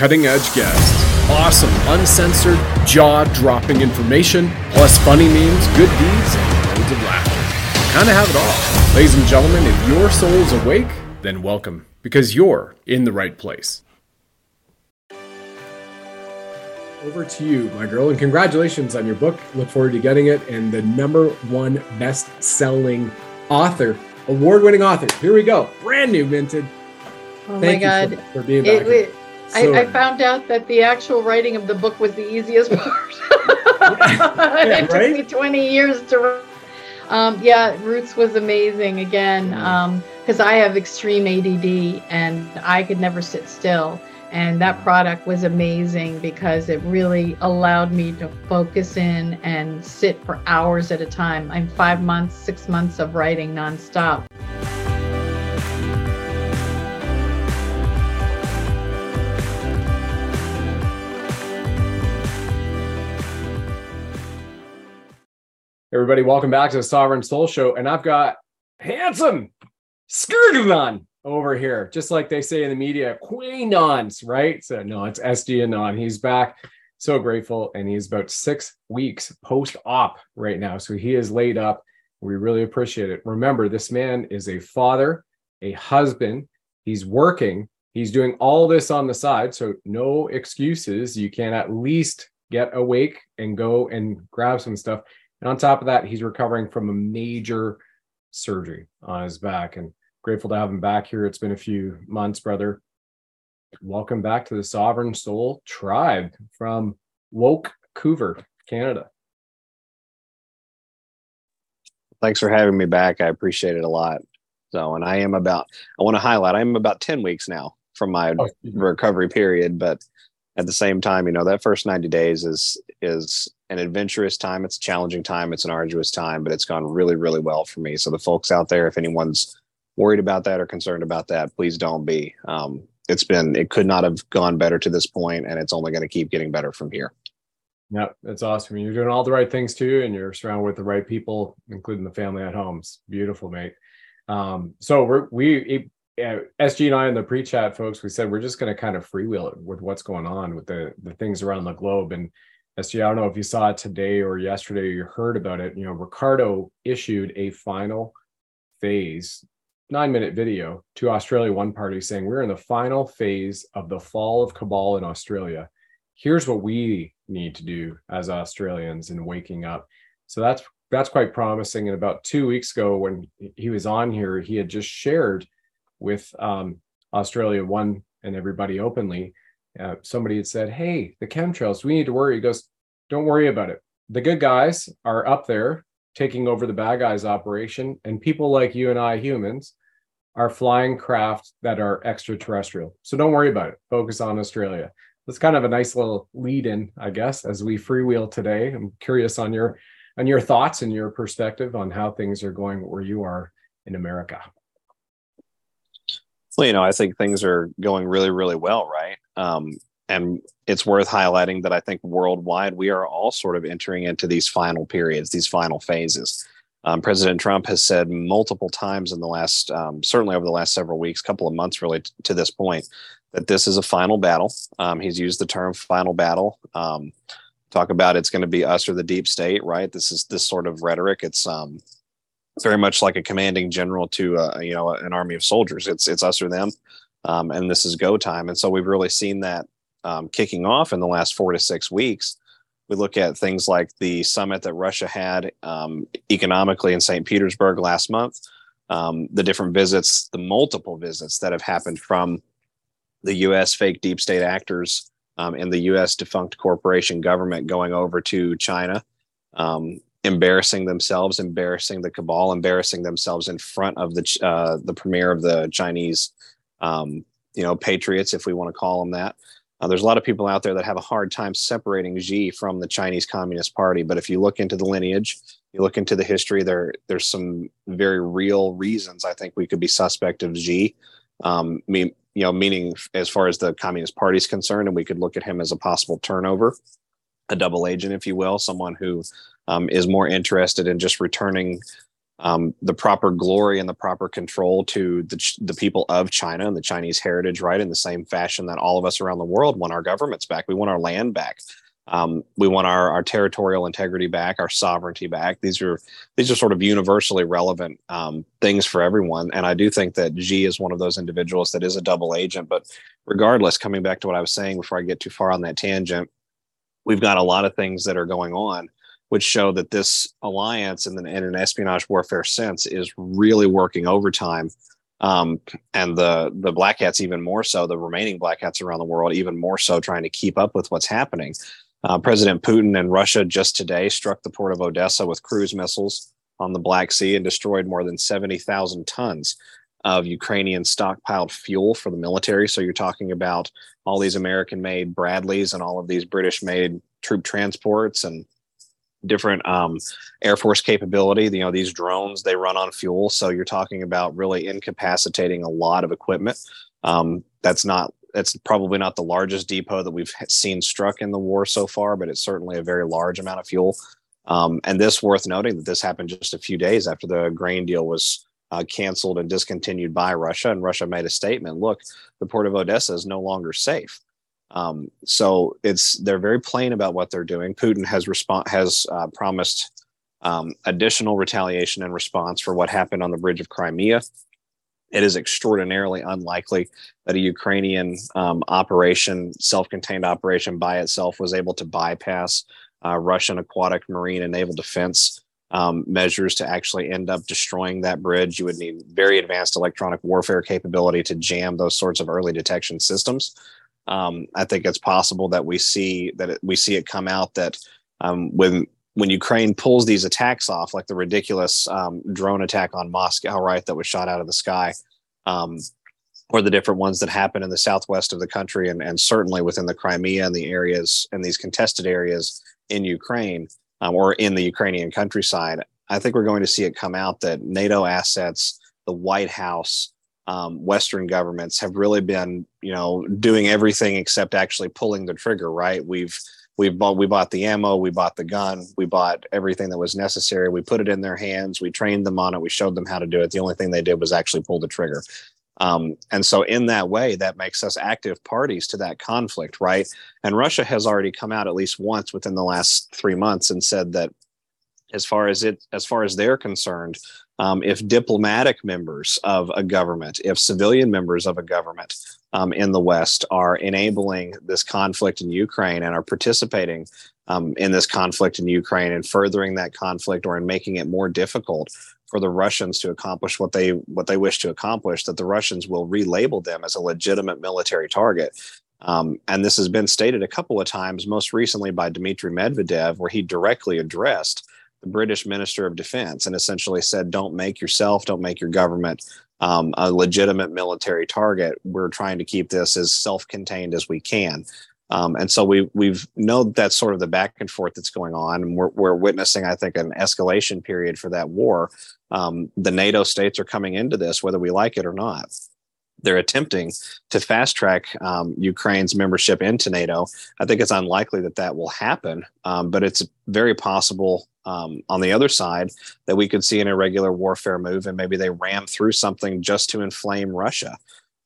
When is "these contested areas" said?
421.44-422.62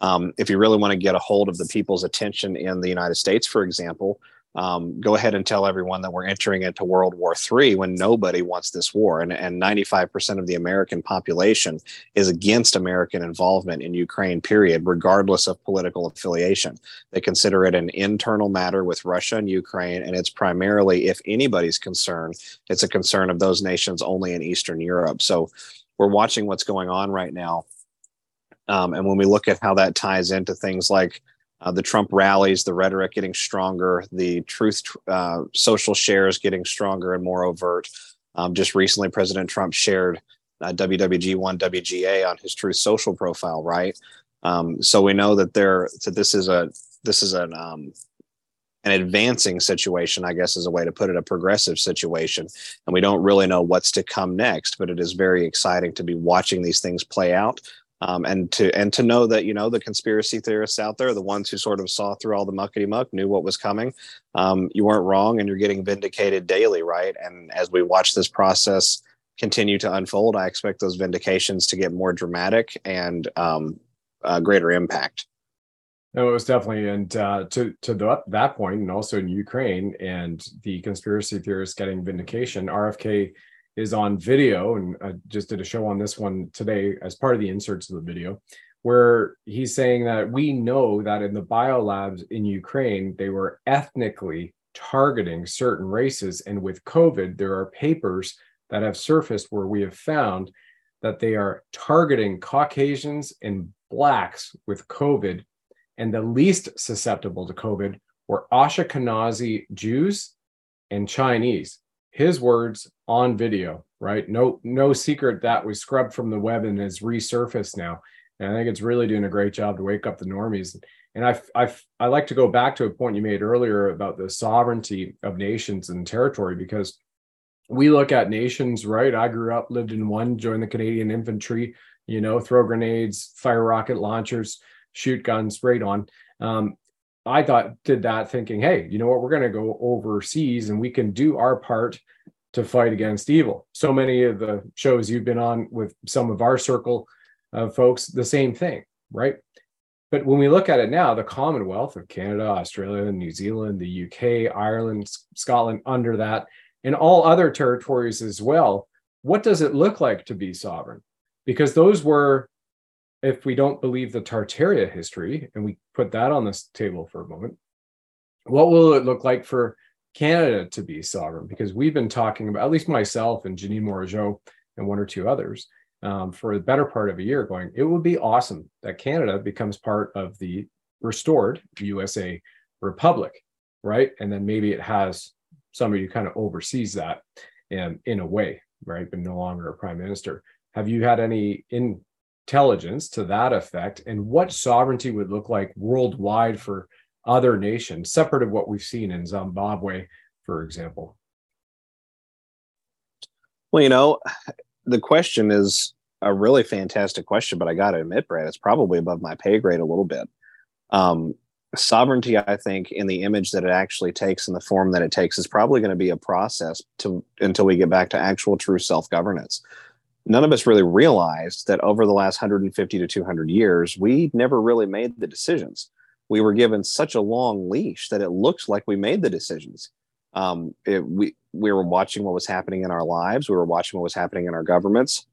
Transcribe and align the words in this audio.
Um, 0.00 0.32
if 0.38 0.50
you 0.50 0.58
really 0.58 0.76
want 0.76 0.90
to 0.90 0.96
get 0.96 1.14
a 1.14 1.20
hold 1.20 1.48
of 1.48 1.56
the 1.56 1.66
people's 1.66 2.04
attention 2.04 2.56
in 2.56 2.80
the 2.80 2.88
United 2.88 3.14
States, 3.14 3.46
for 3.46 3.62
example, 3.62 4.20
um, 4.56 5.00
go 5.00 5.16
ahead 5.16 5.34
and 5.34 5.44
tell 5.44 5.66
everyone 5.66 6.02
that 6.02 6.12
we're 6.12 6.26
entering 6.26 6.62
into 6.62 6.84
World 6.84 7.14
War 7.14 7.34
III 7.34 7.74
when 7.74 7.94
nobody 7.96 8.40
wants 8.40 8.70
this 8.70 8.94
war. 8.94 9.20
And, 9.20 9.32
and 9.32 9.60
95% 9.60 10.38
of 10.38 10.46
the 10.46 10.54
American 10.54 11.02
population 11.02 11.80
is 12.14 12.28
against 12.28 12.76
American 12.76 13.22
involvement 13.22 13.82
in 13.82 13.94
Ukraine, 13.94 14.40
period, 14.40 14.82
regardless 14.86 15.48
of 15.48 15.62
political 15.64 16.06
affiliation. 16.06 16.78
They 17.10 17.20
consider 17.20 17.64
it 17.64 17.74
an 17.74 17.90
internal 17.94 18.48
matter 18.48 18.84
with 18.84 19.04
Russia 19.04 19.38
and 19.38 19.50
Ukraine. 19.50 20.02
And 20.02 20.14
it's 20.14 20.30
primarily, 20.30 21.06
if 21.06 21.20
anybody's 21.26 21.78
concerned, 21.78 22.34
it's 22.70 22.84
a 22.84 22.88
concern 22.88 23.30
of 23.30 23.40
those 23.40 23.60
nations 23.60 24.02
only 24.02 24.34
in 24.34 24.42
Eastern 24.42 24.80
Europe. 24.80 25.20
So 25.20 25.50
we're 25.98 26.06
watching 26.06 26.46
what's 26.46 26.64
going 26.64 26.88
on 26.88 27.10
right 27.10 27.34
now. 27.34 27.64
Um, 28.68 28.94
and 28.94 29.04
when 29.06 29.16
we 29.16 29.24
look 29.24 29.48
at 29.48 29.58
how 29.60 29.74
that 29.74 29.94
ties 29.94 30.30
into 30.30 30.54
things 30.54 30.90
like 30.90 31.22
uh, 31.60 31.70
the 31.72 31.82
Trump 31.82 32.10
rallies, 32.12 32.64
the 32.64 32.74
rhetoric 32.74 33.12
getting 33.12 33.34
stronger, 33.34 34.04
the 34.12 34.42
truth 34.42 34.82
uh, 35.08 35.44
social 35.54 35.94
shares 35.94 36.38
getting 36.38 36.64
stronger 36.64 37.14
and 37.14 37.24
more 37.24 37.44
overt. 37.44 37.88
Um, 38.34 38.54
just 38.54 38.74
recently, 38.74 39.08
President 39.08 39.48
Trump 39.48 39.72
shared 39.72 40.20
uh, 40.60 40.72
WWG1 40.72 41.58
WGA 41.58 42.28
on 42.28 42.36
his 42.38 42.54
Truth 42.54 42.76
Social 42.76 43.14
profile, 43.14 43.62
right? 43.62 43.98
Um, 44.42 44.82
so 44.82 45.02
we 45.02 45.14
know 45.14 45.34
that 45.36 45.54
there. 45.54 45.88
So 46.00 46.10
this 46.10 46.34
is 46.34 46.48
a 46.48 46.70
this 47.02 47.22
is 47.22 47.32
an 47.32 47.54
um, 47.54 47.92
an 48.84 48.92
advancing 48.92 49.60
situation, 49.60 50.24
I 50.24 50.34
guess, 50.34 50.56
is 50.56 50.66
a 50.66 50.70
way 50.70 50.84
to 50.84 50.92
put 50.92 51.08
it, 51.08 51.16
a 51.16 51.22
progressive 51.22 51.78
situation, 51.78 52.46
and 52.86 52.92
we 52.92 53.00
don't 53.00 53.22
really 53.22 53.46
know 53.46 53.62
what's 53.62 53.90
to 53.92 54.02
come 54.02 54.36
next. 54.36 54.76
But 54.78 54.90
it 54.90 55.00
is 55.00 55.12
very 55.12 55.46
exciting 55.46 55.94
to 55.94 56.04
be 56.04 56.14
watching 56.14 56.62
these 56.62 56.80
things 56.80 57.04
play 57.04 57.32
out 57.32 57.60
um, 58.00 58.24
and 58.24 58.50
to 58.52 58.74
and 58.76 58.92
to 58.92 59.02
know 59.02 59.26
that 59.26 59.44
you 59.44 59.54
know 59.54 59.70
the 59.70 59.80
conspiracy 59.80 60.40
theorists 60.40 60.78
out 60.78 60.98
there, 60.98 61.14
the 61.14 61.22
ones 61.22 61.48
who 61.48 61.56
sort 61.56 61.80
of 61.80 61.90
saw 61.90 62.14
through 62.14 62.36
all 62.36 62.44
the 62.44 62.52
muckety 62.52 62.88
muck, 62.88 63.12
knew 63.12 63.28
what 63.28 63.44
was 63.44 63.56
coming. 63.56 63.94
Um, 64.34 64.70
you 64.74 64.84
weren't 64.84 65.04
wrong, 65.04 65.38
and 65.38 65.48
you're 65.48 65.56
getting 65.56 65.84
vindicated 65.84 66.46
daily, 66.46 66.82
right? 66.82 67.14
And 67.22 67.52
as 67.54 67.70
we 67.70 67.82
watch 67.82 68.14
this 68.14 68.28
process 68.28 69.02
continue 69.38 69.78
to 69.78 69.92
unfold, 69.92 70.36
I 70.36 70.46
expect 70.46 70.80
those 70.80 70.96
vindications 70.96 71.66
to 71.68 71.76
get 71.76 71.92
more 71.92 72.12
dramatic 72.12 72.80
and 72.84 73.26
um, 73.36 73.80
uh, 74.22 74.40
greater 74.40 74.70
impact. 74.70 75.26
No, 76.14 76.28
it 76.28 76.32
was 76.32 76.44
definitely, 76.44 76.88
and 76.88 77.16
uh, 77.16 77.44
to 77.50 77.74
to 77.82 77.94
the, 77.94 78.22
that 78.28 78.56
point, 78.56 78.80
and 78.80 78.90
also 78.90 79.18
in 79.18 79.28
Ukraine 79.28 79.94
and 79.98 80.46
the 80.62 80.80
conspiracy 80.82 81.38
theorists 81.38 81.74
getting 81.74 82.04
vindication. 82.04 82.66
RFK 82.66 83.32
is 83.76 83.92
on 83.92 84.18
video, 84.18 84.76
and 84.76 84.96
I 85.02 85.12
just 85.28 85.48
did 85.48 85.60
a 85.60 85.64
show 85.64 85.86
on 85.86 85.98
this 85.98 86.18
one 86.18 86.50
today 86.52 86.94
as 87.02 87.16
part 87.16 87.34
of 87.34 87.40
the 87.40 87.48
inserts 87.48 87.90
of 87.90 87.96
the 87.96 88.12
video, 88.12 88.40
where 88.82 89.36
he's 89.46 89.74
saying 89.74 90.04
that 90.04 90.30
we 90.30 90.52
know 90.52 91.02
that 91.02 91.22
in 91.22 91.34
the 91.34 91.42
biolabs 91.42 92.22
in 92.30 92.44
Ukraine 92.44 93.14
they 93.18 93.30
were 93.30 93.60
ethnically 93.66 94.54
targeting 94.74 95.46
certain 95.46 95.86
races, 95.86 96.40
and 96.42 96.60
with 96.60 96.84
COVID, 96.84 97.36
there 97.36 97.54
are 97.54 97.70
papers 97.70 98.36
that 98.70 98.82
have 98.82 98.96
surfaced 98.96 99.48
where 99.50 99.66
we 99.66 99.82
have 99.82 99.94
found 99.94 100.50
that 101.02 101.20
they 101.20 101.34
are 101.34 101.62
targeting 101.72 102.40
Caucasians 102.40 103.32
and 103.42 103.68
blacks 103.90 104.56
with 104.66 104.88
COVID 104.88 105.44
and 105.98 106.12
the 106.12 106.22
least 106.22 106.68
susceptible 106.78 107.46
to 107.46 107.54
COVID 107.54 107.98
were 108.26 108.46
Ashkenazi 108.52 109.66
Jews 109.72 110.34
and 110.90 111.08
Chinese. 111.08 111.78
His 112.14 112.40
words 112.40 112.88
on 113.08 113.36
video, 113.36 113.84
right? 113.98 114.28
No, 114.28 114.60
no 114.62 114.92
secret 114.92 115.42
that 115.42 115.66
was 115.66 115.80
scrubbed 115.80 116.14
from 116.14 116.30
the 116.30 116.38
web 116.38 116.64
and 116.64 116.78
has 116.78 117.00
resurfaced 117.00 117.76
now. 117.76 118.00
And 118.38 118.52
I 118.52 118.54
think 118.54 118.68
it's 118.68 118.80
really 118.80 119.08
doing 119.08 119.24
a 119.24 119.28
great 119.28 119.52
job 119.52 119.76
to 119.76 119.82
wake 119.82 120.06
up 120.06 120.18
the 120.18 120.24
normies. 120.24 120.76
And 121.16 121.26
I, 121.26 121.40
I, 121.56 121.74
I 121.98 122.06
like 122.06 122.28
to 122.28 122.34
go 122.34 122.46
back 122.46 122.76
to 122.76 122.84
a 122.84 122.90
point 122.90 123.16
you 123.16 123.22
made 123.22 123.42
earlier 123.42 123.90
about 123.90 124.16
the 124.16 124.30
sovereignty 124.30 125.16
of 125.24 125.38
nations 125.38 125.90
and 125.90 126.06
territory 126.06 126.54
because 126.54 126.96
we 127.68 127.90
look 127.90 128.12
at 128.12 128.30
nations, 128.30 128.86
right? 128.86 129.12
I 129.12 129.26
grew 129.26 129.52
up, 129.52 129.70
lived 129.70 129.90
in 129.90 130.06
one, 130.06 130.38
joined 130.38 130.62
the 130.62 130.68
Canadian 130.68 131.10
infantry, 131.10 131.74
you 132.06 132.20
know, 132.20 132.38
throw 132.38 132.64
grenades, 132.64 133.32
fire 133.36 133.64
rocket 133.64 133.96
launchers 133.96 134.60
shoot 134.92 135.24
guns 135.24 135.62
right 135.64 135.82
on. 135.82 136.06
Um, 136.40 136.76
I 137.26 137.42
thought 137.42 137.82
did 137.84 138.02
that 138.02 138.30
thinking, 138.30 138.60
hey, 138.60 138.86
you 138.90 138.98
know 138.98 139.06
what, 139.06 139.22
we're 139.22 139.30
going 139.30 139.42
to 139.42 139.48
go 139.48 139.78
overseas 139.80 140.68
and 140.68 140.80
we 140.80 140.90
can 140.90 141.12
do 141.12 141.38
our 141.38 141.56
part 141.56 141.98
to 142.52 142.64
fight 142.64 142.92
against 142.92 143.30
evil. 143.30 143.66
So 143.72 143.92
many 143.92 144.24
of 144.24 144.38
the 144.38 144.62
shows 144.74 145.10
you've 145.10 145.24
been 145.24 145.38
on 145.38 145.68
with 145.70 145.94
some 146.06 146.30
of 146.30 146.42
our 146.42 146.58
circle 146.58 147.08
of 147.52 147.74
folks, 147.74 148.06
the 148.06 148.24
same 148.24 148.54
thing, 148.54 148.84
right? 149.12 149.36
But 150.10 150.24
when 150.24 150.38
we 150.38 150.48
look 150.48 150.68
at 150.68 150.78
it 150.78 150.90
now, 150.90 151.14
the 151.14 151.24
Commonwealth 151.24 151.96
of 151.96 152.06
Canada, 152.06 152.44
Australia, 152.44 153.10
New 153.10 153.32
Zealand, 153.32 153.80
the 153.80 154.04
UK, 154.04 154.54
Ireland, 154.54 155.10
Scotland, 155.34 155.80
under 155.86 156.18
that, 156.18 156.46
and 156.84 156.94
all 156.94 157.24
other 157.24 157.50
territories 157.50 158.22
as 158.22 158.40
well, 158.40 158.86
what 159.22 159.42
does 159.42 159.62
it 159.62 159.74
look 159.74 160.00
like 160.00 160.26
to 160.26 160.34
be 160.34 160.54
sovereign? 160.54 161.02
Because 161.46 161.74
those 161.74 162.04
were 162.04 162.48
if 163.24 163.46
we 163.46 163.54
don't 163.54 163.80
believe 163.80 164.12
the 164.12 164.20
Tartaria 164.20 164.90
history, 164.90 165.50
and 165.54 165.64
we 165.64 165.78
put 165.94 166.12
that 166.12 166.30
on 166.30 166.44
this 166.44 166.68
table 166.74 167.08
for 167.10 167.22
a 167.22 167.28
moment, 167.28 167.56
what 168.44 168.70
will 168.70 168.92
it 168.92 169.06
look 169.06 169.24
like 169.24 169.46
for 169.46 169.76
Canada 170.14 170.66
to 170.66 170.82
be 170.82 171.00
sovereign? 171.00 171.46
Because 171.46 171.72
we've 171.72 171.94
been 171.94 172.10
talking 172.10 172.50
about, 172.50 172.64
at 172.64 172.70
least 172.70 172.86
myself 172.86 173.46
and 173.46 173.58
Janine 173.58 173.82
Morigeau 173.82 174.38
and 174.76 174.86
one 174.86 174.98
or 174.98 175.06
two 175.06 175.26
others, 175.26 175.66
um, 176.02 176.32
for 176.32 176.54
the 176.54 176.60
better 176.60 176.84
part 176.84 177.08
of 177.08 177.18
a 177.18 177.22
year, 177.22 177.44
going, 177.44 177.70
it 177.74 177.82
would 177.82 178.02
be 178.02 178.18
awesome 178.18 178.68
that 178.82 178.98
Canada 178.98 179.38
becomes 179.38 179.78
part 179.78 180.12
of 180.14 180.38
the 180.38 180.66
restored 181.00 181.62
USA 181.78 182.40
Republic, 182.82 183.32
right? 183.82 184.10
And 184.20 184.30
then 184.30 184.44
maybe 184.44 184.72
it 184.72 184.82
has 184.82 185.32
somebody 185.72 186.02
who 186.02 186.10
kind 186.10 186.26
of 186.26 186.36
oversees 186.36 186.92
that 186.92 187.22
and 187.70 188.00
in 188.04 188.20
a 188.20 188.26
way, 188.26 188.60
right? 188.84 189.10
But 189.10 189.20
no 189.20 189.38
longer 189.38 189.70
a 189.70 189.74
prime 189.74 189.96
minister. 189.96 190.42
Have 190.74 190.90
you 190.90 191.04
had 191.04 191.20
any 191.20 191.64
in 191.70 192.04
intelligence 192.46 193.08
to 193.08 193.24
that 193.24 193.52
effect 193.52 194.02
and 194.06 194.26
what 194.26 194.52
sovereignty 194.52 195.10
would 195.10 195.30
look 195.30 195.48
like 195.48 195.72
worldwide 195.76 196.60
for 196.60 196.88
other 197.24 197.56
nations, 197.56 198.12
separate 198.12 198.42
of 198.42 198.50
what 198.50 198.68
we've 198.68 198.82
seen 198.82 199.10
in 199.10 199.26
Zimbabwe, 199.26 200.06
for 200.44 200.62
example? 200.62 201.16
Well, 203.72 203.82
you 203.82 203.88
know, 203.88 204.18
the 204.84 205.00
question 205.00 205.50
is 205.50 205.94
a 206.20 206.32
really 206.32 206.62
fantastic 206.62 207.24
question, 207.24 207.58
but 207.58 207.68
I 207.68 207.74
got 207.74 207.92
to 207.92 208.00
admit, 208.00 208.28
Brad, 208.28 208.46
it's 208.46 208.58
probably 208.58 208.98
above 208.98 209.22
my 209.22 209.34
pay 209.36 209.58
grade 209.58 209.80
a 209.80 209.86
little 209.86 210.04
bit. 210.04 210.28
Um, 210.90 211.34
sovereignty, 211.74 212.36
I 212.36 212.56
think, 212.56 212.92
in 212.92 213.06
the 213.06 213.22
image 213.22 213.52
that 213.52 213.64
it 213.64 213.70
actually 213.70 214.12
takes 214.12 214.48
in 214.48 214.54
the 214.54 214.60
form 214.60 214.92
that 214.92 215.02
it 215.02 215.10
takes, 215.10 215.38
is 215.38 215.46
probably 215.46 215.80
going 215.80 215.90
to 215.90 215.96
be 215.96 216.10
a 216.10 216.16
process 216.16 216.82
to 216.98 217.24
until 217.40 217.64
we 217.64 217.76
get 217.76 217.90
back 217.90 218.10
to 218.10 218.18
actual 218.18 218.56
true 218.56 218.78
self 218.78 219.08
governance 219.08 219.62
none 220.26 220.44
of 220.44 220.52
us 220.52 220.66
really 220.66 220.82
realized 220.82 221.66
that 221.66 221.80
over 221.80 222.06
the 222.06 222.12
last 222.12 222.40
150 222.40 222.98
to 222.98 223.06
200 223.06 223.50
years, 223.50 223.98
we 223.98 224.30
never 224.32 224.60
really 224.60 224.86
made 224.86 225.18
the 225.18 225.26
decisions. 225.26 225.90
We 226.28 226.40
were 226.40 226.54
given 226.54 226.84
such 226.84 227.14
a 227.14 227.20
long 227.20 227.68
leash 227.68 228.08
that 228.08 228.22
it 228.22 228.30
looked 228.30 228.68
like 228.68 228.84
we 228.86 228.96
made 228.96 229.22
the 229.22 229.30
decisions. 229.30 229.90
Um, 230.32 230.74
it, 230.86 231.06
we 231.06 231.36
we 231.52 231.70
were 231.70 231.84
watching 231.84 232.24
what 232.24 232.34
was 232.34 232.46
happening 232.46 232.82
in 232.82 232.90
our 232.90 233.04
lives. 233.04 233.48
We 233.48 233.54
were 233.54 233.64
watching 233.64 234.00
what 234.00 234.04
was 234.04 234.14
happening 234.14 234.46
in 234.46 234.54
our 234.54 234.64
governments. 234.64 235.26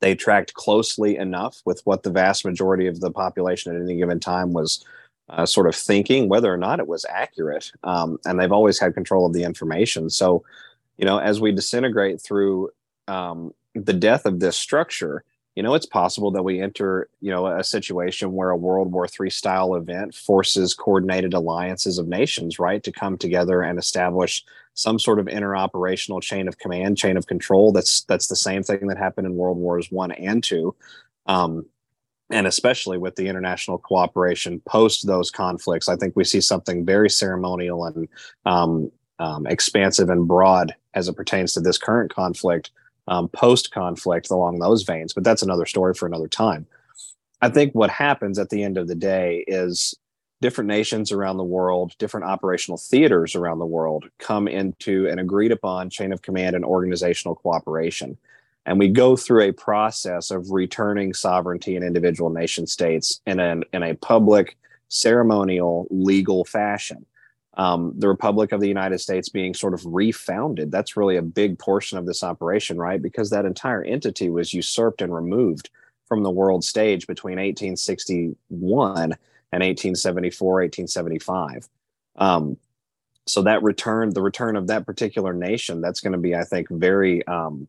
They 0.00 0.14
tracked 0.14 0.54
closely 0.54 1.16
enough 1.16 1.62
with 1.64 1.80
what 1.84 2.02
the 2.02 2.10
vast 2.10 2.44
majority 2.44 2.86
of 2.86 3.00
the 3.00 3.10
population 3.10 3.74
at 3.74 3.80
any 3.80 3.96
given 3.96 4.20
time 4.20 4.52
was 4.52 4.84
uh, 5.30 5.46
sort 5.46 5.66
of 5.66 5.74
thinking, 5.74 6.28
whether 6.28 6.52
or 6.52 6.56
not 6.56 6.78
it 6.78 6.86
was 6.86 7.06
accurate. 7.08 7.72
Um, 7.84 8.18
and 8.24 8.38
they've 8.38 8.52
always 8.52 8.78
had 8.78 8.94
control 8.94 9.26
of 9.26 9.32
the 9.32 9.42
information. 9.42 10.10
So, 10.10 10.44
you 10.98 11.04
know, 11.04 11.18
as 11.18 11.40
we 11.40 11.52
disintegrate 11.52 12.20
through 12.20 12.70
um, 13.08 13.52
the 13.84 13.92
death 13.92 14.26
of 14.26 14.40
this 14.40 14.56
structure, 14.56 15.24
you 15.58 15.62
know, 15.62 15.74
it's 15.74 15.86
possible 15.86 16.30
that 16.30 16.44
we 16.44 16.60
enter, 16.60 17.08
you 17.20 17.32
know, 17.32 17.46
a 17.46 17.64
situation 17.64 18.32
where 18.32 18.50
a 18.50 18.56
World 18.56 18.92
War 18.92 19.08
III 19.08 19.28
style 19.28 19.74
event 19.74 20.14
forces 20.14 20.72
coordinated 20.72 21.34
alliances 21.34 21.98
of 21.98 22.06
nations, 22.06 22.60
right, 22.60 22.80
to 22.84 22.92
come 22.92 23.18
together 23.18 23.62
and 23.62 23.76
establish 23.76 24.44
some 24.74 25.00
sort 25.00 25.18
of 25.18 25.26
interoperational 25.26 26.22
chain 26.22 26.46
of 26.46 26.58
command, 26.58 26.96
chain 26.96 27.16
of 27.16 27.26
control. 27.26 27.72
That's 27.72 28.02
that's 28.02 28.28
the 28.28 28.36
same 28.36 28.62
thing 28.62 28.86
that 28.86 28.98
happened 28.98 29.26
in 29.26 29.34
World 29.34 29.58
Wars 29.58 29.90
One 29.90 30.12
and 30.12 30.44
Two, 30.44 30.76
um, 31.26 31.66
and 32.30 32.46
especially 32.46 32.96
with 32.96 33.16
the 33.16 33.26
international 33.26 33.78
cooperation 33.78 34.60
post 34.60 35.08
those 35.08 35.28
conflicts. 35.28 35.88
I 35.88 35.96
think 35.96 36.14
we 36.14 36.22
see 36.22 36.40
something 36.40 36.84
very 36.84 37.10
ceremonial 37.10 37.84
and 37.84 38.08
um, 38.46 38.92
um, 39.18 39.44
expansive 39.48 40.08
and 40.08 40.28
broad 40.28 40.76
as 40.94 41.08
it 41.08 41.16
pertains 41.16 41.52
to 41.54 41.60
this 41.60 41.78
current 41.78 42.14
conflict 42.14 42.70
um, 43.08 43.28
post 43.28 43.70
conflict 43.70 44.30
along 44.30 44.58
those 44.58 44.82
veins, 44.82 45.12
but 45.12 45.24
that's 45.24 45.42
another 45.42 45.66
story 45.66 45.94
for 45.94 46.06
another 46.06 46.28
time. 46.28 46.66
I 47.40 47.48
think 47.48 47.74
what 47.74 47.90
happens 47.90 48.38
at 48.38 48.50
the 48.50 48.62
end 48.62 48.78
of 48.78 48.88
the 48.88 48.94
day 48.94 49.44
is 49.46 49.94
different 50.40 50.68
nations 50.68 51.10
around 51.10 51.36
the 51.36 51.44
world, 51.44 51.94
different 51.98 52.26
operational 52.26 52.78
theaters 52.78 53.34
around 53.34 53.58
the 53.58 53.66
world 53.66 54.08
come 54.18 54.46
into 54.46 55.08
an 55.08 55.18
agreed 55.18 55.52
upon 55.52 55.90
chain 55.90 56.12
of 56.12 56.22
command 56.22 56.54
and 56.54 56.64
organizational 56.64 57.34
cooperation. 57.34 58.16
And 58.66 58.78
we 58.78 58.88
go 58.88 59.16
through 59.16 59.42
a 59.42 59.52
process 59.52 60.30
of 60.30 60.50
returning 60.50 61.14
sovereignty 61.14 61.74
in 61.74 61.82
individual 61.82 62.30
nation 62.30 62.66
states 62.66 63.20
in, 63.26 63.40
an, 63.40 63.64
in 63.72 63.82
a 63.82 63.94
public, 63.94 64.56
ceremonial, 64.88 65.86
legal 65.90 66.44
fashion 66.44 67.06
um, 67.58 67.92
the 67.98 68.08
Republic 68.08 68.52
of 68.52 68.60
the 68.60 68.68
United 68.68 69.00
States 69.00 69.28
being 69.28 69.52
sort 69.52 69.74
of 69.74 69.84
refounded. 69.84 70.70
That's 70.70 70.96
really 70.96 71.16
a 71.16 71.22
big 71.22 71.58
portion 71.58 71.98
of 71.98 72.06
this 72.06 72.22
operation, 72.22 72.78
right? 72.78 73.02
Because 73.02 73.30
that 73.30 73.44
entire 73.44 73.82
entity 73.82 74.30
was 74.30 74.54
usurped 74.54 75.02
and 75.02 75.12
removed 75.12 75.68
from 76.06 76.22
the 76.22 76.30
world 76.30 76.64
stage 76.64 77.06
between 77.08 77.36
1861 77.36 79.02
and 79.02 79.62
1874, 79.62 80.52
1875. 80.54 81.68
Um, 82.16 82.56
so 83.26 83.42
that 83.42 83.62
return, 83.62 84.14
the 84.14 84.22
return 84.22 84.56
of 84.56 84.68
that 84.68 84.86
particular 84.86 85.34
nation, 85.34 85.80
that's 85.80 86.00
going 86.00 86.12
to 86.12 86.18
be, 86.18 86.36
I 86.36 86.44
think, 86.44 86.68
very 86.70 87.26
um, 87.26 87.66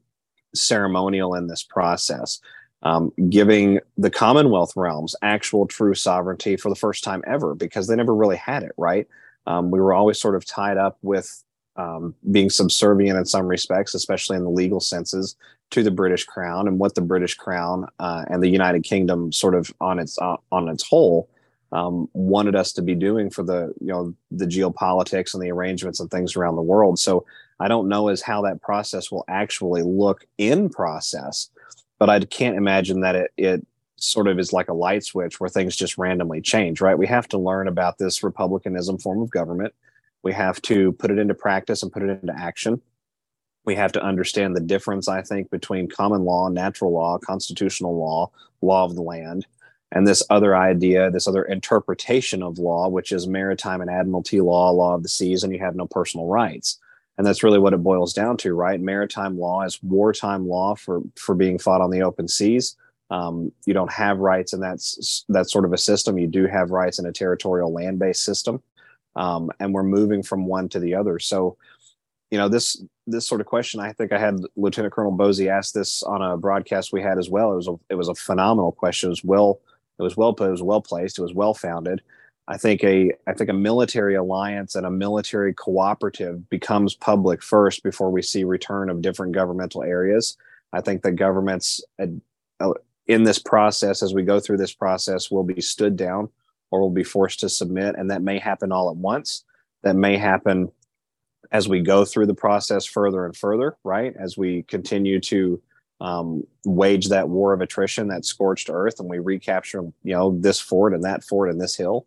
ceremonial 0.54 1.34
in 1.34 1.48
this 1.48 1.64
process. 1.64 2.40
Um, 2.82 3.12
giving 3.30 3.80
the 3.98 4.10
Commonwealth 4.10 4.72
realms 4.78 5.14
actual 5.22 5.68
true 5.68 5.94
sovereignty 5.94 6.56
for 6.56 6.70
the 6.70 6.76
first 6.76 7.04
time 7.04 7.22
ever 7.28 7.54
because 7.54 7.88
they 7.88 7.96
never 7.98 8.16
really 8.16 8.38
had 8.38 8.64
it, 8.64 8.72
right? 8.78 9.06
Um, 9.48 9.72
we 9.72 9.80
were 9.80 9.94
always 9.94 10.20
sort 10.20 10.36
of 10.36 10.46
tied 10.46 10.78
up 10.78 10.98
with 11.02 11.44
um, 11.76 12.14
being 12.32 12.50
subservient 12.50 13.18
in 13.18 13.26
some 13.26 13.48
respects, 13.48 13.94
especially 13.94 14.38
in 14.38 14.44
the 14.44 14.50
legal 14.50 14.80
senses, 14.80 15.36
to 15.72 15.84
the 15.84 15.92
British 15.92 16.26
Crown 16.26 16.68
and 16.68 16.80
what 16.80 16.96
the 16.96 17.02
British 17.02 17.36
Crown 17.36 17.88
uh, 18.00 18.26
and 18.28 18.44
the 18.44 18.50
United 18.50 18.84
Kingdom, 18.84 19.32
sort 19.32 19.56
of 19.56 19.72
on 19.80 20.00
its 20.00 20.18
uh, 20.20 20.38
on 20.52 20.68
its 20.68 20.88
whole, 20.88 21.30
um, 21.72 22.10
wanted 22.14 22.56
us 22.56 22.74
to 22.74 22.82
be 22.82 22.96
doing 22.96 23.30
for 23.30 23.44
the 23.44 23.74
you 23.80 23.88
know 23.88 24.14
the 24.32 24.46
geopolitics 24.46 25.34
and 25.34 25.44
the 25.44 25.52
arrangements 25.52 26.00
and 26.00 26.10
things 26.10 26.36
around 26.36 26.56
the 26.56 26.62
world. 26.62 27.00
So 27.00 27.26
I 27.60 27.68
don't 27.68 27.88
know 27.88 28.08
as 28.08 28.22
how 28.22 28.42
that 28.44 28.62
process 28.62 29.12
will 29.12 29.26
actually 29.28 29.84
look 29.84 30.26
in 30.38 30.70
process, 30.70 31.50
but 31.98 32.10
I 32.10 32.20
can't 32.22 32.58
imagine 32.58 33.02
that 33.02 33.16
it 33.16 33.32
it 33.38 33.68
sort 34.04 34.28
of 34.28 34.40
is 34.40 34.54
like 34.54 34.70
a 34.70 34.74
light 34.74 35.04
switch 35.04 35.40
where 35.40 35.50
things 35.50 35.76
just 35.76 35.98
randomly 35.98 36.42
change, 36.42 36.82
right? 36.82 36.98
We 36.98 37.08
have 37.08 37.28
to 37.30 37.38
learn 37.38 37.68
about 37.68 37.98
this 37.98 38.24
republicanism 38.24 38.98
form 39.00 39.22
of 39.22 39.30
government. 39.30 39.74
We 40.24 40.34
have 40.34 40.62
to 40.64 40.92
put 40.94 41.12
it 41.12 41.20
into 41.20 41.34
practice 41.34 41.84
and 41.84 41.92
put 41.92 42.04
it 42.04 42.10
into 42.22 42.34
action. 42.38 42.82
we 43.66 43.76
have 43.76 43.92
to 43.92 44.04
understand 44.04 44.56
the 44.56 44.62
difference, 44.62 45.08
I 45.08 45.22
think, 45.22 45.52
between 45.52 45.88
common 45.88 46.24
law, 46.24 46.50
natural 46.50 46.92
law, 46.92 47.20
constitutional 47.20 47.98
law, 47.98 48.32
law 48.62 48.84
of 48.86 48.96
the 48.96 49.02
land, 49.02 49.46
and 49.92 50.08
this 50.08 50.24
other 50.30 50.56
idea, 50.56 51.12
this 51.12 51.28
other 51.28 51.44
interpretation 51.44 52.42
of 52.42 52.58
law, 52.58 52.88
which 52.90 53.12
is 53.12 53.28
maritime 53.28 53.82
and 53.82 53.90
admiralty 53.90 54.42
law, 54.42 54.72
law 54.72 54.96
of 54.96 55.04
the 55.04 55.10
seas, 55.10 55.44
and 55.44 55.54
you 55.54 55.60
have 55.60 55.76
no 55.76 55.86
personal 55.86 56.28
rights. 56.28 56.80
And 57.18 57.28
that's 57.28 57.44
really 57.44 57.60
what 57.60 57.74
it 57.74 57.84
boils 57.84 58.14
down 58.14 58.38
to, 58.38 58.54
right? 58.54 58.80
Maritime 58.80 59.38
law 59.38 59.64
is 59.64 59.84
wartime 59.84 60.48
law 60.48 60.74
for 60.76 61.02
for 61.16 61.36
being 61.36 61.60
fought 61.60 61.82
on 61.82 61.92
the 61.92 62.02
open 62.02 62.28
seas. 62.28 62.76
Um, 63.12 63.52
you 63.66 63.74
don't 63.74 63.92
have 63.92 64.20
rights 64.20 64.54
in 64.54 64.60
that 64.60 64.80
that 65.30 65.50
sort 65.50 65.66
of 65.66 65.74
a 65.74 65.78
system. 65.78 66.18
You 66.18 66.28
do 66.28 66.46
have 66.46 66.72
rights 66.72 67.00
in 67.00 67.06
a 67.06 67.12
territorial 67.12 67.74
land-based 67.74 68.24
system, 68.24 68.62
um, 69.16 69.50
and 69.60 69.74
we're 69.74 69.84
moving 69.84 70.22
from 70.22 70.46
one 70.46 70.70
to 70.70 70.80
the 70.80 70.94
other. 70.94 71.18
So, 71.20 71.58
you 72.30 72.38
know, 72.38 72.50
this 72.50 72.84
this 73.08 73.28
sort 73.28 73.42
of 73.42 73.48
question, 73.48 73.80
I 73.80 73.94
think 73.94 74.14
I 74.14 74.20
had 74.20 74.40
Lieutenant 74.56 74.94
Colonel 74.94 75.18
Bosi 75.18 75.48
ask 75.48 75.74
this 75.74 76.04
on 76.04 76.22
a 76.22 76.38
broadcast 76.38 76.94
we 76.94 77.02
had 77.02 77.18
as 77.18 77.30
well. 77.30 77.52
It 77.54 77.56
was 77.56 77.68
a 77.68 77.76
it 77.90 77.96
was 77.96 78.10
a 78.10 78.16
phenomenal 78.16 78.72
question. 78.72 79.08
It 79.08 79.12
was 79.12 79.24
well 79.24 79.60
it 79.98 80.04
was 80.04 80.16
well 80.16 80.34
put. 80.34 80.48
It 80.48 80.52
was 80.52 80.64
well 80.64 80.82
placed. 80.82 81.18
It 81.18 81.24
was 81.24 81.34
well 81.34 81.54
founded. 81.54 82.02
I 82.48 82.58
think 82.58 82.84
a 82.84 83.12
I 83.28 83.34
think 83.34 83.50
a 83.50 83.54
military 83.54 84.16
alliance 84.16 84.76
and 84.76 84.86
a 84.86 84.92
military 84.92 85.54
cooperative 85.54 86.50
becomes 86.50 86.96
public 86.96 87.44
first 87.44 87.84
before 87.84 88.10
we 88.10 88.22
see 88.22 88.44
return 88.44 88.90
of 88.90 89.02
different 89.02 89.34
governmental 89.34 89.84
areas. 89.84 90.36
I 90.74 90.82
think 90.82 91.04
that 91.04 91.14
governments 91.14 91.84
uh, 92.60 92.74
in 93.10 93.24
this 93.24 93.40
process, 93.40 94.04
as 94.04 94.14
we 94.14 94.22
go 94.22 94.40
through 94.40 94.58
this 94.58 94.74
process, 94.74 95.32
will 95.32 95.44
be 95.44 95.60
stood 95.60 95.98
down 95.98 96.30
or 96.70 96.80
will 96.80 96.92
be 96.92 97.04
forced 97.04 97.40
to 97.40 97.50
submit, 97.50 97.96
and 97.98 98.12
that 98.12 98.22
may 98.22 98.38
happen 98.38 98.72
all 98.72 98.92
at 98.92 98.96
once. 98.96 99.44
That 99.82 99.96
may 99.96 100.16
happen 100.16 100.72
as 101.52 101.68
we 101.68 101.82
go 101.82 102.06
through 102.06 102.28
the 102.28 102.36
process 102.36 102.86
further 102.86 103.26
and 103.26 103.36
further, 103.36 103.76
right? 103.84 104.14
As 104.18 104.38
we 104.38 104.62
continue 104.64 105.20
to 105.22 105.60
um, 106.00 106.44
wage 106.66 107.10
that 107.10 107.28
war 107.28 107.52
of 107.52 107.62
attrition, 107.62 108.10
that 108.10 108.26
scorched 108.26 108.70
earth, 108.72 109.00
and 109.00 109.10
we 109.10 109.18
recapture, 109.18 109.82
you 110.04 110.14
know, 110.14 110.38
this 110.40 110.60
fort 110.60 110.94
and 110.94 111.04
that 111.04 111.24
fort 111.24 111.50
and 111.50 111.60
this 111.60 111.76
hill. 111.76 112.06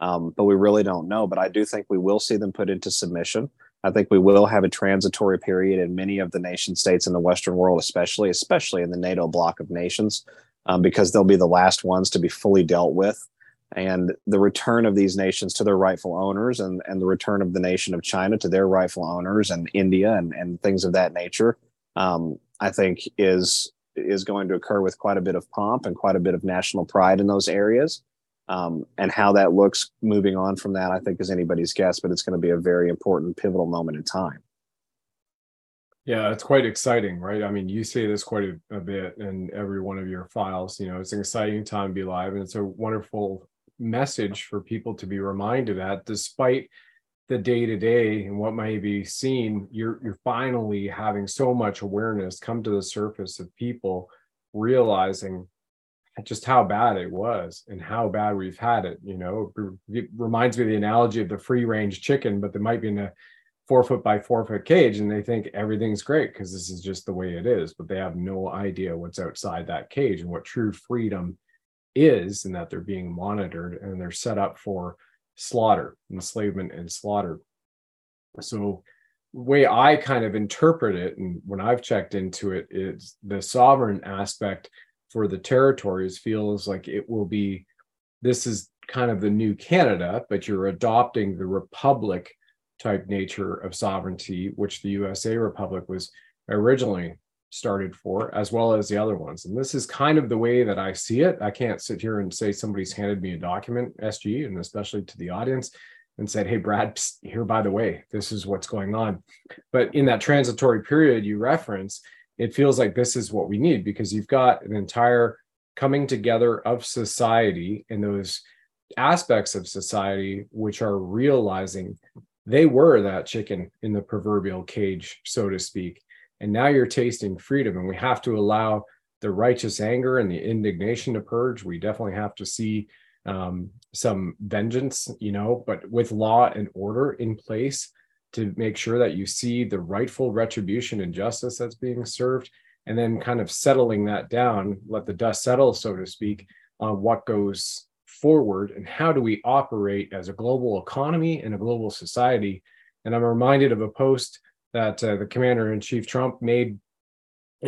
Um, 0.00 0.34
but 0.36 0.44
we 0.44 0.54
really 0.54 0.82
don't 0.82 1.08
know. 1.08 1.26
But 1.26 1.38
I 1.38 1.48
do 1.48 1.64
think 1.64 1.86
we 1.88 1.96
will 1.96 2.20
see 2.20 2.36
them 2.36 2.52
put 2.52 2.68
into 2.68 2.90
submission. 2.90 3.48
I 3.84 3.90
think 3.90 4.08
we 4.10 4.18
will 4.18 4.46
have 4.46 4.64
a 4.64 4.68
transitory 4.68 5.38
period 5.38 5.80
in 5.80 5.94
many 5.94 6.18
of 6.18 6.30
the 6.30 6.38
nation 6.38 6.76
states 6.76 7.06
in 7.06 7.12
the 7.12 7.20
Western 7.20 7.56
world, 7.56 7.80
especially, 7.80 8.30
especially 8.30 8.82
in 8.82 8.90
the 8.90 8.96
NATO 8.96 9.26
bloc 9.26 9.58
of 9.60 9.70
nations, 9.70 10.24
um, 10.66 10.82
because 10.82 11.12
they'll 11.12 11.24
be 11.24 11.36
the 11.36 11.46
last 11.46 11.82
ones 11.84 12.08
to 12.10 12.18
be 12.18 12.28
fully 12.28 12.62
dealt 12.62 12.94
with. 12.94 13.26
And 13.74 14.12
the 14.26 14.38
return 14.38 14.86
of 14.86 14.94
these 14.94 15.16
nations 15.16 15.54
to 15.54 15.64
their 15.64 15.78
rightful 15.78 16.14
owners 16.14 16.60
and, 16.60 16.82
and 16.86 17.00
the 17.00 17.06
return 17.06 17.42
of 17.42 17.54
the 17.54 17.60
nation 17.60 17.94
of 17.94 18.02
China 18.02 18.36
to 18.38 18.48
their 18.48 18.68
rightful 18.68 19.04
owners 19.04 19.50
and 19.50 19.70
India 19.72 20.12
and, 20.12 20.32
and 20.34 20.60
things 20.62 20.84
of 20.84 20.92
that 20.92 21.14
nature 21.14 21.56
um, 21.96 22.38
I 22.60 22.70
think 22.70 23.00
is 23.18 23.72
is 23.94 24.24
going 24.24 24.48
to 24.48 24.54
occur 24.54 24.80
with 24.80 24.98
quite 24.98 25.18
a 25.18 25.22
bit 25.22 25.34
of 25.34 25.50
pomp 25.50 25.84
and 25.84 25.94
quite 25.94 26.16
a 26.16 26.20
bit 26.20 26.32
of 26.32 26.44
national 26.44 26.86
pride 26.86 27.20
in 27.20 27.26
those 27.26 27.46
areas. 27.46 28.02
Um, 28.52 28.84
and 28.98 29.10
how 29.10 29.32
that 29.32 29.54
looks 29.54 29.92
moving 30.02 30.36
on 30.36 30.56
from 30.56 30.74
that, 30.74 30.90
I 30.90 30.98
think, 30.98 31.22
is 31.22 31.30
anybody's 31.30 31.72
guess, 31.72 32.00
but 32.00 32.10
it's 32.10 32.20
going 32.20 32.38
to 32.38 32.46
be 32.46 32.50
a 32.50 32.58
very 32.58 32.90
important, 32.90 33.38
pivotal 33.38 33.64
moment 33.64 33.96
in 33.96 34.04
time. 34.04 34.42
Yeah, 36.04 36.30
it's 36.30 36.42
quite 36.42 36.66
exciting, 36.66 37.18
right? 37.18 37.42
I 37.42 37.50
mean, 37.50 37.70
you 37.70 37.82
say 37.82 38.06
this 38.06 38.22
quite 38.22 38.44
a, 38.44 38.76
a, 38.76 38.80
bit 38.80 39.16
in 39.16 39.50
every 39.54 39.80
one 39.80 39.98
of 39.98 40.06
your 40.06 40.26
files. 40.26 40.78
You 40.78 40.88
know, 40.88 41.00
it's 41.00 41.14
an 41.14 41.20
exciting 41.20 41.64
time 41.64 41.90
to 41.90 41.94
be 41.94 42.04
live, 42.04 42.34
and 42.34 42.42
it's 42.42 42.56
a 42.56 42.62
wonderful 42.62 43.48
message 43.78 44.44
for 44.44 44.60
people 44.60 44.92
to 44.96 45.06
be 45.06 45.18
reminded 45.18 45.78
that 45.78 46.04
despite 46.04 46.68
the 47.30 47.38
day 47.38 47.64
to 47.64 47.78
day 47.78 48.26
and 48.26 48.38
what 48.38 48.52
may 48.52 48.76
be 48.76 49.02
seen, 49.02 49.66
you're 49.70 49.98
you're 50.04 50.18
finally 50.24 50.88
having 50.88 51.26
so 51.26 51.54
much 51.54 51.80
awareness 51.80 52.38
come 52.38 52.62
to 52.64 52.70
the 52.70 52.82
surface 52.82 53.40
of 53.40 53.54
people 53.56 54.10
realizing 54.52 55.48
just 56.24 56.44
how 56.44 56.62
bad 56.62 56.96
it 56.96 57.10
was 57.10 57.64
and 57.68 57.80
how 57.80 58.08
bad 58.08 58.36
we've 58.36 58.58
had 58.58 58.84
it. 58.84 58.98
You 59.02 59.16
know, 59.16 59.52
it 59.88 60.08
reminds 60.16 60.58
me 60.58 60.64
of 60.64 60.70
the 60.70 60.76
analogy 60.76 61.22
of 61.22 61.28
the 61.28 61.38
free 61.38 61.64
range 61.64 62.02
chicken, 62.02 62.40
but 62.40 62.52
they 62.52 62.58
might 62.58 62.82
be 62.82 62.88
in 62.88 62.98
a 62.98 63.12
four 63.66 63.82
foot 63.82 64.04
by 64.04 64.18
four 64.18 64.44
foot 64.44 64.64
cage 64.64 64.98
and 64.98 65.10
they 65.10 65.22
think 65.22 65.48
everything's 65.54 66.02
great 66.02 66.32
because 66.32 66.52
this 66.52 66.68
is 66.68 66.82
just 66.82 67.06
the 67.06 67.12
way 67.12 67.34
it 67.34 67.46
is, 67.46 67.74
but 67.74 67.88
they 67.88 67.96
have 67.96 68.16
no 68.16 68.48
idea 68.48 68.96
what's 68.96 69.18
outside 69.18 69.66
that 69.66 69.90
cage 69.90 70.20
and 70.20 70.28
what 70.28 70.44
true 70.44 70.72
freedom 70.72 71.38
is, 71.94 72.44
and 72.44 72.54
that 72.54 72.70
they're 72.70 72.80
being 72.80 73.14
monitored 73.14 73.80
and 73.82 74.00
they're 74.00 74.10
set 74.10 74.38
up 74.38 74.58
for 74.58 74.96
slaughter, 75.36 75.96
enslavement, 76.10 76.72
and 76.72 76.90
slaughter. 76.90 77.40
So, 78.40 78.82
way 79.34 79.66
I 79.66 79.96
kind 79.96 80.24
of 80.24 80.34
interpret 80.34 80.94
it, 80.94 81.16
and 81.16 81.40
when 81.46 81.60
I've 81.60 81.82
checked 81.82 82.14
into 82.14 82.52
it, 82.52 82.68
is 82.70 83.16
the 83.22 83.40
sovereign 83.40 84.02
aspect 84.04 84.68
for 85.12 85.28
the 85.28 85.38
territories 85.38 86.18
feels 86.18 86.66
like 86.66 86.88
it 86.88 87.08
will 87.08 87.26
be 87.26 87.66
this 88.22 88.46
is 88.46 88.70
kind 88.88 89.10
of 89.10 89.20
the 89.20 89.30
new 89.30 89.54
Canada, 89.54 90.24
but 90.30 90.48
you're 90.48 90.68
adopting 90.68 91.36
the 91.36 91.46
republic 91.46 92.32
type 92.78 93.06
nature 93.06 93.54
of 93.54 93.74
sovereignty, 93.74 94.52
which 94.56 94.82
the 94.82 94.90
USA 94.90 95.36
Republic 95.36 95.88
was 95.88 96.10
originally 96.48 97.14
started 97.50 97.94
for, 97.94 98.34
as 98.34 98.50
well 98.50 98.72
as 98.72 98.88
the 98.88 98.96
other 98.96 99.16
ones. 99.16 99.44
And 99.44 99.56
this 99.56 99.74
is 99.74 99.86
kind 99.86 100.18
of 100.18 100.28
the 100.28 100.38
way 100.38 100.64
that 100.64 100.78
I 100.78 100.92
see 100.92 101.20
it. 101.20 101.38
I 101.40 101.50
can't 101.50 101.82
sit 101.82 102.00
here 102.00 102.20
and 102.20 102.32
say 102.32 102.50
somebody's 102.50 102.92
handed 102.92 103.20
me 103.20 103.34
a 103.34 103.38
document, 103.38 103.96
SG, 103.98 104.46
and 104.46 104.58
especially 104.58 105.02
to 105.02 105.18
the 105.18 105.30
audience, 105.30 105.70
and 106.18 106.28
said, 106.28 106.46
hey, 106.46 106.56
Brad, 106.56 107.00
here, 107.22 107.44
by 107.44 107.62
the 107.62 107.70
way, 107.70 108.04
this 108.10 108.32
is 108.32 108.46
what's 108.46 108.66
going 108.66 108.94
on. 108.94 109.22
But 109.70 109.94
in 109.94 110.06
that 110.06 110.20
transitory 110.20 110.82
period 110.82 111.24
you 111.24 111.38
reference, 111.38 112.00
it 112.38 112.54
feels 112.54 112.78
like 112.78 112.94
this 112.94 113.16
is 113.16 113.32
what 113.32 113.48
we 113.48 113.58
need 113.58 113.84
because 113.84 114.12
you've 114.12 114.26
got 114.26 114.64
an 114.64 114.74
entire 114.74 115.38
coming 115.76 116.06
together 116.06 116.60
of 116.66 116.84
society 116.84 117.84
and 117.90 118.02
those 118.02 118.42
aspects 118.96 119.54
of 119.54 119.66
society 119.66 120.44
which 120.50 120.82
are 120.82 120.98
realizing 120.98 121.98
they 122.44 122.66
were 122.66 123.02
that 123.02 123.26
chicken 123.26 123.70
in 123.82 123.92
the 123.92 124.02
proverbial 124.02 124.62
cage, 124.64 125.20
so 125.24 125.48
to 125.48 125.58
speak. 125.58 126.02
And 126.40 126.52
now 126.52 126.66
you're 126.66 126.86
tasting 126.86 127.38
freedom 127.38 127.78
and 127.78 127.86
we 127.86 127.96
have 127.96 128.20
to 128.22 128.36
allow 128.36 128.84
the 129.20 129.30
righteous 129.30 129.80
anger 129.80 130.18
and 130.18 130.30
the 130.30 130.38
indignation 130.38 131.14
to 131.14 131.20
purge. 131.20 131.62
We 131.62 131.78
definitely 131.78 132.14
have 132.14 132.34
to 132.36 132.46
see 132.46 132.88
um, 133.24 133.70
some 133.94 134.34
vengeance 134.40 135.08
you 135.20 135.32
know 135.32 135.62
but 135.66 135.88
with 135.88 136.12
law 136.12 136.46
and 136.48 136.68
order 136.74 137.12
in 137.12 137.36
place 137.36 137.90
to 138.32 138.52
make 138.56 138.76
sure 138.76 138.98
that 138.98 139.14
you 139.14 139.26
see 139.26 139.64
the 139.64 139.80
rightful 139.80 140.32
retribution 140.32 141.00
and 141.00 141.14
justice 141.14 141.58
that's 141.58 141.74
being 141.74 142.04
served 142.04 142.50
and 142.86 142.98
then 142.98 143.20
kind 143.20 143.40
of 143.40 143.50
settling 143.50 144.04
that 144.04 144.28
down 144.28 144.78
let 144.88 145.06
the 145.06 145.12
dust 145.12 145.42
settle 145.42 145.72
so 145.72 145.94
to 145.94 146.06
speak 146.06 146.46
on 146.80 147.00
what 147.00 147.26
goes 147.26 147.86
forward 148.06 148.70
and 148.70 148.86
how 148.86 149.12
do 149.12 149.20
we 149.20 149.40
operate 149.44 150.12
as 150.12 150.28
a 150.28 150.32
global 150.32 150.80
economy 150.80 151.42
and 151.42 151.54
a 151.54 151.58
global 151.58 151.90
society 151.90 152.62
and 153.04 153.14
i'm 153.14 153.22
reminded 153.22 153.72
of 153.72 153.80
a 153.80 153.88
post 153.88 154.40
that 154.72 155.02
uh, 155.04 155.16
the 155.16 155.26
commander 155.26 155.72
in 155.72 155.80
chief 155.80 156.06
Trump 156.06 156.40
made 156.40 156.78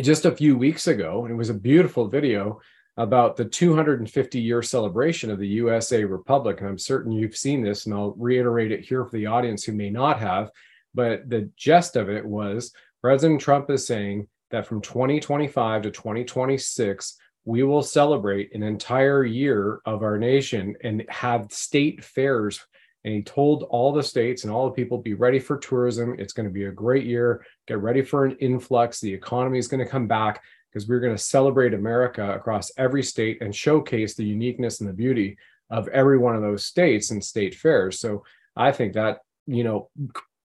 just 0.01 0.25
a 0.25 0.35
few 0.35 0.57
weeks 0.57 0.87
ago. 0.87 1.23
And 1.23 1.33
it 1.33 1.37
was 1.37 1.49
a 1.49 1.53
beautiful 1.53 2.07
video 2.07 2.59
about 2.97 3.35
the 3.35 3.45
250 3.45 4.39
year 4.39 4.61
celebration 4.61 5.29
of 5.29 5.39
the 5.39 5.47
USA 5.47 6.03
Republic. 6.05 6.59
And 6.59 6.69
I'm 6.69 6.77
certain 6.77 7.11
you've 7.11 7.35
seen 7.35 7.61
this, 7.61 7.85
and 7.85 7.93
I'll 7.93 8.13
reiterate 8.17 8.71
it 8.71 8.85
here 8.85 9.05
for 9.05 9.17
the 9.17 9.25
audience 9.25 9.63
who 9.63 9.73
may 9.73 9.89
not 9.89 10.19
have. 10.19 10.51
But 10.93 11.29
the 11.29 11.49
gist 11.57 11.95
of 11.95 12.09
it 12.09 12.25
was 12.25 12.71
President 13.01 13.41
Trump 13.41 13.69
is 13.69 13.85
saying 13.85 14.27
that 14.51 14.65
from 14.65 14.81
2025 14.81 15.83
to 15.83 15.91
2026, 15.91 17.17
we 17.43 17.63
will 17.63 17.83
celebrate 17.83 18.53
an 18.55 18.63
entire 18.63 19.23
year 19.23 19.81
of 19.85 20.01
our 20.01 20.17
nation 20.17 20.75
and 20.83 21.05
have 21.09 21.51
state 21.51 22.03
fairs 22.03 22.65
and 23.03 23.13
he 23.13 23.21
told 23.21 23.63
all 23.63 23.93
the 23.93 24.01
states 24.01 24.43
and 24.43 24.51
all 24.51 24.65
the 24.65 24.73
people 24.73 24.97
be 24.97 25.13
ready 25.13 25.39
for 25.39 25.57
tourism 25.57 26.15
it's 26.17 26.33
going 26.33 26.47
to 26.47 26.51
be 26.51 26.65
a 26.65 26.71
great 26.71 27.05
year 27.05 27.45
get 27.67 27.79
ready 27.79 28.01
for 28.01 28.25
an 28.25 28.35
influx 28.39 28.99
the 28.99 29.13
economy 29.13 29.59
is 29.59 29.67
going 29.67 29.83
to 29.83 29.89
come 29.89 30.07
back 30.07 30.43
because 30.75 30.89
we're 30.89 30.99
going 30.99 31.15
to 31.15 31.21
celebrate 31.21 31.73
america 31.73 32.33
across 32.33 32.71
every 32.77 33.01
state 33.01 33.41
and 33.41 33.55
showcase 33.55 34.13
the 34.13 34.25
uniqueness 34.25 34.81
and 34.81 34.89
the 34.89 34.93
beauty 34.93 35.37
of 35.69 35.87
every 35.87 36.17
one 36.17 36.35
of 36.35 36.41
those 36.41 36.65
states 36.65 37.11
and 37.11 37.23
state 37.23 37.55
fairs 37.55 37.99
so 37.99 38.23
i 38.57 38.71
think 38.71 38.93
that 38.93 39.19
you 39.47 39.63
know 39.63 39.89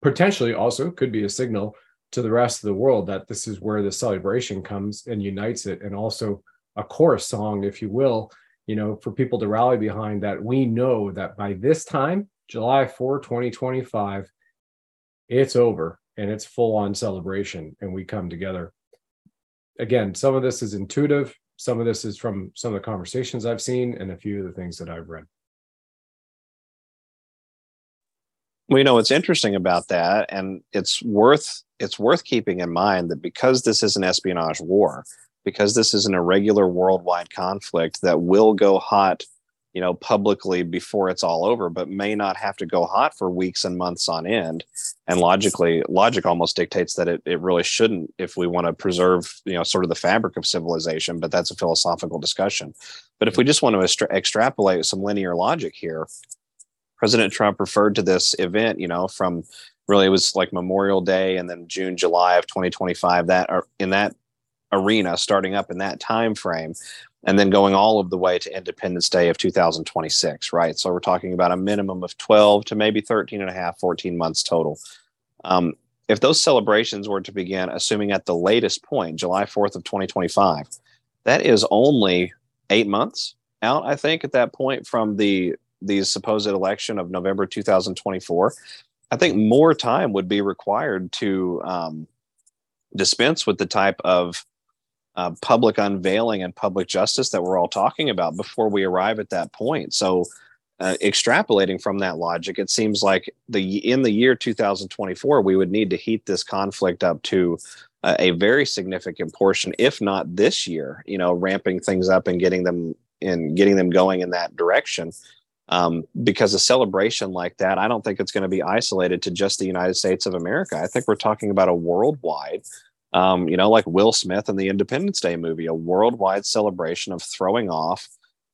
potentially 0.00 0.54
also 0.54 0.90
could 0.90 1.12
be 1.12 1.24
a 1.24 1.28
signal 1.28 1.76
to 2.10 2.22
the 2.22 2.30
rest 2.30 2.62
of 2.62 2.68
the 2.68 2.74
world 2.74 3.06
that 3.06 3.28
this 3.28 3.46
is 3.46 3.60
where 3.60 3.82
the 3.82 3.92
celebration 3.92 4.62
comes 4.62 5.06
and 5.06 5.22
unites 5.22 5.66
it 5.66 5.82
and 5.82 5.94
also 5.94 6.42
a 6.76 6.82
chorus 6.82 7.26
song 7.26 7.64
if 7.64 7.82
you 7.82 7.90
will 7.90 8.30
you 8.66 8.76
know 8.76 8.96
for 8.96 9.12
people 9.12 9.38
to 9.38 9.46
rally 9.46 9.76
behind 9.76 10.22
that 10.22 10.42
we 10.42 10.64
know 10.64 11.10
that 11.10 11.36
by 11.36 11.52
this 11.52 11.84
time 11.84 12.28
July 12.48 12.86
4, 12.86 13.20
2025, 13.20 14.30
it's 15.28 15.56
over 15.56 15.98
and 16.16 16.30
it's 16.30 16.44
full 16.44 16.76
on 16.76 16.94
celebration 16.94 17.76
and 17.80 17.92
we 17.92 18.04
come 18.04 18.28
together. 18.28 18.72
Again, 19.78 20.14
some 20.14 20.34
of 20.34 20.42
this 20.42 20.62
is 20.62 20.74
intuitive, 20.74 21.34
some 21.56 21.80
of 21.80 21.86
this 21.86 22.04
is 22.04 22.16
from 22.16 22.52
some 22.54 22.74
of 22.74 22.80
the 22.80 22.84
conversations 22.84 23.46
I've 23.46 23.62
seen 23.62 23.96
and 23.98 24.12
a 24.12 24.16
few 24.16 24.40
of 24.40 24.46
the 24.46 24.52
things 24.52 24.78
that 24.78 24.88
I've 24.88 25.08
read. 25.08 25.24
Well, 28.68 28.78
you 28.78 28.84
know, 28.84 28.94
what's 28.94 29.10
interesting 29.10 29.54
about 29.54 29.88
that, 29.88 30.26
and 30.30 30.62
it's 30.72 31.02
worth 31.02 31.62
it's 31.80 31.98
worth 31.98 32.24
keeping 32.24 32.60
in 32.60 32.72
mind 32.72 33.10
that 33.10 33.20
because 33.20 33.62
this 33.62 33.82
is 33.82 33.96
an 33.96 34.04
espionage 34.04 34.60
war, 34.60 35.04
because 35.44 35.74
this 35.74 35.92
is 35.92 36.06
an 36.06 36.14
irregular 36.14 36.66
worldwide 36.66 37.30
conflict 37.30 38.00
that 38.02 38.22
will 38.22 38.54
go 38.54 38.78
hot 38.78 39.22
you 39.74 39.80
know 39.80 39.92
publicly 39.92 40.62
before 40.62 41.10
it's 41.10 41.22
all 41.22 41.44
over 41.44 41.68
but 41.68 41.88
may 41.88 42.14
not 42.14 42.36
have 42.36 42.56
to 42.56 42.66
go 42.66 42.86
hot 42.86 43.16
for 43.18 43.28
weeks 43.28 43.64
and 43.64 43.76
months 43.76 44.08
on 44.08 44.26
end. 44.26 44.64
And 45.06 45.20
logically 45.20 45.82
logic 45.88 46.24
almost 46.24 46.56
dictates 46.56 46.94
that 46.94 47.08
it, 47.08 47.20
it 47.26 47.40
really 47.40 47.64
shouldn't 47.64 48.14
if 48.18 48.36
we 48.36 48.46
want 48.46 48.66
to 48.66 48.72
preserve 48.72 49.40
you 49.44 49.54
know 49.54 49.64
sort 49.64 49.84
of 49.84 49.90
the 49.90 49.94
fabric 49.94 50.36
of 50.36 50.46
civilization 50.46 51.20
but 51.20 51.30
that's 51.30 51.50
a 51.50 51.56
philosophical 51.56 52.18
discussion. 52.18 52.74
But 53.18 53.28
if 53.28 53.36
we 53.36 53.44
just 53.44 53.62
want 53.62 53.74
to 53.74 53.82
extra- 53.82 54.12
extrapolate 54.14 54.86
some 54.86 55.02
linear 55.02 55.34
logic 55.34 55.74
here 55.76 56.06
president 56.96 57.32
trump 57.32 57.60
referred 57.60 57.94
to 57.94 58.02
this 58.02 58.34
event 58.38 58.80
you 58.80 58.88
know 58.88 59.08
from 59.08 59.42
really 59.88 60.06
it 60.06 60.10
was 60.10 60.34
like 60.34 60.52
memorial 60.52 61.00
day 61.00 61.36
and 61.36 61.50
then 61.50 61.66
june 61.68 61.96
july 61.96 62.36
of 62.36 62.46
2025 62.46 63.26
that 63.26 63.50
are 63.50 63.66
in 63.78 63.90
that 63.90 64.14
arena 64.72 65.16
starting 65.16 65.54
up 65.54 65.70
in 65.70 65.78
that 65.78 66.00
time 66.00 66.34
frame 66.34 66.72
and 67.24 67.38
then 67.38 67.50
going 67.50 67.74
all 67.74 68.00
of 68.00 68.10
the 68.10 68.18
way 68.18 68.38
to 68.38 68.56
Independence 68.56 69.08
Day 69.08 69.28
of 69.28 69.38
2026, 69.38 70.52
right? 70.52 70.78
So 70.78 70.92
we're 70.92 71.00
talking 71.00 71.32
about 71.32 71.52
a 71.52 71.56
minimum 71.56 72.02
of 72.02 72.16
12 72.18 72.66
to 72.66 72.74
maybe 72.74 73.00
13 73.00 73.40
and 73.40 73.50
a 73.50 73.52
half, 73.52 73.78
14 73.78 74.16
months 74.16 74.42
total. 74.42 74.78
Um, 75.44 75.74
if 76.08 76.20
those 76.20 76.40
celebrations 76.40 77.08
were 77.08 77.22
to 77.22 77.32
begin, 77.32 77.70
assuming 77.70 78.12
at 78.12 78.26
the 78.26 78.34
latest 78.34 78.82
point, 78.82 79.18
July 79.18 79.44
4th 79.44 79.74
of 79.74 79.84
2025, 79.84 80.68
that 81.24 81.46
is 81.46 81.66
only 81.70 82.32
eight 82.70 82.86
months 82.86 83.34
out, 83.62 83.86
I 83.86 83.96
think, 83.96 84.24
at 84.24 84.32
that 84.32 84.52
point 84.52 84.86
from 84.86 85.16
the 85.16 85.56
the 85.82 86.02
supposed 86.02 86.46
election 86.46 86.98
of 86.98 87.10
November 87.10 87.44
2024. 87.44 88.54
I 89.10 89.16
think 89.16 89.36
more 89.36 89.74
time 89.74 90.14
would 90.14 90.28
be 90.28 90.40
required 90.40 91.12
to 91.12 91.60
um, 91.62 92.08
dispense 92.96 93.46
with 93.46 93.58
the 93.58 93.66
type 93.66 94.00
of 94.02 94.46
uh, 95.16 95.32
public 95.42 95.78
unveiling 95.78 96.42
and 96.42 96.54
public 96.54 96.88
justice 96.88 97.30
that 97.30 97.42
we're 97.42 97.58
all 97.58 97.68
talking 97.68 98.10
about 98.10 98.36
before 98.36 98.68
we 98.68 98.84
arrive 98.84 99.18
at 99.18 99.30
that 99.30 99.52
point. 99.52 99.94
So, 99.94 100.24
uh, 100.80 100.96
extrapolating 101.00 101.80
from 101.80 101.98
that 101.98 102.18
logic, 102.18 102.58
it 102.58 102.68
seems 102.68 103.02
like 103.02 103.32
the 103.48 103.78
in 103.88 104.02
the 104.02 104.10
year 104.10 104.34
2024 104.34 105.40
we 105.40 105.54
would 105.54 105.70
need 105.70 105.88
to 105.90 105.96
heat 105.96 106.26
this 106.26 106.42
conflict 106.42 107.04
up 107.04 107.22
to 107.22 107.58
uh, 108.02 108.16
a 108.18 108.32
very 108.32 108.66
significant 108.66 109.32
portion, 109.32 109.72
if 109.78 110.00
not 110.00 110.34
this 110.34 110.66
year. 110.66 111.04
You 111.06 111.18
know, 111.18 111.32
ramping 111.32 111.78
things 111.78 112.08
up 112.08 112.26
and 112.26 112.40
getting 112.40 112.64
them 112.64 112.94
and 113.22 113.56
getting 113.56 113.76
them 113.76 113.90
going 113.90 114.20
in 114.20 114.30
that 114.30 114.56
direction. 114.56 115.12
Um, 115.68 116.04
because 116.22 116.52
a 116.52 116.58
celebration 116.58 117.32
like 117.32 117.56
that, 117.56 117.78
I 117.78 117.88
don't 117.88 118.04
think 118.04 118.20
it's 118.20 118.32
going 118.32 118.42
to 118.42 118.48
be 118.48 118.62
isolated 118.62 119.22
to 119.22 119.30
just 119.30 119.58
the 119.58 119.66
United 119.66 119.94
States 119.94 120.26
of 120.26 120.34
America. 120.34 120.76
I 120.76 120.86
think 120.86 121.08
we're 121.08 121.14
talking 121.14 121.50
about 121.50 121.68
a 121.68 121.74
worldwide 121.74 122.64
um, 123.14 123.48
you 123.48 123.56
know, 123.56 123.70
like 123.70 123.86
Will 123.86 124.12
Smith 124.12 124.48
in 124.48 124.56
the 124.56 124.68
Independence 124.68 125.20
Day 125.20 125.36
movie, 125.36 125.66
a 125.66 125.74
worldwide 125.74 126.44
celebration 126.44 127.12
of 127.12 127.22
throwing 127.22 127.70
off 127.70 128.08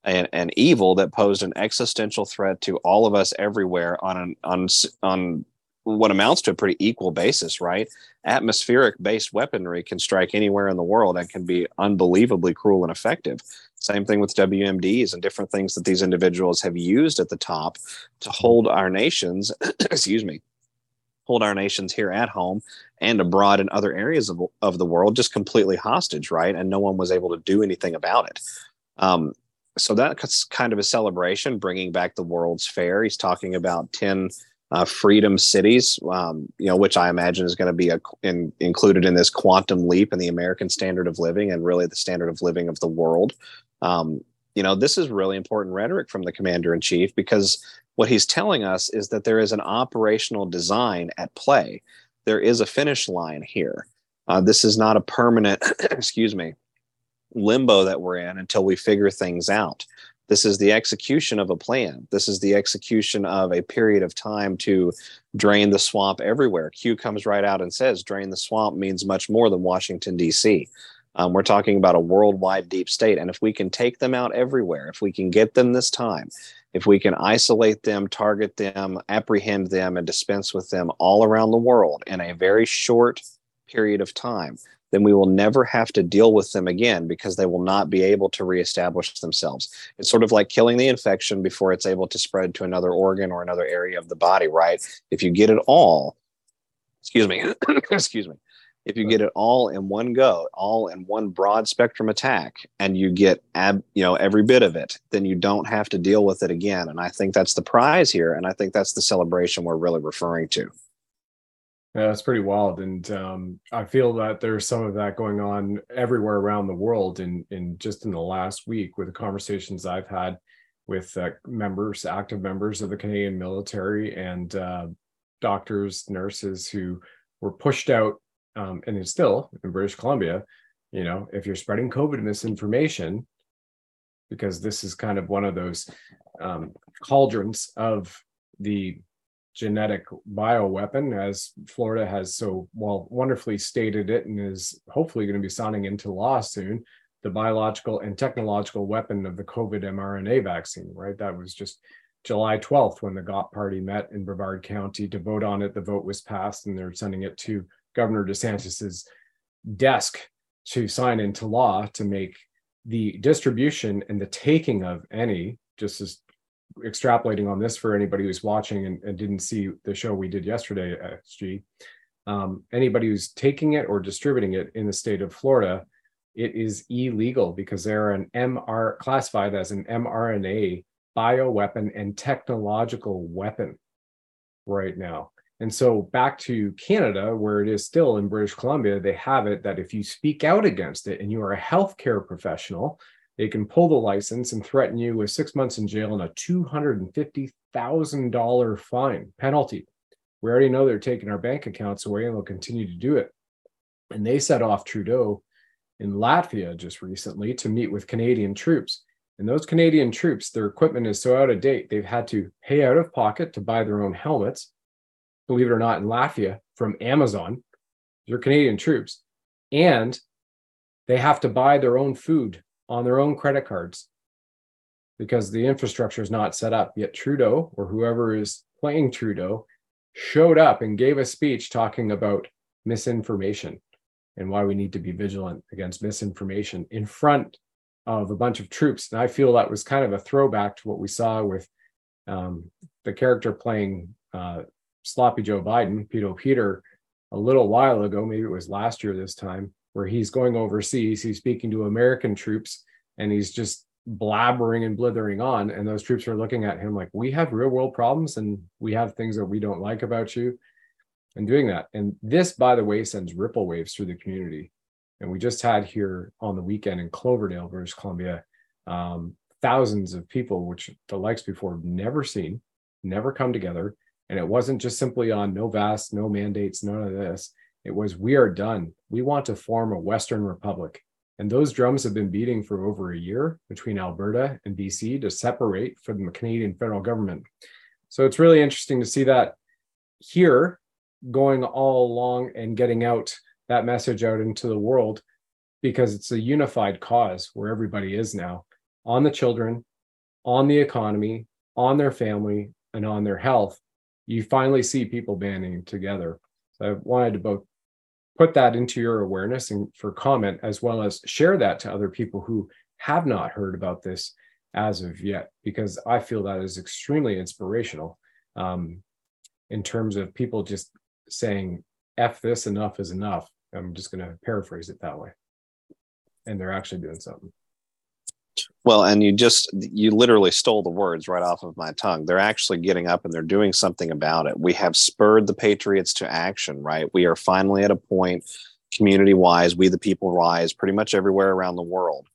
an, 0.05 0.29
an 0.33 0.51
evil 0.57 0.95
that 0.97 1.13
posed 1.13 1.43
an 1.43 1.55
existential 1.57 2.27
threat 2.27 2.61
to 2.61 2.77
all 2.79 3.07
of 3.07 3.15
us 3.15 3.33
everywhere 3.39 4.03
on 4.05 4.17
an 4.17 4.37
on 4.45 4.69
on 5.03 5.45
what 5.85 6.11
amounts 6.11 6.43
to 6.43 6.51
a 6.51 6.55
pretty 6.55 6.77
equal 6.79 7.11
basis, 7.11 7.59
right? 7.61 7.89
Atmospheric 8.27 8.97
based 9.01 9.33
weaponry 9.33 9.83
can 9.83 9.99
strike 9.99 10.35
anywhere 10.35 10.69
in 10.69 10.77
the 10.77 10.83
world 10.83 11.17
and 11.17 11.29
can 11.29 11.45
be 11.45 11.67
unbelievably 11.79 12.53
cruel 12.53 12.85
and 12.85 12.93
effective. 12.93 13.41
Same 13.77 14.05
thing 14.05 14.21
with 14.21 14.35
WMDs 14.35 15.15
and 15.15 15.23
different 15.23 15.51
things 15.51 15.75
that 15.75 15.87
these 15.87 16.03
individuals 16.03 16.61
have 16.61 16.77
used 16.77 17.19
at 17.19 17.31
the 17.31 17.37
top 17.39 17.79
to 18.21 18.31
hold 18.31 18.69
our 18.69 18.91
nations, 18.91 19.51
excuse 19.81 20.23
me, 20.23 20.43
hold 21.31 21.45
our 21.45 21.55
nations 21.55 21.93
here 21.93 22.11
at 22.11 22.29
home 22.29 22.61
and 23.01 23.21
abroad 23.21 23.61
in 23.61 23.69
other 23.71 23.95
areas 23.95 24.29
of, 24.29 24.41
of 24.63 24.79
the 24.79 24.85
world 24.85 25.15
just 25.15 25.33
completely 25.33 25.77
hostage, 25.77 26.33
right? 26.33 26.57
And 26.57 26.69
no 26.69 26.81
one 26.81 26.97
was 26.97 27.13
able 27.13 27.31
to 27.31 27.37
do 27.45 27.63
anything 27.63 27.95
about 27.95 28.29
it. 28.29 28.41
Um, 28.99 29.33
so 29.79 29.95
that's 29.95 30.43
kind 30.43 30.73
of 30.73 30.81
a 30.81 30.83
celebration, 30.83 31.59
bringing 31.59 31.93
back 31.93 32.17
the 32.17 32.25
World's 32.25 32.67
Fair. 32.67 33.05
He's 33.05 33.17
talking 33.17 33.55
about 33.55 33.93
10 33.93 34.31
uh, 34.73 34.85
freedom 34.85 35.39
cities, 35.39 36.01
um, 36.11 36.53
you 36.59 36.67
know, 36.67 36.75
which 36.75 36.97
I 36.97 37.09
imagine 37.09 37.47
is 37.47 37.55
going 37.55 37.67
to 37.67 37.73
be 37.73 37.91
a, 37.91 38.01
in, 38.25 38.53
included 38.59 39.05
in 39.05 39.15
this 39.15 39.31
quantum 39.31 39.87
leap 39.87 40.13
in 40.13 40.19
the 40.19 40.27
American 40.27 40.69
standard 40.69 41.07
of 41.07 41.21
living 41.21 41.53
and 41.53 41.65
really 41.65 41.87
the 41.87 41.95
standard 41.95 42.29
of 42.29 42.43
living 42.43 42.69
of 42.69 42.81
the 42.81 42.89
world. 42.89 43.35
Um, 43.83 44.25
you 44.57 44.65
know, 44.65 44.75
this 44.75 44.99
is 44.99 45.09
really 45.11 45.37
important 45.37 45.77
rhetoric 45.77 46.11
from 46.11 46.23
the 46.23 46.33
commander 46.33 46.75
in 46.75 46.81
chief 46.81 47.15
because 47.15 47.65
what 48.01 48.09
he's 48.09 48.25
telling 48.25 48.65
us 48.65 48.89
is 48.89 49.09
that 49.09 49.25
there 49.25 49.39
is 49.39 49.53
an 49.53 49.61
operational 49.61 50.47
design 50.47 51.11
at 51.19 51.35
play. 51.35 51.83
There 52.25 52.41
is 52.41 52.63
a 52.63 52.67
finish 52.67 53.11
line 53.11 53.43
here. 53.43 53.87
Uh, 54.27 54.41
this 54.41 54.65
is 54.65 54.79
not 54.79 54.97
a 54.97 55.03
permanent, 55.03 55.63
excuse 55.91 56.35
me, 56.35 56.55
limbo 57.35 57.85
that 57.85 58.01
we're 58.01 58.17
in 58.17 58.39
until 58.39 58.65
we 58.65 58.75
figure 58.75 59.11
things 59.11 59.51
out. 59.51 59.85
This 60.29 60.47
is 60.47 60.57
the 60.57 60.73
execution 60.73 61.39
of 61.39 61.51
a 61.51 61.59
plan. 61.59 62.09
This 62.11 62.27
is 62.27 62.41
the 62.41 62.55
execution 62.55 63.27
of 63.27 63.53
a 63.53 63.61
period 63.61 64.03
of 64.03 64.15
time 64.15 64.57
to 64.59 64.95
drain 65.37 65.69
the 65.69 65.79
swamp 65.79 66.23
everywhere. 66.23 66.71
Q 66.71 66.97
comes 66.97 67.27
right 67.27 67.45
out 67.45 67.61
and 67.61 67.75
says 67.75 68.03
drain 68.03 68.31
the 68.31 68.37
swamp 68.39 68.79
means 68.79 69.05
much 69.05 69.29
more 69.29 69.51
than 69.51 69.61
Washington, 69.61 70.17
D.C. 70.17 70.71
Um, 71.17 71.35
we're 71.35 71.43
talking 71.43 71.77
about 71.77 71.97
a 71.97 72.01
worldwide 72.01 72.71
deep 72.71 72.89
state. 72.89 73.19
And 73.19 73.29
if 73.29 73.43
we 73.43 73.53
can 73.53 73.69
take 73.69 73.99
them 73.99 74.15
out 74.15 74.35
everywhere, 74.35 74.89
if 74.89 75.03
we 75.03 75.13
can 75.13 75.29
get 75.29 75.53
them 75.53 75.75
this 75.75 75.91
time, 75.91 76.31
if 76.73 76.87
we 76.87 77.01
can 77.01 77.15
isolate 77.15 77.83
them, 77.83 78.09
target 78.09 78.57
them, 78.57 78.99
apprehend 79.09 79.71
them, 79.71 79.97
and 79.97 80.07
dispense 80.07 80.55
with 80.55 80.71
them 80.71 80.91
all 80.99 81.25
around 81.25 81.51
the 81.51 81.57
world 81.57 82.03
in 82.07 82.21
a 82.21 82.33
very 82.35 82.65
short 82.65 83.21
period 83.69 84.01
of 84.01 84.15
time, 84.15 84.59
then 84.91 85.03
we 85.03 85.13
will 85.13 85.27
never 85.27 85.65
have 85.65 85.93
to 85.93 86.03
deal 86.03 86.33
with 86.33 86.53
them 86.53 86.67
again 86.67 87.07
because 87.07 87.37
they 87.37 87.47
will 87.47 87.63
not 87.63 87.91
be 87.91 88.03
able 88.03 88.29
to 88.31 88.45
reestablish 88.45 89.19
themselves. 89.21 89.73
It's 89.99 90.11
sort 90.11 90.25
of 90.25 90.33
like 90.33 90.49
killing 90.49 90.77
the 90.77 90.89
infection 90.89 91.43
before 91.43 91.73
it's 91.73 91.87
able 91.87 92.09
to 92.09 92.19
spread 92.19 92.55
to 92.57 92.65
another 92.65 92.91
organ 92.91 93.31
or 93.31 93.43
another 93.43 93.67
area 93.67 93.99
of 93.99 94.09
the 94.09 94.17
body, 94.17 94.49
right? 94.49 94.85
If 95.11 95.23
you 95.23 95.31
get 95.31 95.51
it 95.51 95.59
all, 95.67 96.17
excuse 97.01 97.29
me, 97.29 97.45
excuse 97.91 98.29
me, 98.29 98.35
if 98.87 98.97
you 98.97 99.07
get 99.07 99.21
it 99.21 99.31
all 99.35 99.69
in 99.69 99.89
one 99.89 100.13
go 100.13 100.49
all 100.55 100.89
in 100.89 101.05
one 101.07 101.29
broad 101.29 101.69
spectrum 101.69 102.09
attack 102.09 102.55
and 102.79 102.97
you 102.97 103.11
get 103.11 103.43
ab, 103.55 103.83
you 103.95 104.03
know 104.03 104.15
every 104.17 104.43
bit 104.43 104.63
of 104.63 104.77
it 104.77 104.99
then 105.11 105.25
you 105.25 105.35
don't 105.35 105.67
have 105.67 105.89
to 105.89 105.99
deal 105.99 106.25
with 106.25 106.43
it 106.43 106.51
again. 106.51 106.89
And 106.89 107.01
i 107.01 107.09
think 107.09 107.35
that's 107.35 107.55
the 107.55 107.63
prize 107.63 108.11
here 108.11 108.35
and 108.35 108.47
i 108.47 108.53
think 108.53 108.73
that's 108.73 108.93
the 108.93 109.03
celebration 109.03 109.65
we're 109.65 109.77
really 109.77 110.01
referring 110.01 110.49
to. 110.51 110.71
Yeah 111.95 112.07
that's 112.07 112.23
pretty 112.23 112.41
wild 112.41 112.81
and 112.81 113.11
um, 113.11 113.61
i 113.73 113.85
feel 113.85 114.13
that 114.15 114.41
there's 114.41 114.67
some 114.67 114.85
of 114.85 114.95
that 114.95 115.17
going 115.17 115.41
on 115.41 115.81
everywhere 115.95 116.37
around 116.37 116.67
the 116.67 116.75
world 116.75 117.21
in 117.21 117.45
in 117.51 117.77
just 117.79 118.05
in 118.05 118.13
the 118.13 118.21
last 118.21 118.67
week 118.67 118.97
with 118.97 119.09
the 119.09 119.13
conversations 119.13 119.87
i've 119.87 120.09
had 120.09 120.39
with 120.87 121.17
uh, 121.17 121.31
members 121.47 122.05
active 122.05 122.41
members 122.41 122.81
of 122.81 122.91
the 122.91 122.97
canadian 122.97 123.39
military 123.39 124.15
and 124.15 124.55
uh, 124.55 124.87
doctors 125.41 126.09
nurses 126.09 126.69
who 126.69 127.01
were 127.41 127.53
pushed 127.53 127.91
out 127.91 128.21
um, 128.57 128.83
and 128.87 128.97
it's 128.97 129.11
still 129.11 129.51
in 129.63 129.71
British 129.71 129.95
Columbia, 129.95 130.45
you 130.93 131.05
know, 131.05 131.29
if 131.33 131.47
you're 131.47 131.57
spreading 131.57 131.91
COVID 131.91 132.23
misinformation, 132.23 133.27
because 134.29 134.61
this 134.61 134.85
is 134.85 134.95
kind 134.95 135.19
of 135.19 135.29
one 135.29 135.45
of 135.45 135.55
those 135.55 135.89
um, 136.41 136.73
cauldrons 137.03 137.71
of 137.77 138.17
the 138.59 138.99
genetic 139.55 140.07
bioweapon, 140.33 141.19
as 141.19 141.53
Florida 141.69 142.07
has 142.07 142.37
so 142.37 142.69
well 142.75 143.07
wonderfully 143.11 143.59
stated 143.59 144.11
it 144.11 144.27
and 144.27 144.41
is 144.41 144.81
hopefully 144.89 145.27
going 145.27 145.41
to 145.41 145.43
be 145.43 145.49
signing 145.49 145.85
into 145.85 146.13
law 146.13 146.41
soon. 146.41 146.85
The 147.23 147.31
biological 147.31 148.01
and 148.01 148.17
technological 148.17 148.87
weapon 148.87 149.27
of 149.27 149.37
the 149.37 149.45
COVID 149.45 149.83
mRNA 149.83 150.45
vaccine, 150.45 150.91
right? 150.95 151.19
That 151.19 151.37
was 151.37 151.55
just 151.55 151.81
July 152.25 152.59
12th 152.59 153.03
when 153.03 153.15
the 153.15 153.21
GOP 153.21 153.53
party 153.53 153.81
met 153.81 154.09
in 154.13 154.25
Brevard 154.25 154.63
County 154.63 155.09
to 155.09 155.19
vote 155.19 155.43
on 155.43 155.63
it. 155.63 155.75
The 155.75 155.81
vote 155.81 156.05
was 156.05 156.23
passed, 156.23 156.67
and 156.67 156.79
they're 156.79 156.93
sending 156.93 157.23
it 157.23 157.37
to 157.39 157.67
Governor 158.01 158.25
DeSantis's 158.25 159.07
desk 159.77 160.19
to 160.69 160.89
sign 160.89 161.21
into 161.21 161.47
law 161.47 161.85
to 161.93 162.05
make 162.05 162.35
the 162.87 163.19
distribution 163.19 164.03
and 164.09 164.19
the 164.19 164.27
taking 164.27 164.85
of 164.85 165.05
any, 165.13 165.59
just 165.77 166.01
as 166.01 166.21
extrapolating 166.79 167.47
on 167.51 167.59
this 167.59 167.77
for 167.77 167.95
anybody 167.95 168.25
who's 168.25 168.43
watching 168.43 168.87
and, 168.87 169.03
and 169.03 169.19
didn't 169.19 169.41
see 169.41 169.69
the 169.85 169.95
show 169.95 170.15
we 170.15 170.29
did 170.29 170.47
yesterday 170.47 170.93
at 170.93 171.23
SG, 171.27 171.63
um, 172.27 172.63
anybody 172.73 173.09
who's 173.09 173.33
taking 173.33 173.75
it 173.75 173.85
or 173.87 174.01
distributing 174.01 174.55
it 174.55 174.71
in 174.75 174.87
the 174.87 174.93
state 174.95 175.21
of 175.21 175.35
Florida, 175.35 175.85
it 176.35 176.55
is 176.55 176.87
illegal 176.89 177.53
because 177.53 177.85
they're 177.85 178.13
an 178.13 178.31
MR 178.35 178.97
classified 178.97 179.55
as 179.55 179.73
an 179.73 179.85
mRNA 179.85 180.85
bioweapon 181.15 181.91
and 181.95 182.17
technological 182.17 183.27
weapon 183.27 183.79
right 184.65 184.97
now. 184.97 185.33
And 185.61 185.73
so 185.73 186.03
back 186.03 186.39
to 186.39 186.73
Canada, 186.73 187.37
where 187.37 187.61
it 187.61 187.69
is 187.69 187.85
still 187.85 188.17
in 188.17 188.29
British 188.29 188.55
Columbia, 188.55 188.99
they 188.99 189.13
have 189.13 189.47
it 189.47 189.63
that 189.63 189.79
if 189.79 189.93
you 189.93 190.03
speak 190.03 190.43
out 190.43 190.65
against 190.65 191.07
it 191.07 191.21
and 191.21 191.31
you 191.31 191.43
are 191.43 191.53
a 191.53 191.61
healthcare 191.61 192.27
professional, 192.27 192.99
they 193.37 193.49
can 193.49 193.67
pull 193.67 193.89
the 193.89 193.95
license 193.95 194.53
and 194.53 194.65
threaten 194.65 194.97
you 194.97 195.15
with 195.17 195.31
six 195.31 195.55
months 195.55 195.77
in 195.79 195.87
jail 195.87 196.15
and 196.15 196.23
a 196.23 196.31
$250,000 196.31 198.79
fine 198.79 199.33
penalty 199.39 199.87
We 200.43 200.51
already 200.51 200.71
know 200.71 200.87
they're 200.87 200.99
taking 200.99 201.31
our 201.31 201.39
bank 201.39 201.67
accounts 201.67 202.07
away 202.07 202.25
and 202.25 202.35
they'll 202.35 202.43
continue 202.43 202.87
to 202.87 202.95
do 202.95 203.17
it. 203.17 203.31
And 204.11 204.27
they 204.27 204.39
set 204.39 204.63
off 204.63 204.85
Trudeau 204.85 205.43
in 206.01 206.15
Latvia 206.15 206.77
just 206.77 207.03
recently 207.03 207.55
to 207.55 207.69
meet 207.69 207.93
with 207.93 208.07
Canadian 208.07 208.55
troops. 208.55 209.05
And 209.39 209.47
those 209.49 209.67
Canadian 209.67 210.11
troops, 210.11 210.51
their 210.51 210.67
equipment 210.67 211.07
is 211.07 211.21
so 211.21 211.37
out 211.37 211.51
of 211.51 211.61
date, 211.61 211.91
they've 211.91 212.05
had 212.05 212.27
to 212.29 212.51
pay 212.63 212.85
out 212.85 212.97
of 212.97 213.13
pocket 213.13 213.53
to 213.55 213.61
buy 213.61 213.85
their 213.85 214.03
own 214.03 214.15
helmets. 214.15 214.73
Believe 215.51 215.67
it 215.67 215.73
or 215.73 215.81
not, 215.81 215.99
in 215.99 216.05
Latvia 216.05 216.61
from 216.77 216.95
Amazon, 217.01 217.65
they're 218.29 218.39
Canadian 218.39 218.77
troops. 218.77 219.25
And 219.73 220.17
they 221.09 221.17
have 221.17 221.41
to 221.41 221.49
buy 221.49 221.79
their 221.79 221.99
own 221.99 222.15
food 222.15 222.63
on 222.89 223.03
their 223.05 223.19
own 223.19 223.35
credit 223.35 223.65
cards 223.65 224.09
because 225.19 225.51
the 225.51 225.67
infrastructure 225.67 226.23
is 226.23 226.31
not 226.31 226.55
set 226.55 226.73
up. 226.73 226.93
Yet 226.95 227.15
Trudeau 227.15 227.73
or 227.75 227.87
whoever 227.89 228.33
is 228.33 228.63
playing 228.79 229.11
Trudeau 229.11 229.67
showed 230.13 230.57
up 230.57 230.83
and 230.83 230.97
gave 230.97 231.19
a 231.19 231.25
speech 231.25 231.71
talking 231.71 232.13
about 232.13 232.47
misinformation 232.85 233.81
and 234.37 234.51
why 234.51 234.65
we 234.65 234.77
need 234.77 234.93
to 234.93 235.01
be 235.01 235.11
vigilant 235.11 235.65
against 235.73 236.01
misinformation 236.01 236.87
in 236.93 237.07
front 237.07 237.57
of 238.07 238.31
a 238.31 238.37
bunch 238.37 238.61
of 238.61 238.71
troops. 238.71 239.11
And 239.11 239.21
I 239.21 239.27
feel 239.27 239.55
that 239.55 239.69
was 239.69 239.83
kind 239.83 240.05
of 240.05 240.13
a 240.13 240.19
throwback 240.21 240.77
to 240.77 240.89
what 240.89 241.01
we 241.01 241.09
saw 241.09 241.43
with 241.43 241.69
um, 242.29 242.71
the 243.05 243.13
character 243.13 243.51
playing 243.53 244.15
uh, 244.33 244.63
Sloppy 245.03 245.43
Joe 245.43 245.63
Biden, 245.63 246.09
Peter 246.09 246.33
Peter, 246.35 246.83
a 247.33 247.39
little 247.39 247.69
while 247.69 248.03
ago, 248.03 248.25
maybe 248.25 248.43
it 248.43 248.51
was 248.51 248.69
last 248.69 249.05
year 249.05 249.17
this 249.17 249.35
time, 249.35 249.73
where 249.93 250.07
he's 250.07 250.31
going 250.31 250.57
overseas, 250.57 251.23
he's 251.23 251.39
speaking 251.39 251.71
to 251.71 251.85
American 251.85 252.35
troops, 252.35 252.85
and 253.19 253.31
he's 253.31 253.53
just 253.53 253.87
blabbering 254.09 254.85
and 254.87 254.97
blithering 254.97 255.41
on. 255.41 255.71
And 255.71 255.87
those 255.87 256.03
troops 256.03 256.27
are 256.27 256.37
looking 256.37 256.65
at 256.65 256.81
him 256.81 256.95
like, 256.95 257.11
we 257.13 257.31
have 257.33 257.53
real 257.53 257.69
world 257.69 257.95
problems 257.95 258.37
and 258.37 258.59
we 258.79 258.95
have 258.95 259.15
things 259.15 259.37
that 259.37 259.45
we 259.45 259.61
don't 259.61 259.81
like 259.81 260.03
about 260.03 260.35
you 260.35 260.59
and 261.37 261.47
doing 261.47 261.69
that. 261.69 261.87
And 261.95 262.17
this, 262.23 262.53
by 262.53 262.75
the 262.75 262.85
way, 262.85 263.05
sends 263.05 263.35
ripple 263.35 263.67
waves 263.67 263.95
through 263.95 264.07
the 264.07 264.15
community. 264.15 264.73
And 265.21 265.31
we 265.31 265.39
just 265.39 265.63
had 265.63 265.85
here 265.85 266.33
on 266.41 266.57
the 266.57 266.63
weekend 266.63 267.01
in 267.01 267.11
Cloverdale, 267.11 267.69
British 267.69 267.95
Columbia, 267.95 268.45
um, 268.87 269.37
thousands 269.61 270.15
of 270.15 270.29
people, 270.29 270.65
which 270.65 270.91
the 271.09 271.17
likes 271.17 271.43
before 271.43 271.79
never 271.85 272.25
seen, 272.25 272.63
never 273.05 273.33
come 273.33 273.53
together. 273.53 273.95
And 274.31 274.39
it 274.39 274.47
wasn't 274.47 274.81
just 274.81 274.97
simply 274.97 275.33
on 275.33 275.53
no 275.53 275.69
vast, 275.69 276.15
no 276.15 276.29
mandates, 276.29 276.85
none 276.85 277.03
of 277.03 277.13
this. 277.13 277.53
It 277.85 277.93
was, 277.93 278.17
we 278.17 278.37
are 278.37 278.49
done. 278.49 278.93
We 279.11 279.23
want 279.23 279.45
to 279.47 279.57
form 279.57 279.93
a 279.93 279.99
Western 279.99 280.45
Republic. 280.45 281.03
And 281.41 281.51
those 281.51 281.73
drums 281.73 282.05
have 282.05 282.15
been 282.15 282.31
beating 282.31 282.63
for 282.63 282.87
over 282.87 283.13
a 283.13 283.19
year 283.19 283.59
between 283.69 283.99
Alberta 283.99 284.61
and 284.65 284.77
BC 284.77 285.21
to 285.23 285.31
separate 285.31 285.99
from 285.99 286.25
the 286.25 286.31
Canadian 286.31 286.75
federal 286.75 287.01
government. 287.01 287.43
So 288.09 288.25
it's 288.25 288.39
really 288.39 288.63
interesting 288.63 289.01
to 289.01 289.07
see 289.07 289.25
that 289.25 289.55
here 290.21 290.79
going 291.33 291.65
all 291.65 292.07
along 292.07 292.53
and 292.55 292.77
getting 292.77 293.03
out 293.03 293.35
that 293.69 293.85
message 293.85 294.23
out 294.23 294.41
into 294.41 294.69
the 294.69 294.79
world 294.79 295.23
because 295.83 296.15
it's 296.15 296.31
a 296.31 296.39
unified 296.39 297.01
cause 297.01 297.51
where 297.55 297.71
everybody 297.71 298.15
is 298.15 298.33
now 298.33 298.65
on 299.05 299.25
the 299.25 299.31
children, 299.31 299.85
on 300.45 300.69
the 300.69 300.79
economy, 300.79 301.47
on 301.77 301.97
their 301.97 302.13
family, 302.13 302.71
and 302.95 303.05
on 303.05 303.25
their 303.25 303.39
health. 303.39 303.81
You 304.31 304.45
finally 304.45 304.85
see 304.85 305.05
people 305.07 305.35
banding 305.35 305.85
together. 305.85 306.39
So 306.75 306.85
I 306.85 306.93
wanted 307.03 307.33
to 307.33 307.41
both 307.41 307.65
put 308.39 308.55
that 308.55 308.77
into 308.77 309.01
your 309.01 309.23
awareness 309.23 309.73
and 309.73 309.89
for 309.97 310.13
comment, 310.13 310.61
as 310.63 310.81
well 310.81 311.03
as 311.03 311.21
share 311.27 311.57
that 311.59 311.81
to 311.81 311.93
other 311.93 312.09
people 312.09 312.41
who 312.41 312.69
have 312.99 313.27
not 313.27 313.51
heard 313.51 313.75
about 313.75 314.03
this 314.03 314.33
as 314.73 315.03
of 315.03 315.21
yet, 315.21 315.51
because 315.65 315.99
I 316.07 316.21
feel 316.21 316.45
that 316.45 316.61
is 316.61 316.79
extremely 316.79 317.41
inspirational 317.41 318.19
um, 318.55 319.03
in 319.69 319.83
terms 319.83 320.15
of 320.15 320.33
people 320.33 320.63
just 320.63 320.93
saying 321.29 321.83
"f 322.17 322.41
this 322.41 322.69
enough 322.69 323.01
is 323.01 323.11
enough." 323.11 323.51
I'm 323.75 323.95
just 323.95 324.13
going 324.13 324.25
to 324.25 324.39
paraphrase 324.45 324.91
it 324.91 325.01
that 325.01 325.19
way, 325.19 325.31
and 326.47 326.59
they're 326.59 326.73
actually 326.79 327.01
doing 327.01 327.19
something. 327.19 327.53
Well, 328.85 329.05
and 329.05 329.23
you 329.23 329.33
just 329.33 329.71
you 329.73 330.11
literally 330.11 330.51
stole 330.51 330.83
the 330.83 330.91
words 330.91 331.29
right 331.29 331.43
off 331.43 331.63
of 331.63 331.77
my 331.77 331.93
tongue. 331.93 332.27
They're 332.27 332.39
actually 332.39 332.79
getting 332.79 333.07
up 333.07 333.25
and 333.25 333.33
they're 333.33 333.43
doing 333.43 333.73
something 333.73 334.11
about 334.11 334.47
it. 334.47 334.59
We 334.59 334.73
have 334.75 334.97
spurred 334.97 335.47
the 335.47 335.55
patriots 335.55 336.15
to 336.15 336.33
action, 336.33 336.83
right? 336.83 337.13
We 337.13 337.27
are 337.27 337.37
finally 337.37 337.85
at 337.85 337.91
a 337.91 337.97
point 337.97 338.45
community 338.93 339.35
wise, 339.35 339.77
we 339.77 339.89
the 339.89 339.99
people 339.99 340.33
rise 340.33 340.73
pretty 340.73 340.95
much 340.95 341.15
everywhere 341.15 341.53
around 341.53 341.77
the 341.77 341.83
world 341.83 342.27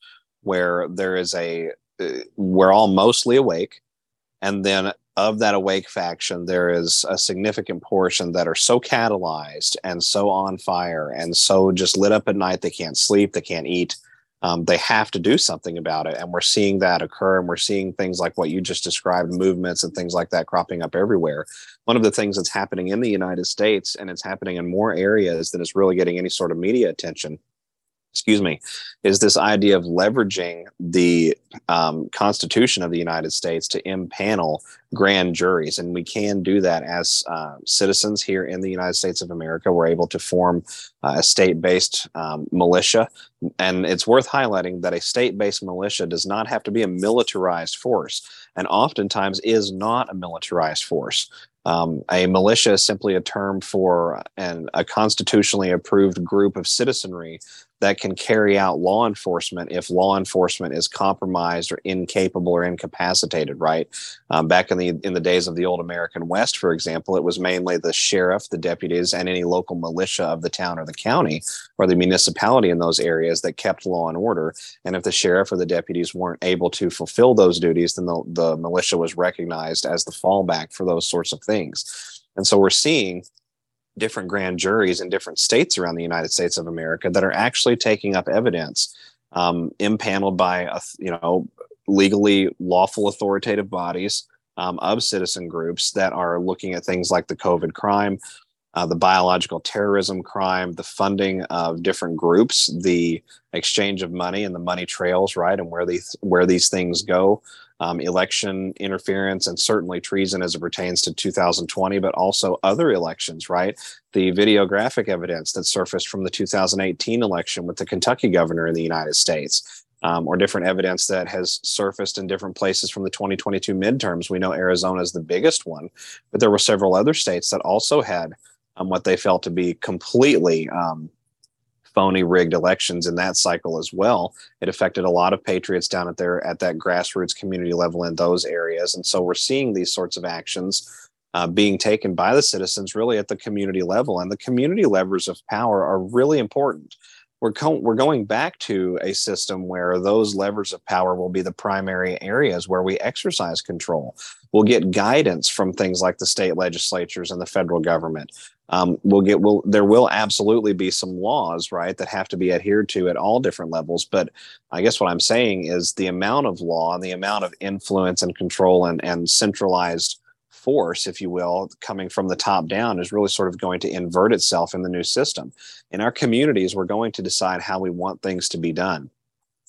where 0.43 0.87
there 0.87 1.15
is 1.15 1.33
a 1.33 1.71
uh, 1.99 2.09
we're 2.37 2.71
all 2.71 2.87
mostly 2.87 3.35
awake 3.35 3.81
and 4.41 4.63
then 4.63 4.93
of 5.17 5.39
that 5.39 5.55
awake 5.55 5.89
faction, 5.89 6.45
there 6.45 6.69
is 6.69 7.05
a 7.09 7.17
significant 7.17 7.81
portion 7.81 8.33
that 8.33 8.47
are 8.47 8.55
so 8.55 8.79
catalyzed 8.79 9.77
and 9.83 10.03
so 10.03 10.29
on 10.29 10.57
fire 10.57 11.09
and 11.09 11.35
so 11.37 11.71
just 11.71 11.97
lit 11.97 12.11
up 12.11 12.27
at 12.27 12.35
night 12.35 12.61
they 12.61 12.69
can't 12.69 12.97
sleep, 12.97 13.33
they 13.33 13.41
can't 13.41 13.67
eat. 13.67 13.95
Um, 14.45 14.65
they 14.65 14.77
have 14.77 15.09
to 15.09 15.19
do 15.19 15.39
something 15.39 15.75
about 15.75 16.05
it. 16.05 16.17
And 16.19 16.31
we're 16.31 16.39
seeing 16.39 16.77
that 16.77 17.01
occur. 17.01 17.39
And 17.39 17.47
we're 17.47 17.57
seeing 17.57 17.93
things 17.93 18.19
like 18.19 18.37
what 18.37 18.51
you 18.51 18.61
just 18.61 18.83
described 18.83 19.33
movements 19.33 19.83
and 19.83 19.91
things 19.91 20.13
like 20.13 20.29
that 20.29 20.45
cropping 20.45 20.83
up 20.83 20.95
everywhere. 20.95 21.47
One 21.85 21.97
of 21.97 22.03
the 22.03 22.11
things 22.11 22.35
that's 22.35 22.53
happening 22.53 22.89
in 22.89 23.01
the 23.01 23.09
United 23.09 23.47
States, 23.47 23.95
and 23.95 24.07
it's 24.07 24.23
happening 24.23 24.57
in 24.57 24.69
more 24.69 24.93
areas 24.93 25.49
than 25.49 25.61
is 25.61 25.73
really 25.73 25.95
getting 25.95 26.19
any 26.19 26.29
sort 26.29 26.51
of 26.51 26.59
media 26.59 26.89
attention, 26.89 27.39
excuse 28.15 28.41
me, 28.41 28.61
is 29.03 29.19
this 29.19 29.35
idea 29.35 29.75
of 29.75 29.83
leveraging 29.83 30.63
the 30.79 31.37
um, 31.67 32.07
Constitution 32.13 32.81
of 32.81 32.89
the 32.89 32.97
United 32.97 33.31
States 33.31 33.67
to 33.67 33.81
impanel 33.83 34.61
grand 34.93 35.35
juries. 35.35 35.77
And 35.77 35.93
we 35.93 36.01
can 36.01 36.41
do 36.41 36.61
that 36.61 36.83
as 36.83 37.25
uh, 37.27 37.57
citizens 37.65 38.23
here 38.23 38.45
in 38.45 38.61
the 38.61 38.71
United 38.71 38.93
States 38.93 39.21
of 39.21 39.31
America. 39.31 39.73
We're 39.73 39.87
able 39.87 40.07
to 40.07 40.17
form 40.17 40.63
uh, 41.03 41.15
a 41.17 41.23
state 41.23 41.61
based 41.61 42.07
um, 42.15 42.47
militia. 42.53 43.09
And 43.59 43.85
it's 43.85 44.07
worth 44.07 44.29
highlighting 44.29 44.81
that 44.81 44.93
a 44.93 45.01
state 45.01 45.37
based 45.37 45.61
militia 45.61 46.07
does 46.07 46.25
not 46.25 46.47
have 46.47 46.63
to 46.63 46.71
be 46.71 46.83
a 46.83 46.87
militarized 46.87 47.75
force, 47.75 48.27
and 48.55 48.65
oftentimes 48.67 49.41
is 49.41 49.73
not 49.73 50.09
a 50.09 50.15
militarized 50.15 50.85
force. 50.85 51.29
Um, 51.65 52.03
a 52.11 52.27
militia 52.27 52.73
is 52.73 52.85
simply 52.85 53.15
a 53.15 53.21
term 53.21 53.59
for 53.59 54.21
an, 54.37 54.69
a 54.73 54.85
constitutionally 54.85 55.71
approved 55.71 56.23
group 56.23 56.57
of 56.57 56.67
citizenry 56.67 57.39
that 57.81 57.99
can 57.99 58.15
carry 58.15 58.57
out 58.57 58.79
law 58.79 59.05
enforcement 59.05 59.71
if 59.71 59.89
law 59.89 60.17
enforcement 60.17 60.73
is 60.73 60.87
compromised 60.87 61.71
or 61.71 61.79
incapable 61.83 62.53
or 62.53 62.63
incapacitated. 62.63 63.59
Right 63.59 63.87
um, 64.29 64.47
back 64.47 64.71
in 64.71 64.77
the 64.77 64.89
in 65.03 65.13
the 65.13 65.19
days 65.19 65.47
of 65.47 65.55
the 65.55 65.65
old 65.65 65.79
American 65.79 66.27
West, 66.27 66.57
for 66.57 66.71
example, 66.71 67.15
it 67.15 67.23
was 67.23 67.39
mainly 67.39 67.77
the 67.77 67.93
sheriff, 67.93 68.49
the 68.49 68.57
deputies, 68.57 69.13
and 69.13 69.27
any 69.27 69.43
local 69.43 69.75
militia 69.75 70.25
of 70.25 70.41
the 70.41 70.49
town 70.49 70.79
or 70.79 70.85
the 70.85 70.93
county 70.93 71.43
or 71.77 71.87
the 71.87 71.95
municipality 71.95 72.69
in 72.69 72.79
those 72.79 72.99
areas 72.99 73.41
that 73.41 73.57
kept 73.57 73.85
law 73.85 74.07
and 74.09 74.17
order. 74.17 74.53
And 74.83 74.95
if 74.95 75.03
the 75.03 75.11
sheriff 75.11 75.51
or 75.51 75.57
the 75.57 75.65
deputies 75.65 76.15
weren't 76.15 76.43
able 76.43 76.69
to 76.71 76.89
fulfill 76.89 77.33
those 77.33 77.59
duties, 77.59 77.95
then 77.95 78.05
the, 78.05 78.23
the 78.27 78.57
militia 78.57 78.97
was 78.97 79.17
recognized 79.17 79.85
as 79.85 80.03
the 80.03 80.11
fallback 80.11 80.73
for 80.73 80.85
those 80.85 81.07
sorts 81.07 81.31
of 81.31 81.41
things. 81.43 82.23
And 82.35 82.45
so 82.45 82.57
we're 82.57 82.69
seeing 82.69 83.23
different 83.97 84.29
grand 84.29 84.59
juries 84.59 85.01
in 85.01 85.09
different 85.09 85.39
states 85.39 85.77
around 85.77 85.95
the 85.95 86.03
United 86.03 86.31
States 86.31 86.57
of 86.57 86.67
America 86.67 87.09
that 87.09 87.23
are 87.23 87.33
actually 87.33 87.75
taking 87.77 88.15
up 88.15 88.27
evidence 88.27 88.95
um, 89.31 89.71
impaneled 89.79 90.37
by 90.37 90.63
a, 90.63 90.79
you 90.99 91.11
know 91.11 91.47
legally 91.87 92.49
lawful 92.59 93.07
authoritative 93.07 93.69
bodies 93.69 94.27
um, 94.57 94.79
of 94.79 95.03
citizen 95.03 95.47
groups 95.47 95.91
that 95.91 96.13
are 96.13 96.39
looking 96.39 96.73
at 96.73 96.83
things 96.83 97.11
like 97.11 97.27
the 97.27 97.35
COVID 97.35 97.73
crime, 97.73 98.19
uh, 98.73 98.85
the 98.85 98.95
biological 98.95 99.59
terrorism 99.59 100.23
crime, 100.23 100.73
the 100.73 100.83
funding 100.83 101.43
of 101.43 101.83
different 101.83 102.17
groups, 102.17 102.67
the 102.81 103.21
exchange 103.53 104.01
of 104.01 104.11
money 104.11 104.43
and 104.43 104.55
the 104.55 104.59
money 104.59 104.85
trails, 104.85 105.35
right, 105.35 105.59
and 105.59 105.69
where 105.69 105.85
these 105.85 106.15
where 106.21 106.45
these 106.45 106.69
things 106.69 107.01
go, 107.01 107.41
um, 107.79 107.99
election 107.99 108.73
interference, 108.77 109.47
and 109.47 109.59
certainly 109.59 109.99
treason 109.99 110.41
as 110.41 110.55
it 110.55 110.59
pertains 110.59 111.01
to 111.01 111.13
2020, 111.13 111.99
but 111.99 112.13
also 112.15 112.57
other 112.63 112.91
elections, 112.91 113.49
right? 113.49 113.77
The 114.13 114.31
videographic 114.31 115.09
evidence 115.09 115.51
that 115.53 115.65
surfaced 115.65 116.07
from 116.07 116.23
the 116.23 116.29
2018 116.29 117.21
election 117.21 117.65
with 117.65 117.77
the 117.77 117.85
Kentucky 117.85 118.29
governor 118.29 118.67
in 118.67 118.73
the 118.73 118.83
United 118.83 119.15
States. 119.15 119.81
Um, 120.03 120.27
or 120.27 120.37
different 120.37 120.67
evidence 120.67 121.07
that 121.07 121.27
has 121.29 121.59
surfaced 121.63 122.19
in 122.19 122.27
different 122.27 122.55
places 122.55 122.91
from 122.91 123.03
the 123.03 123.09
2022 123.09 123.73
midterms. 123.73 124.29
We 124.29 124.37
know 124.37 124.53
Arizona 124.53 125.01
is 125.01 125.13
the 125.13 125.21
biggest 125.21 125.65
one, 125.65 125.89
but 126.31 126.39
there 126.39 126.51
were 126.51 126.59
several 126.59 126.93
other 126.93 127.15
states 127.15 127.49
that 127.49 127.61
also 127.61 128.03
had 128.03 128.33
um, 128.77 128.89
what 128.89 129.03
they 129.03 129.17
felt 129.17 129.41
to 129.43 129.49
be 129.49 129.73
completely 129.75 130.69
um, 130.69 131.09
phony 131.95 132.23
rigged 132.23 132.53
elections 132.53 133.07
in 133.07 133.15
that 133.15 133.37
cycle 133.37 133.79
as 133.79 133.91
well. 133.91 134.35
It 134.61 134.69
affected 134.69 135.05
a 135.05 135.09
lot 135.09 135.33
of 135.33 135.43
patriots 135.43 135.87
down 135.87 136.07
at 136.07 136.17
their 136.17 136.45
at 136.45 136.59
that 136.59 136.77
grassroots 136.77 137.35
community 137.35 137.73
level 137.73 138.03
in 138.03 138.15
those 138.15 138.45
areas, 138.45 138.93
and 138.93 139.05
so 139.05 139.21
we're 139.21 139.33
seeing 139.33 139.73
these 139.73 139.91
sorts 139.91 140.17
of 140.17 140.25
actions. 140.25 140.91
Uh, 141.33 141.45
being 141.45 141.77
taken 141.77 142.15
by 142.15 142.33
the 142.33 142.41
citizens 142.41 142.95
really 142.95 143.17
at 143.17 143.27
the 143.27 143.35
community 143.35 143.81
level 143.81 144.21
and 144.21 144.31
the 144.31 144.37
community 144.37 144.85
levers 144.85 145.27
of 145.27 145.45
power 145.47 145.83
are 145.83 145.99
really 145.99 146.39
important 146.39 146.95
we're 147.41 147.51
co- 147.51 147.79
we're 147.79 147.95
going 147.95 148.25
back 148.25 148.57
to 148.59 148.97
a 149.01 149.13
system 149.13 149.67
where 149.67 149.99
those 149.99 150.35
levers 150.35 150.73
of 150.73 150.83
power 150.85 151.15
will 151.15 151.29
be 151.29 151.41
the 151.41 151.51
primary 151.51 152.19
areas 152.21 152.67
where 152.67 152.81
we 152.81 152.97
exercise 152.99 153.61
control. 153.61 154.15
We'll 154.51 154.63
get 154.63 154.91
guidance 154.91 155.49
from 155.49 155.73
things 155.73 156.01
like 156.01 156.17
the 156.17 156.25
state 156.25 156.55
legislatures 156.55 157.31
and 157.31 157.41
the 157.41 157.45
federal 157.45 157.81
government. 157.81 158.31
Um, 158.69 158.97
we'll 159.03 159.21
get 159.21 159.41
will 159.41 159.63
there 159.65 159.85
will 159.85 160.09
absolutely 160.09 160.73
be 160.73 160.89
some 160.89 161.19
laws 161.19 161.71
right 161.71 161.95
that 161.97 162.07
have 162.07 162.27
to 162.29 162.37
be 162.37 162.51
adhered 162.51 162.89
to 162.89 163.09
at 163.09 163.17
all 163.17 163.39
different 163.39 163.71
levels. 163.71 164.05
But 164.05 164.29
I 164.71 164.81
guess 164.81 164.99
what 164.99 165.11
I'm 165.11 165.19
saying 165.19 165.65
is 165.65 165.93
the 165.93 166.07
amount 166.07 166.47
of 166.47 166.61
law 166.61 166.95
and 166.95 167.03
the 167.03 167.11
amount 167.11 167.43
of 167.43 167.53
influence 167.59 168.21
and 168.21 168.35
control 168.35 168.85
and 168.85 169.03
and 169.03 169.29
centralized 169.29 170.19
force, 170.49 171.05
if 171.05 171.21
you 171.21 171.29
will, 171.29 171.69
coming 171.79 172.09
from 172.09 172.27
the 172.27 172.35
top 172.35 172.65
down 172.65 172.99
is 172.99 173.11
really 173.11 173.27
sort 173.27 173.47
of 173.47 173.59
going 173.59 173.79
to 173.79 173.89
invert 173.89 174.33
itself 174.33 174.73
in 174.73 174.81
the 174.81 174.89
new 174.89 175.03
system. 175.03 175.53
In 175.91 176.01
our 176.01 176.11
communities, 176.11 176.75
we're 176.75 176.85
going 176.85 177.11
to 177.13 177.21
decide 177.21 177.61
how 177.61 177.79
we 177.79 177.91
want 177.91 178.23
things 178.23 178.49
to 178.49 178.57
be 178.57 178.73
done. 178.73 179.11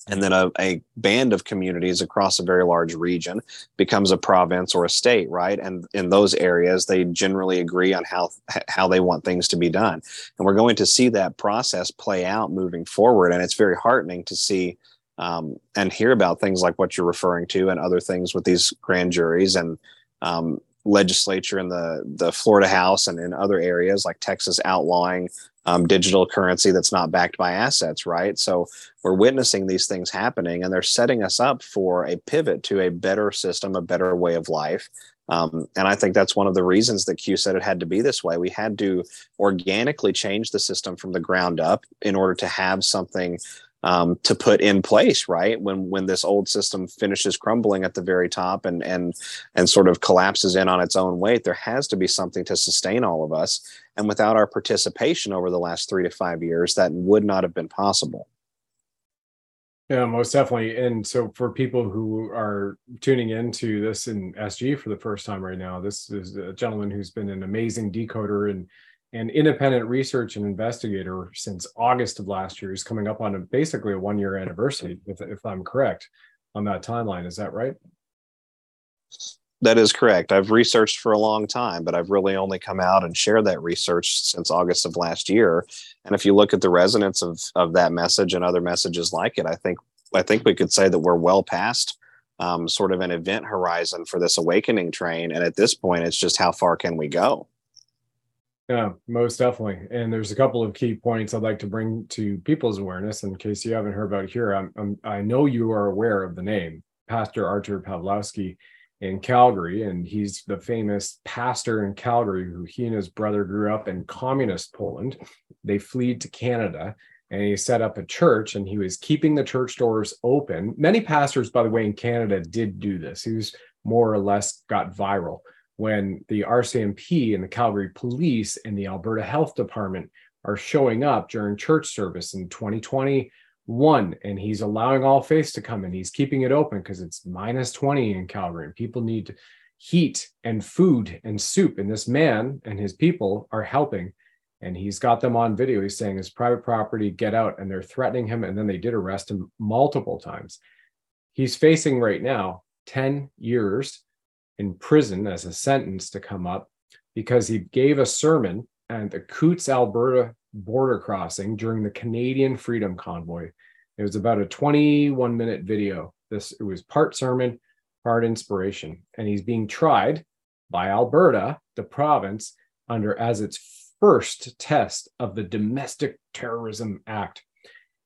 And 0.07 0.23
then 0.23 0.33
a, 0.33 0.51
a 0.59 0.81
band 0.95 1.33
of 1.33 1.43
communities 1.43 2.01
across 2.01 2.39
a 2.39 2.43
very 2.43 2.63
large 2.63 2.93
region 2.93 3.41
becomes 3.75 4.11
a 4.11 4.17
province 4.17 4.73
or 4.73 4.85
a 4.85 4.89
state, 4.89 5.29
right? 5.29 5.59
And 5.59 5.85
in 5.93 6.09
those 6.09 6.33
areas, 6.35 6.85
they 6.85 7.03
generally 7.05 7.59
agree 7.59 7.93
on 7.93 8.03
how 8.05 8.29
how 8.67 8.87
they 8.87 8.99
want 8.99 9.23
things 9.23 9.47
to 9.49 9.57
be 9.57 9.69
done. 9.69 10.01
And 10.37 10.45
we're 10.45 10.55
going 10.55 10.75
to 10.77 10.85
see 10.85 11.09
that 11.09 11.37
process 11.37 11.91
play 11.91 12.25
out 12.25 12.51
moving 12.51 12.85
forward. 12.85 13.33
And 13.33 13.43
it's 13.43 13.55
very 13.55 13.75
heartening 13.75 14.23
to 14.25 14.35
see 14.35 14.77
um, 15.17 15.57
and 15.75 15.91
hear 15.91 16.11
about 16.11 16.39
things 16.39 16.61
like 16.61 16.77
what 16.77 16.95
you're 16.95 17.05
referring 17.05 17.47
to 17.47 17.69
and 17.69 17.79
other 17.79 17.99
things 17.99 18.33
with 18.33 18.43
these 18.43 18.71
grand 18.81 19.11
juries 19.11 19.55
and 19.55 19.77
um, 20.21 20.59
legislature 20.85 21.59
in 21.59 21.69
the 21.69 22.03
the 22.05 22.31
Florida 22.31 22.67
House 22.67 23.07
and 23.07 23.19
in 23.19 23.33
other 23.33 23.59
areas 23.59 24.05
like 24.05 24.19
Texas 24.19 24.59
outlawing 24.63 25.29
um, 25.67 25.85
digital 25.85 26.25
currency 26.25 26.71
that's 26.71 26.93
not 26.93 27.11
backed 27.11 27.37
by 27.37 27.51
assets, 27.51 28.05
right? 28.05 28.39
So 28.39 28.67
we're 29.03 29.13
witnessing 29.13 29.67
these 29.67 29.85
things 29.85 30.09
happening, 30.09 30.63
and 30.63 30.73
they're 30.73 30.81
setting 30.81 31.21
us 31.23 31.39
up 31.39 31.61
for 31.61 32.05
a 32.05 32.17
pivot 32.17 32.63
to 32.63 32.79
a 32.79 32.89
better 32.89 33.31
system, 33.31 33.75
a 33.75 33.81
better 33.81 34.15
way 34.15 34.35
of 34.35 34.49
life. 34.49 34.89
Um, 35.29 35.67
and 35.75 35.89
I 35.89 35.95
think 35.95 36.13
that's 36.13 36.37
one 36.37 36.47
of 36.47 36.53
the 36.53 36.63
reasons 36.63 37.03
that 37.05 37.15
Q 37.15 37.35
said 37.35 37.57
it 37.57 37.63
had 37.63 37.81
to 37.81 37.85
be 37.85 38.01
this 38.01 38.23
way. 38.23 38.37
We 38.37 38.49
had 38.49 38.77
to 38.79 39.03
organically 39.39 40.13
change 40.13 40.51
the 40.51 40.59
system 40.59 40.95
from 40.95 41.11
the 41.11 41.19
ground 41.19 41.59
up 41.59 41.83
in 42.01 42.15
order 42.15 42.33
to 42.35 42.47
have 42.47 42.85
something 42.85 43.37
um, 43.87 44.19
to 44.23 44.35
put 44.35 44.59
in 44.59 44.81
place 44.81 45.29
right? 45.29 45.61
When 45.61 45.89
when 45.89 46.07
this 46.07 46.25
old 46.25 46.49
system 46.49 46.87
finishes 46.87 47.37
crumbling 47.37 47.85
at 47.85 47.93
the 47.93 48.01
very 48.01 48.27
top 48.27 48.65
and 48.65 48.83
and 48.83 49.15
and 49.55 49.69
sort 49.69 49.87
of 49.87 50.01
collapses 50.01 50.57
in 50.57 50.67
on 50.67 50.81
its 50.81 50.97
own 50.97 51.19
weight 51.19 51.45
there 51.45 51.53
has 51.53 51.87
to 51.87 51.95
be 51.95 52.05
something 52.05 52.43
to 52.45 52.57
sustain 52.57 53.05
all 53.05 53.23
of 53.23 53.31
us. 53.31 53.61
And 53.95 54.07
without 54.07 54.35
our 54.35 54.45
participation 54.45 55.31
over 55.31 55.49
the 55.49 55.57
last 55.57 55.87
three 55.87 56.03
to 56.03 56.09
five 56.09 56.43
years 56.43 56.75
that 56.75 56.91
would 56.91 57.23
not 57.23 57.45
have 57.45 57.53
been 57.53 57.69
possible. 57.69 58.27
Yeah 59.89 60.05
most 60.05 60.33
definitely. 60.33 60.75
And 60.75 61.07
so 61.07 61.31
for 61.33 61.49
people 61.49 61.89
who 61.89 62.29
are 62.31 62.77
tuning 62.99 63.29
into 63.29 63.79
this 63.79 64.07
in 64.07 64.33
sg 64.33 64.77
for 64.79 64.89
the 64.89 64.97
first 64.97 65.25
time 65.25 65.41
right 65.41 65.57
now 65.57 65.79
this 65.79 66.09
is 66.09 66.35
a 66.35 66.51
gentleman 66.51 66.91
who's 66.91 67.11
been 67.11 67.29
an 67.29 67.43
amazing 67.43 67.93
decoder 67.93 68.51
and 68.51 68.67
an 69.13 69.29
independent 69.29 69.85
research 69.87 70.35
and 70.35 70.45
investigator 70.45 71.31
since 71.33 71.65
August 71.75 72.19
of 72.19 72.27
last 72.27 72.61
year. 72.61 72.71
He's 72.71 72.83
coming 72.83 73.07
up 73.07 73.21
on 73.21 73.35
a, 73.35 73.39
basically 73.39 73.93
a 73.93 73.99
one 73.99 74.19
year 74.19 74.37
anniversary, 74.37 74.99
if, 75.05 75.21
if 75.21 75.45
I'm 75.45 75.63
correct 75.63 76.09
on 76.55 76.63
that 76.65 76.83
timeline. 76.83 77.25
Is 77.25 77.37
that 77.37 77.53
right? 77.53 77.75
That 79.61 79.77
is 79.77 79.91
correct. 79.91 80.31
I've 80.31 80.51
researched 80.51 80.99
for 80.99 81.13
a 81.13 81.17
long 81.17 81.47
time, 81.47 81.83
but 81.83 81.95
I've 81.95 82.11
really 82.11 82.35
only 82.35 82.59
come 82.59 82.79
out 82.79 83.03
and 83.03 83.17
shared 83.17 83.45
that 83.45 83.61
research 83.63 84.21
since 84.21 84.51
August 84.51 84.85
of 84.85 84.97
last 84.97 85.29
year. 85.29 85.65
And 86.05 86.13
if 86.13 86.25
you 86.25 86.35
look 86.35 86.53
at 86.53 86.61
the 86.61 86.69
resonance 86.69 87.23
of 87.23 87.39
of 87.55 87.73
that 87.73 87.91
message 87.91 88.33
and 88.33 88.43
other 88.43 88.61
messages 88.61 89.13
like 89.13 89.37
it, 89.37 89.47
I 89.47 89.55
think 89.55 89.79
I 90.13 90.21
think 90.21 90.43
we 90.45 90.53
could 90.53 90.71
say 90.71 90.89
that 90.89 90.99
we're 90.99 91.15
well 91.15 91.41
past 91.41 91.97
um, 92.39 92.67
sort 92.67 92.91
of 92.91 93.01
an 93.01 93.11
event 93.11 93.45
horizon 93.45 94.05
for 94.05 94.19
this 94.19 94.37
awakening 94.37 94.91
train. 94.91 95.31
And 95.31 95.43
at 95.43 95.55
this 95.55 95.73
point, 95.73 96.03
it's 96.03 96.17
just 96.17 96.37
how 96.37 96.51
far 96.51 96.75
can 96.75 96.95
we 96.95 97.07
go? 97.07 97.47
Yeah, 98.69 98.91
most 99.07 99.37
definitely. 99.37 99.87
And 99.91 100.11
there's 100.11 100.31
a 100.31 100.35
couple 100.35 100.61
of 100.61 100.73
key 100.73 100.95
points 100.95 101.33
I'd 101.33 101.41
like 101.41 101.59
to 101.59 101.67
bring 101.67 102.05
to 102.09 102.37
people's 102.39 102.79
awareness. 102.79 103.23
In 103.23 103.35
case 103.37 103.63
you 103.63 103.73
haven't 103.73 103.93
heard 103.93 104.07
about 104.07 104.25
it 104.25 104.29
here, 104.29 104.53
I'm, 104.53 104.73
I'm, 104.77 104.99
i 105.05 105.21
know 105.21 105.45
you 105.45 105.71
are 105.71 105.85
aware 105.85 106.23
of 106.23 106.35
the 106.35 106.43
name 106.43 106.83
Pastor 107.07 107.47
Artur 107.47 107.79
Pawlowski 107.79 108.57
in 108.99 109.19
Calgary, 109.19 109.83
and 109.83 110.05
he's 110.05 110.43
the 110.47 110.57
famous 110.57 111.19
pastor 111.23 111.85
in 111.85 111.93
Calgary 111.93 112.43
who 112.43 112.65
he 112.65 112.85
and 112.85 112.95
his 112.95 113.07
brother 113.07 113.45
grew 113.45 113.73
up 113.73 113.87
in 113.87 114.03
communist 114.03 114.73
Poland. 114.73 115.17
They 115.63 115.77
fled 115.77 116.19
to 116.21 116.29
Canada 116.29 116.95
and 117.29 117.41
he 117.41 117.55
set 117.55 117.81
up 117.81 117.97
a 117.97 118.05
church 118.05 118.55
and 118.55 118.67
he 118.67 118.77
was 118.77 118.97
keeping 118.97 119.35
the 119.35 119.43
church 119.43 119.77
doors 119.77 120.15
open. 120.23 120.73
Many 120.77 121.01
pastors, 121.01 121.51
by 121.51 121.63
the 121.63 121.69
way, 121.69 121.85
in 121.85 121.93
Canada 121.93 122.41
did 122.41 122.79
do 122.79 122.97
this. 122.97 123.23
He 123.23 123.33
was 123.33 123.55
more 123.85 124.11
or 124.11 124.19
less 124.19 124.63
got 124.67 124.95
viral 124.95 125.39
when 125.77 126.23
the 126.27 126.41
RCMP 126.41 127.33
and 127.33 127.43
the 127.43 127.47
Calgary 127.47 127.89
Police 127.89 128.57
and 128.65 128.77
the 128.77 128.87
Alberta 128.87 129.23
Health 129.23 129.55
Department 129.55 130.11
are 130.43 130.57
showing 130.57 131.03
up 131.03 131.29
during 131.29 131.55
church 131.55 131.93
service 131.93 132.33
in 132.33 132.49
2021 132.49 134.15
and 134.23 134.39
he's 134.39 134.61
allowing 134.61 135.03
all 135.03 135.21
faiths 135.21 135.51
to 135.53 135.61
come 135.61 135.85
in. 135.85 135.93
He's 135.93 136.09
keeping 136.09 136.41
it 136.41 136.51
open 136.51 136.79
because 136.79 137.01
it's 137.01 137.25
minus 137.25 137.71
20 137.71 138.13
in 138.13 138.27
Calgary 138.27 138.65
and 138.65 138.75
people 138.75 139.01
need 139.01 139.35
heat 139.77 140.27
and 140.43 140.63
food 140.65 141.19
and 141.23 141.39
soup. 141.39 141.77
And 141.77 141.89
this 141.89 142.07
man 142.07 142.61
and 142.65 142.79
his 142.79 142.93
people 142.93 143.47
are 143.51 143.63
helping. 143.63 144.13
And 144.61 144.75
he's 144.75 144.97
got 144.97 145.21
them 145.21 145.35
on 145.35 145.55
video. 145.55 145.81
He's 145.81 145.97
saying 145.97 146.17
it's 146.17 146.31
private 146.31 146.63
property, 146.63 147.11
get 147.11 147.35
out. 147.35 147.59
And 147.59 147.69
they're 147.69 147.83
threatening 147.83 148.25
him. 148.25 148.43
And 148.43 148.57
then 148.57 148.65
they 148.65 148.79
did 148.79 148.95
arrest 148.95 149.29
him 149.29 149.51
multiple 149.59 150.19
times. 150.19 150.57
He's 151.33 151.55
facing 151.55 151.99
right 151.99 152.21
now 152.21 152.63
10 152.87 153.29
years 153.37 154.01
in 154.59 154.73
prison 154.75 155.27
as 155.27 155.45
a 155.45 155.53
sentence 155.53 156.09
to 156.11 156.19
come 156.19 156.47
up 156.47 156.69
because 157.15 157.47
he 157.47 157.59
gave 157.59 157.99
a 157.99 158.05
sermon 158.05 158.67
at 158.89 159.11
the 159.11 159.19
Coutts, 159.19 159.69
Alberta 159.69 160.33
border 160.53 160.99
crossing 160.99 161.55
during 161.55 161.83
the 161.83 161.89
Canadian 161.89 162.57
Freedom 162.57 162.95
Convoy. 162.95 163.49
It 163.97 164.01
was 164.01 164.15
about 164.15 164.41
a 164.41 164.45
21 164.45 165.35
minute 165.35 165.63
video. 165.63 166.13
This 166.29 166.51
it 166.51 166.63
was 166.63 166.83
part 166.83 167.15
sermon, 167.15 167.59
part 168.03 168.25
inspiration, 168.25 169.03
and 169.17 169.27
he's 169.27 169.41
being 169.41 169.67
tried 169.67 170.25
by 170.69 170.89
Alberta, 170.89 171.59
the 171.75 171.83
province, 171.83 172.53
under 172.89 173.17
as 173.17 173.41
its 173.41 173.93
first 173.99 174.59
test 174.59 175.09
of 175.19 175.35
the 175.35 175.43
Domestic 175.43 176.19
Terrorism 176.33 177.01
Act. 177.07 177.43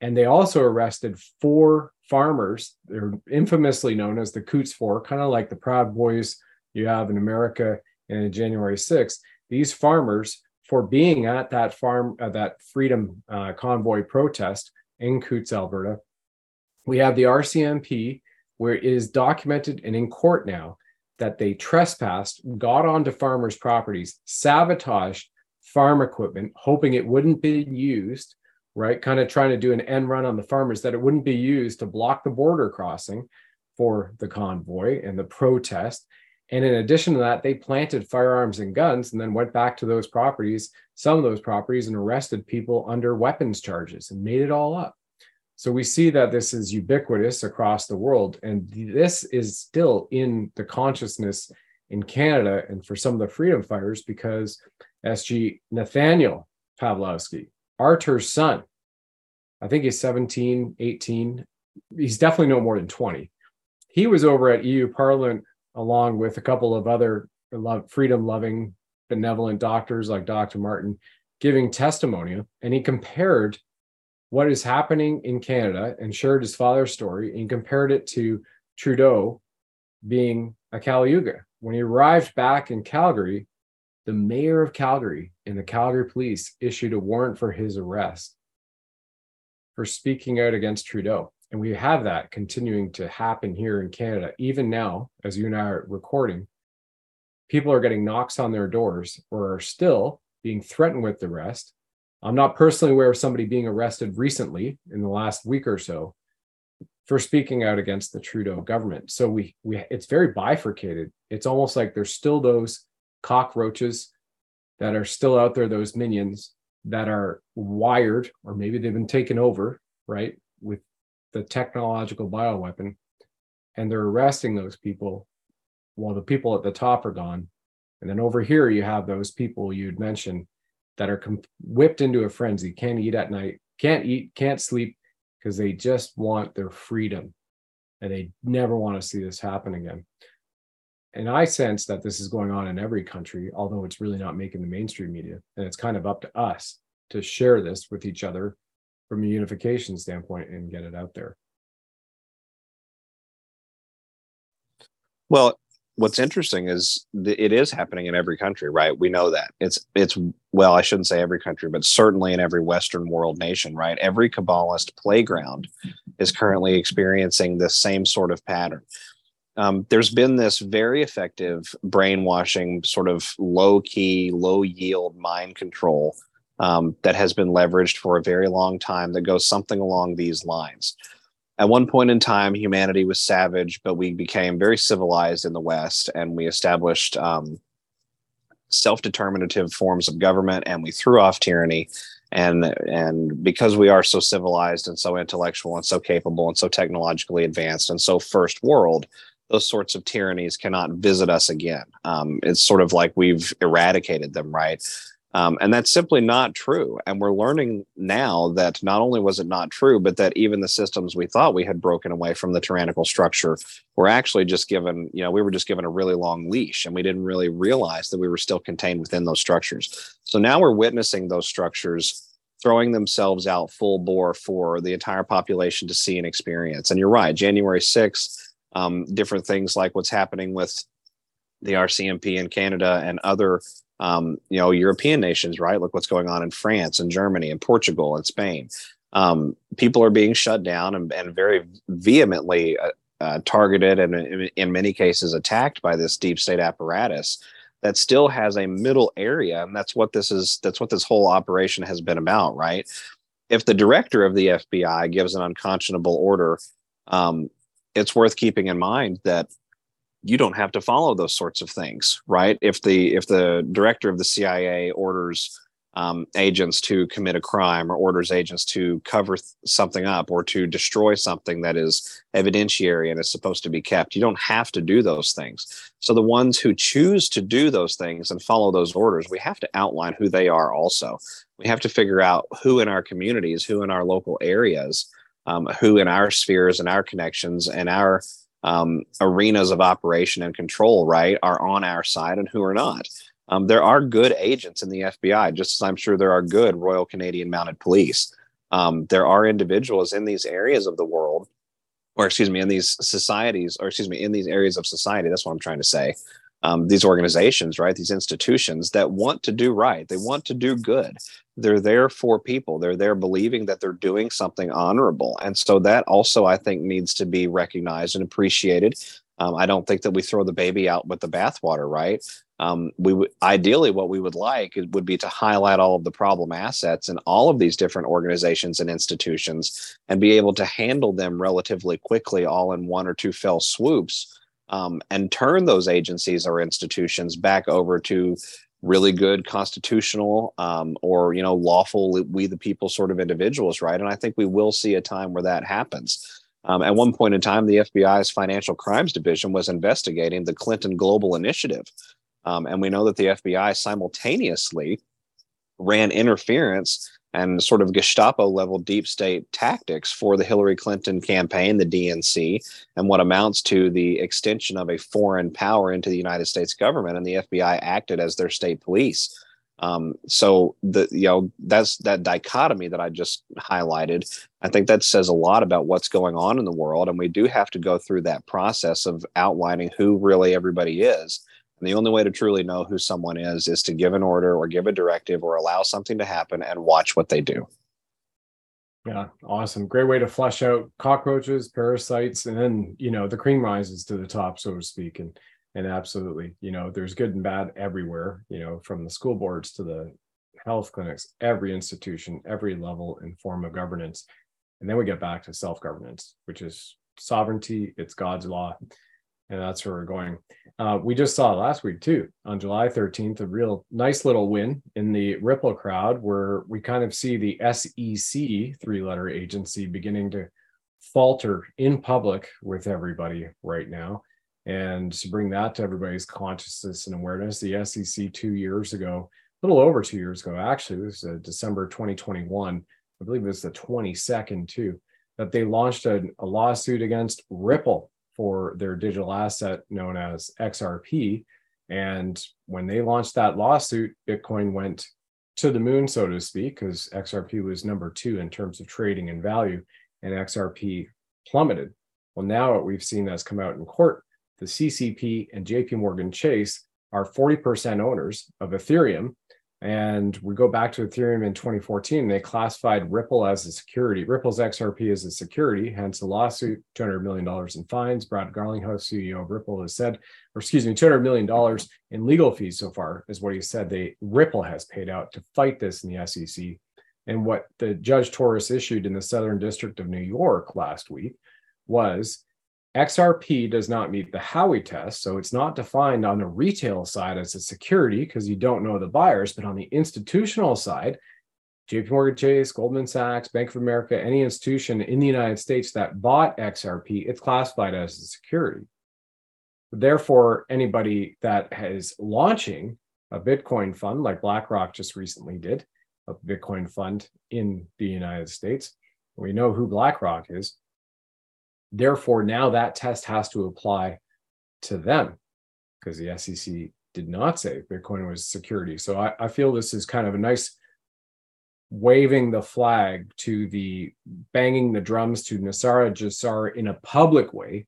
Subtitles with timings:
[0.01, 2.75] And they also arrested four farmers.
[2.85, 6.37] They're infamously known as the Coutts Four, kind of like the Proud Boys
[6.73, 9.19] you have in America in January 6th.
[9.49, 15.53] These farmers, for being at that farm, uh, that Freedom uh, Convoy protest in Coutts,
[15.53, 15.99] Alberta,
[16.85, 18.21] we have the RCMP,
[18.57, 20.77] where it is documented and in court now
[21.19, 25.29] that they trespassed, got onto farmers' properties, sabotaged
[25.61, 28.35] farm equipment, hoping it wouldn't be used
[28.75, 29.01] right?
[29.01, 31.35] Kind of trying to do an end run on the farmers that it wouldn't be
[31.35, 33.27] used to block the border crossing
[33.77, 36.05] for the convoy and the protest.
[36.49, 39.85] And in addition to that, they planted firearms and guns and then went back to
[39.85, 44.51] those properties, some of those properties, and arrested people under weapons charges and made it
[44.51, 44.95] all up.
[45.55, 48.39] So we see that this is ubiquitous across the world.
[48.41, 51.51] And this is still in the consciousness
[51.89, 54.59] in Canada and for some of the freedom fighters because
[55.05, 56.47] SG Nathaniel
[56.81, 57.49] Pawlowski,
[57.81, 58.63] Artur's son.
[59.59, 61.45] I think he's 17, 18.
[61.97, 63.31] He's definitely no more than 20.
[63.89, 65.43] He was over at EU Parliament
[65.75, 67.27] along with a couple of other
[67.89, 68.75] freedom loving,
[69.09, 70.59] benevolent doctors like Dr.
[70.59, 70.99] Martin,
[71.39, 72.41] giving testimony.
[72.61, 73.57] And he compared
[74.29, 78.43] what is happening in Canada and shared his father's story and compared it to
[78.77, 79.41] Trudeau
[80.07, 81.41] being a Caliuga.
[81.59, 83.47] When he arrived back in Calgary,
[84.05, 88.35] the mayor of Calgary and the Calgary police issued a warrant for his arrest.
[89.75, 91.31] for speaking out against Trudeau.
[91.51, 95.55] And we have that continuing to happen here in Canada, even now, as you and
[95.55, 96.47] I are recording.
[97.49, 101.73] People are getting knocks on their doors or are still being threatened with arrest.
[102.23, 106.15] I'm not personally aware of somebody being arrested recently in the last week or so
[107.07, 109.11] for speaking out against the Trudeau government.
[109.11, 111.11] So we we it's very bifurcated.
[111.29, 112.85] It's almost like there's still those
[113.21, 114.11] cockroaches
[114.79, 116.53] that are still out there, those minions
[116.85, 120.79] that are wired, or maybe they've been taken over, right, with
[121.33, 122.95] the technological bioweapon,
[123.77, 125.27] and they're arresting those people
[125.95, 127.47] while the people at the top are gone.
[128.01, 130.47] And then over here, you have those people you'd mentioned
[130.97, 134.97] that are com- whipped into a frenzy, can't eat at night, can't eat, can't sleep,
[135.37, 137.33] because they just want their freedom
[138.01, 140.05] and they never want to see this happen again.
[141.13, 144.37] And I sense that this is going on in every country, although it's really not
[144.37, 145.39] making the mainstream media.
[145.57, 148.55] And it's kind of up to us to share this with each other
[149.09, 151.35] from a unification standpoint and get it out there.
[155.29, 155.59] Well,
[155.95, 158.97] what's interesting is it is happening in every country, right?
[158.97, 160.17] We know that it's it's
[160.51, 163.97] well, I shouldn't say every country, but certainly in every Western world nation, right?
[163.99, 165.67] Every Kabbalist playground
[166.19, 168.81] is currently experiencing this same sort of pattern.
[169.57, 176.15] Um, there's been this very effective brainwashing, sort of low key, low yield mind control
[176.59, 180.45] um, that has been leveraged for a very long time that goes something along these
[180.45, 180.95] lines
[181.61, 185.59] at one point in time, humanity was savage, but we became very civilized in the
[185.59, 187.59] West and we established um,
[188.69, 191.87] self determinative forms of government and we threw off tyranny.
[192.31, 196.67] And, and because we are so civilized and so intellectual and so capable and so
[196.67, 199.05] technologically advanced and so first world,
[199.51, 201.83] those sorts of tyrannies cannot visit us again.
[202.05, 204.81] Um, it's sort of like we've eradicated them, right?
[205.33, 206.99] Um, and that's simply not true.
[207.05, 210.67] And we're learning now that not only was it not true, but that even the
[210.67, 213.57] systems we thought we had broken away from the tyrannical structure
[213.95, 216.93] were actually just given, you know, we were just given a really long leash and
[216.93, 220.17] we didn't really realize that we were still contained within those structures.
[220.25, 222.27] So now we're witnessing those structures
[222.61, 226.91] throwing themselves out full bore for the entire population to see and experience.
[226.91, 228.40] And you're right, January 6th,
[228.73, 230.83] um, different things like what's happening with
[231.61, 233.61] the RCMP in Canada and other
[234.01, 235.79] um, you know, European nations, right?
[235.79, 238.67] Look what's going on in France and Germany and Portugal and Spain.
[239.13, 242.89] Um, people are being shut down and, and very vehemently uh,
[243.21, 247.37] uh, targeted and in, in many cases attacked by this deep state apparatus
[247.81, 251.27] that still has a middle area and that's what this is that's what this whole
[251.27, 252.89] operation has been about right
[253.49, 256.57] if the director of the fbi gives an unconscionable order
[257.07, 257.47] um,
[257.95, 259.49] it's worth keeping in mind that
[260.23, 262.57] you don't have to follow those sorts of things right?
[262.61, 265.59] If the if the director of the cia orders
[265.93, 270.41] um, agents to commit a crime or orders agents to cover th- something up or
[270.45, 274.71] to destroy something that is evidentiary and is supposed to be kept you don't have
[274.71, 275.91] to do those things.
[275.99, 279.59] So the ones who choose to do those things and follow those orders we have
[279.59, 281.19] to outline who they are also.
[281.57, 285.07] We have to figure out who in our communities who in our local areas
[285.45, 288.21] um, who in our spheres and our connections and our
[288.63, 293.07] um, arenas of operation and control, right, are on our side and who are not.
[293.49, 296.75] Um, there are good agents in the FBI, just as I'm sure there are good
[296.75, 298.33] Royal Canadian Mounted Police.
[298.71, 301.49] Um, there are individuals in these areas of the world,
[302.15, 305.27] or excuse me, in these societies, or excuse me, in these areas of society.
[305.27, 306.15] That's what I'm trying to say.
[306.63, 307.95] Um, these organizations, right?
[307.95, 311.17] These institutions that want to do right, they want to do good.
[311.57, 312.79] They're there for people.
[312.79, 315.39] They're there believing that they're doing something honorable.
[315.41, 318.95] And so that also i think needs to be recognized and appreciated.
[319.39, 322.23] Um, i don't think that we throw the baby out with the bathwater right?
[322.59, 326.11] Um, we would ideally what we would like would be to highlight all of the
[326.11, 331.11] problem assets in all of these different organizations and institutions and be able to handle
[331.11, 334.39] them relatively quickly all in one or two fell swoops
[334.71, 338.35] um, and turn those agencies or institutions back over to
[338.81, 343.99] really good constitutional um, or you know lawful we the people sort of individuals right?
[343.99, 346.25] And i think we will see a time where that happens.
[346.63, 350.95] Um, at one point in time the fbi's financial crimes division was investigating the clinton
[350.95, 351.85] global initiative.
[352.43, 354.99] Um, and we know that the fbi simultaneously
[355.77, 361.77] ran interference and sort of Gestapo level deep state tactics for the Hillary Clinton campaign,
[361.77, 362.59] the DNC,
[362.95, 367.17] and what amounts to the extension of a foreign power into the United States government.
[367.17, 369.43] And the FBI acted as their state police.
[369.79, 374.47] Um, so the you know that's that dichotomy that I just highlighted.
[374.61, 377.27] I think that says a lot about what's going on in the world, and we
[377.27, 381.43] do have to go through that process of outlining who really everybody is
[381.81, 384.55] and the only way to truly know who someone is is to give an order
[384.55, 387.67] or give a directive or allow something to happen and watch what they do.
[389.05, 389.87] Yeah, awesome.
[389.87, 394.17] Great way to flush out cockroaches, parasites, and then you know the cream rises to
[394.17, 395.17] the top, so to speak.
[395.17, 395.37] And
[395.73, 399.71] and absolutely, you know, there's good and bad everywhere, you know, from the school boards
[399.73, 400.13] to the
[400.65, 404.25] health clinics, every institution, every level and form of governance.
[404.81, 408.77] And then we get back to self-governance, which is sovereignty, it's God's law.
[409.51, 410.37] And that's where we're going.
[410.79, 414.81] Uh, we just saw last week too, on July 13th, a real nice little win
[414.95, 420.31] in the Ripple crowd, where we kind of see the SEC three letter agency beginning
[420.31, 420.47] to
[421.01, 424.23] falter in public with everybody right now.
[424.65, 429.29] And to bring that to everybody's consciousness and awareness, the SEC two years ago,
[429.61, 432.83] a little over two years ago, actually, it was uh, December 2021,
[433.21, 435.01] I believe it was the 22nd too,
[435.37, 438.10] that they launched a, a lawsuit against Ripple
[438.41, 441.45] for their digital asset known as XRP.
[441.89, 445.05] And when they launched that lawsuit, Bitcoin went
[445.57, 449.29] to the moon, so to speak, because XRP was number two in terms of trading
[449.29, 449.83] and value,
[450.23, 451.05] and XRP
[451.47, 451.93] plummeted.
[452.33, 454.23] Well, now what we've seen that's come out in court,
[454.57, 456.83] the CCP and JP Morgan Chase
[457.13, 459.35] are 40% owners of Ethereum
[459.81, 464.23] and we go back to Ethereum in 2014, they classified Ripple as a security.
[464.23, 468.25] Ripple's XRP is a security, hence a lawsuit, $200 million in fines.
[468.25, 470.19] Brad Garlinghouse, CEO of Ripple, has said,
[470.53, 471.79] or excuse me, $200 million
[472.11, 473.89] in legal fees so far, is what he said.
[473.89, 476.77] They Ripple has paid out to fight this in the SEC.
[477.25, 481.33] And what the Judge Torres issued in the Southern District of New York last week
[481.87, 482.43] was
[482.95, 487.37] XRP does not meet the Howey test, so it's not defined on the retail side
[487.37, 491.17] as a security because you don't know the buyers, but on the institutional side,
[491.89, 496.21] JP Morgan Chase, Goldman Sachs, Bank of America, any institution in the United States that
[496.21, 498.85] bought XRP, it's classified as a security.
[499.93, 502.97] Therefore, anybody that is launching
[503.31, 505.85] a Bitcoin fund like BlackRock just recently did,
[506.27, 508.95] a Bitcoin fund in the United States,
[509.37, 510.75] we know who BlackRock is
[511.91, 514.19] Therefore, now that test has to apply
[514.83, 515.37] to them
[515.99, 518.97] because the SEC did not say Bitcoin was security.
[518.97, 520.77] So I, I feel this is kind of a nice
[521.89, 524.13] waving the flag to the
[524.53, 527.85] banging the drums to NESARA GESARA in a public way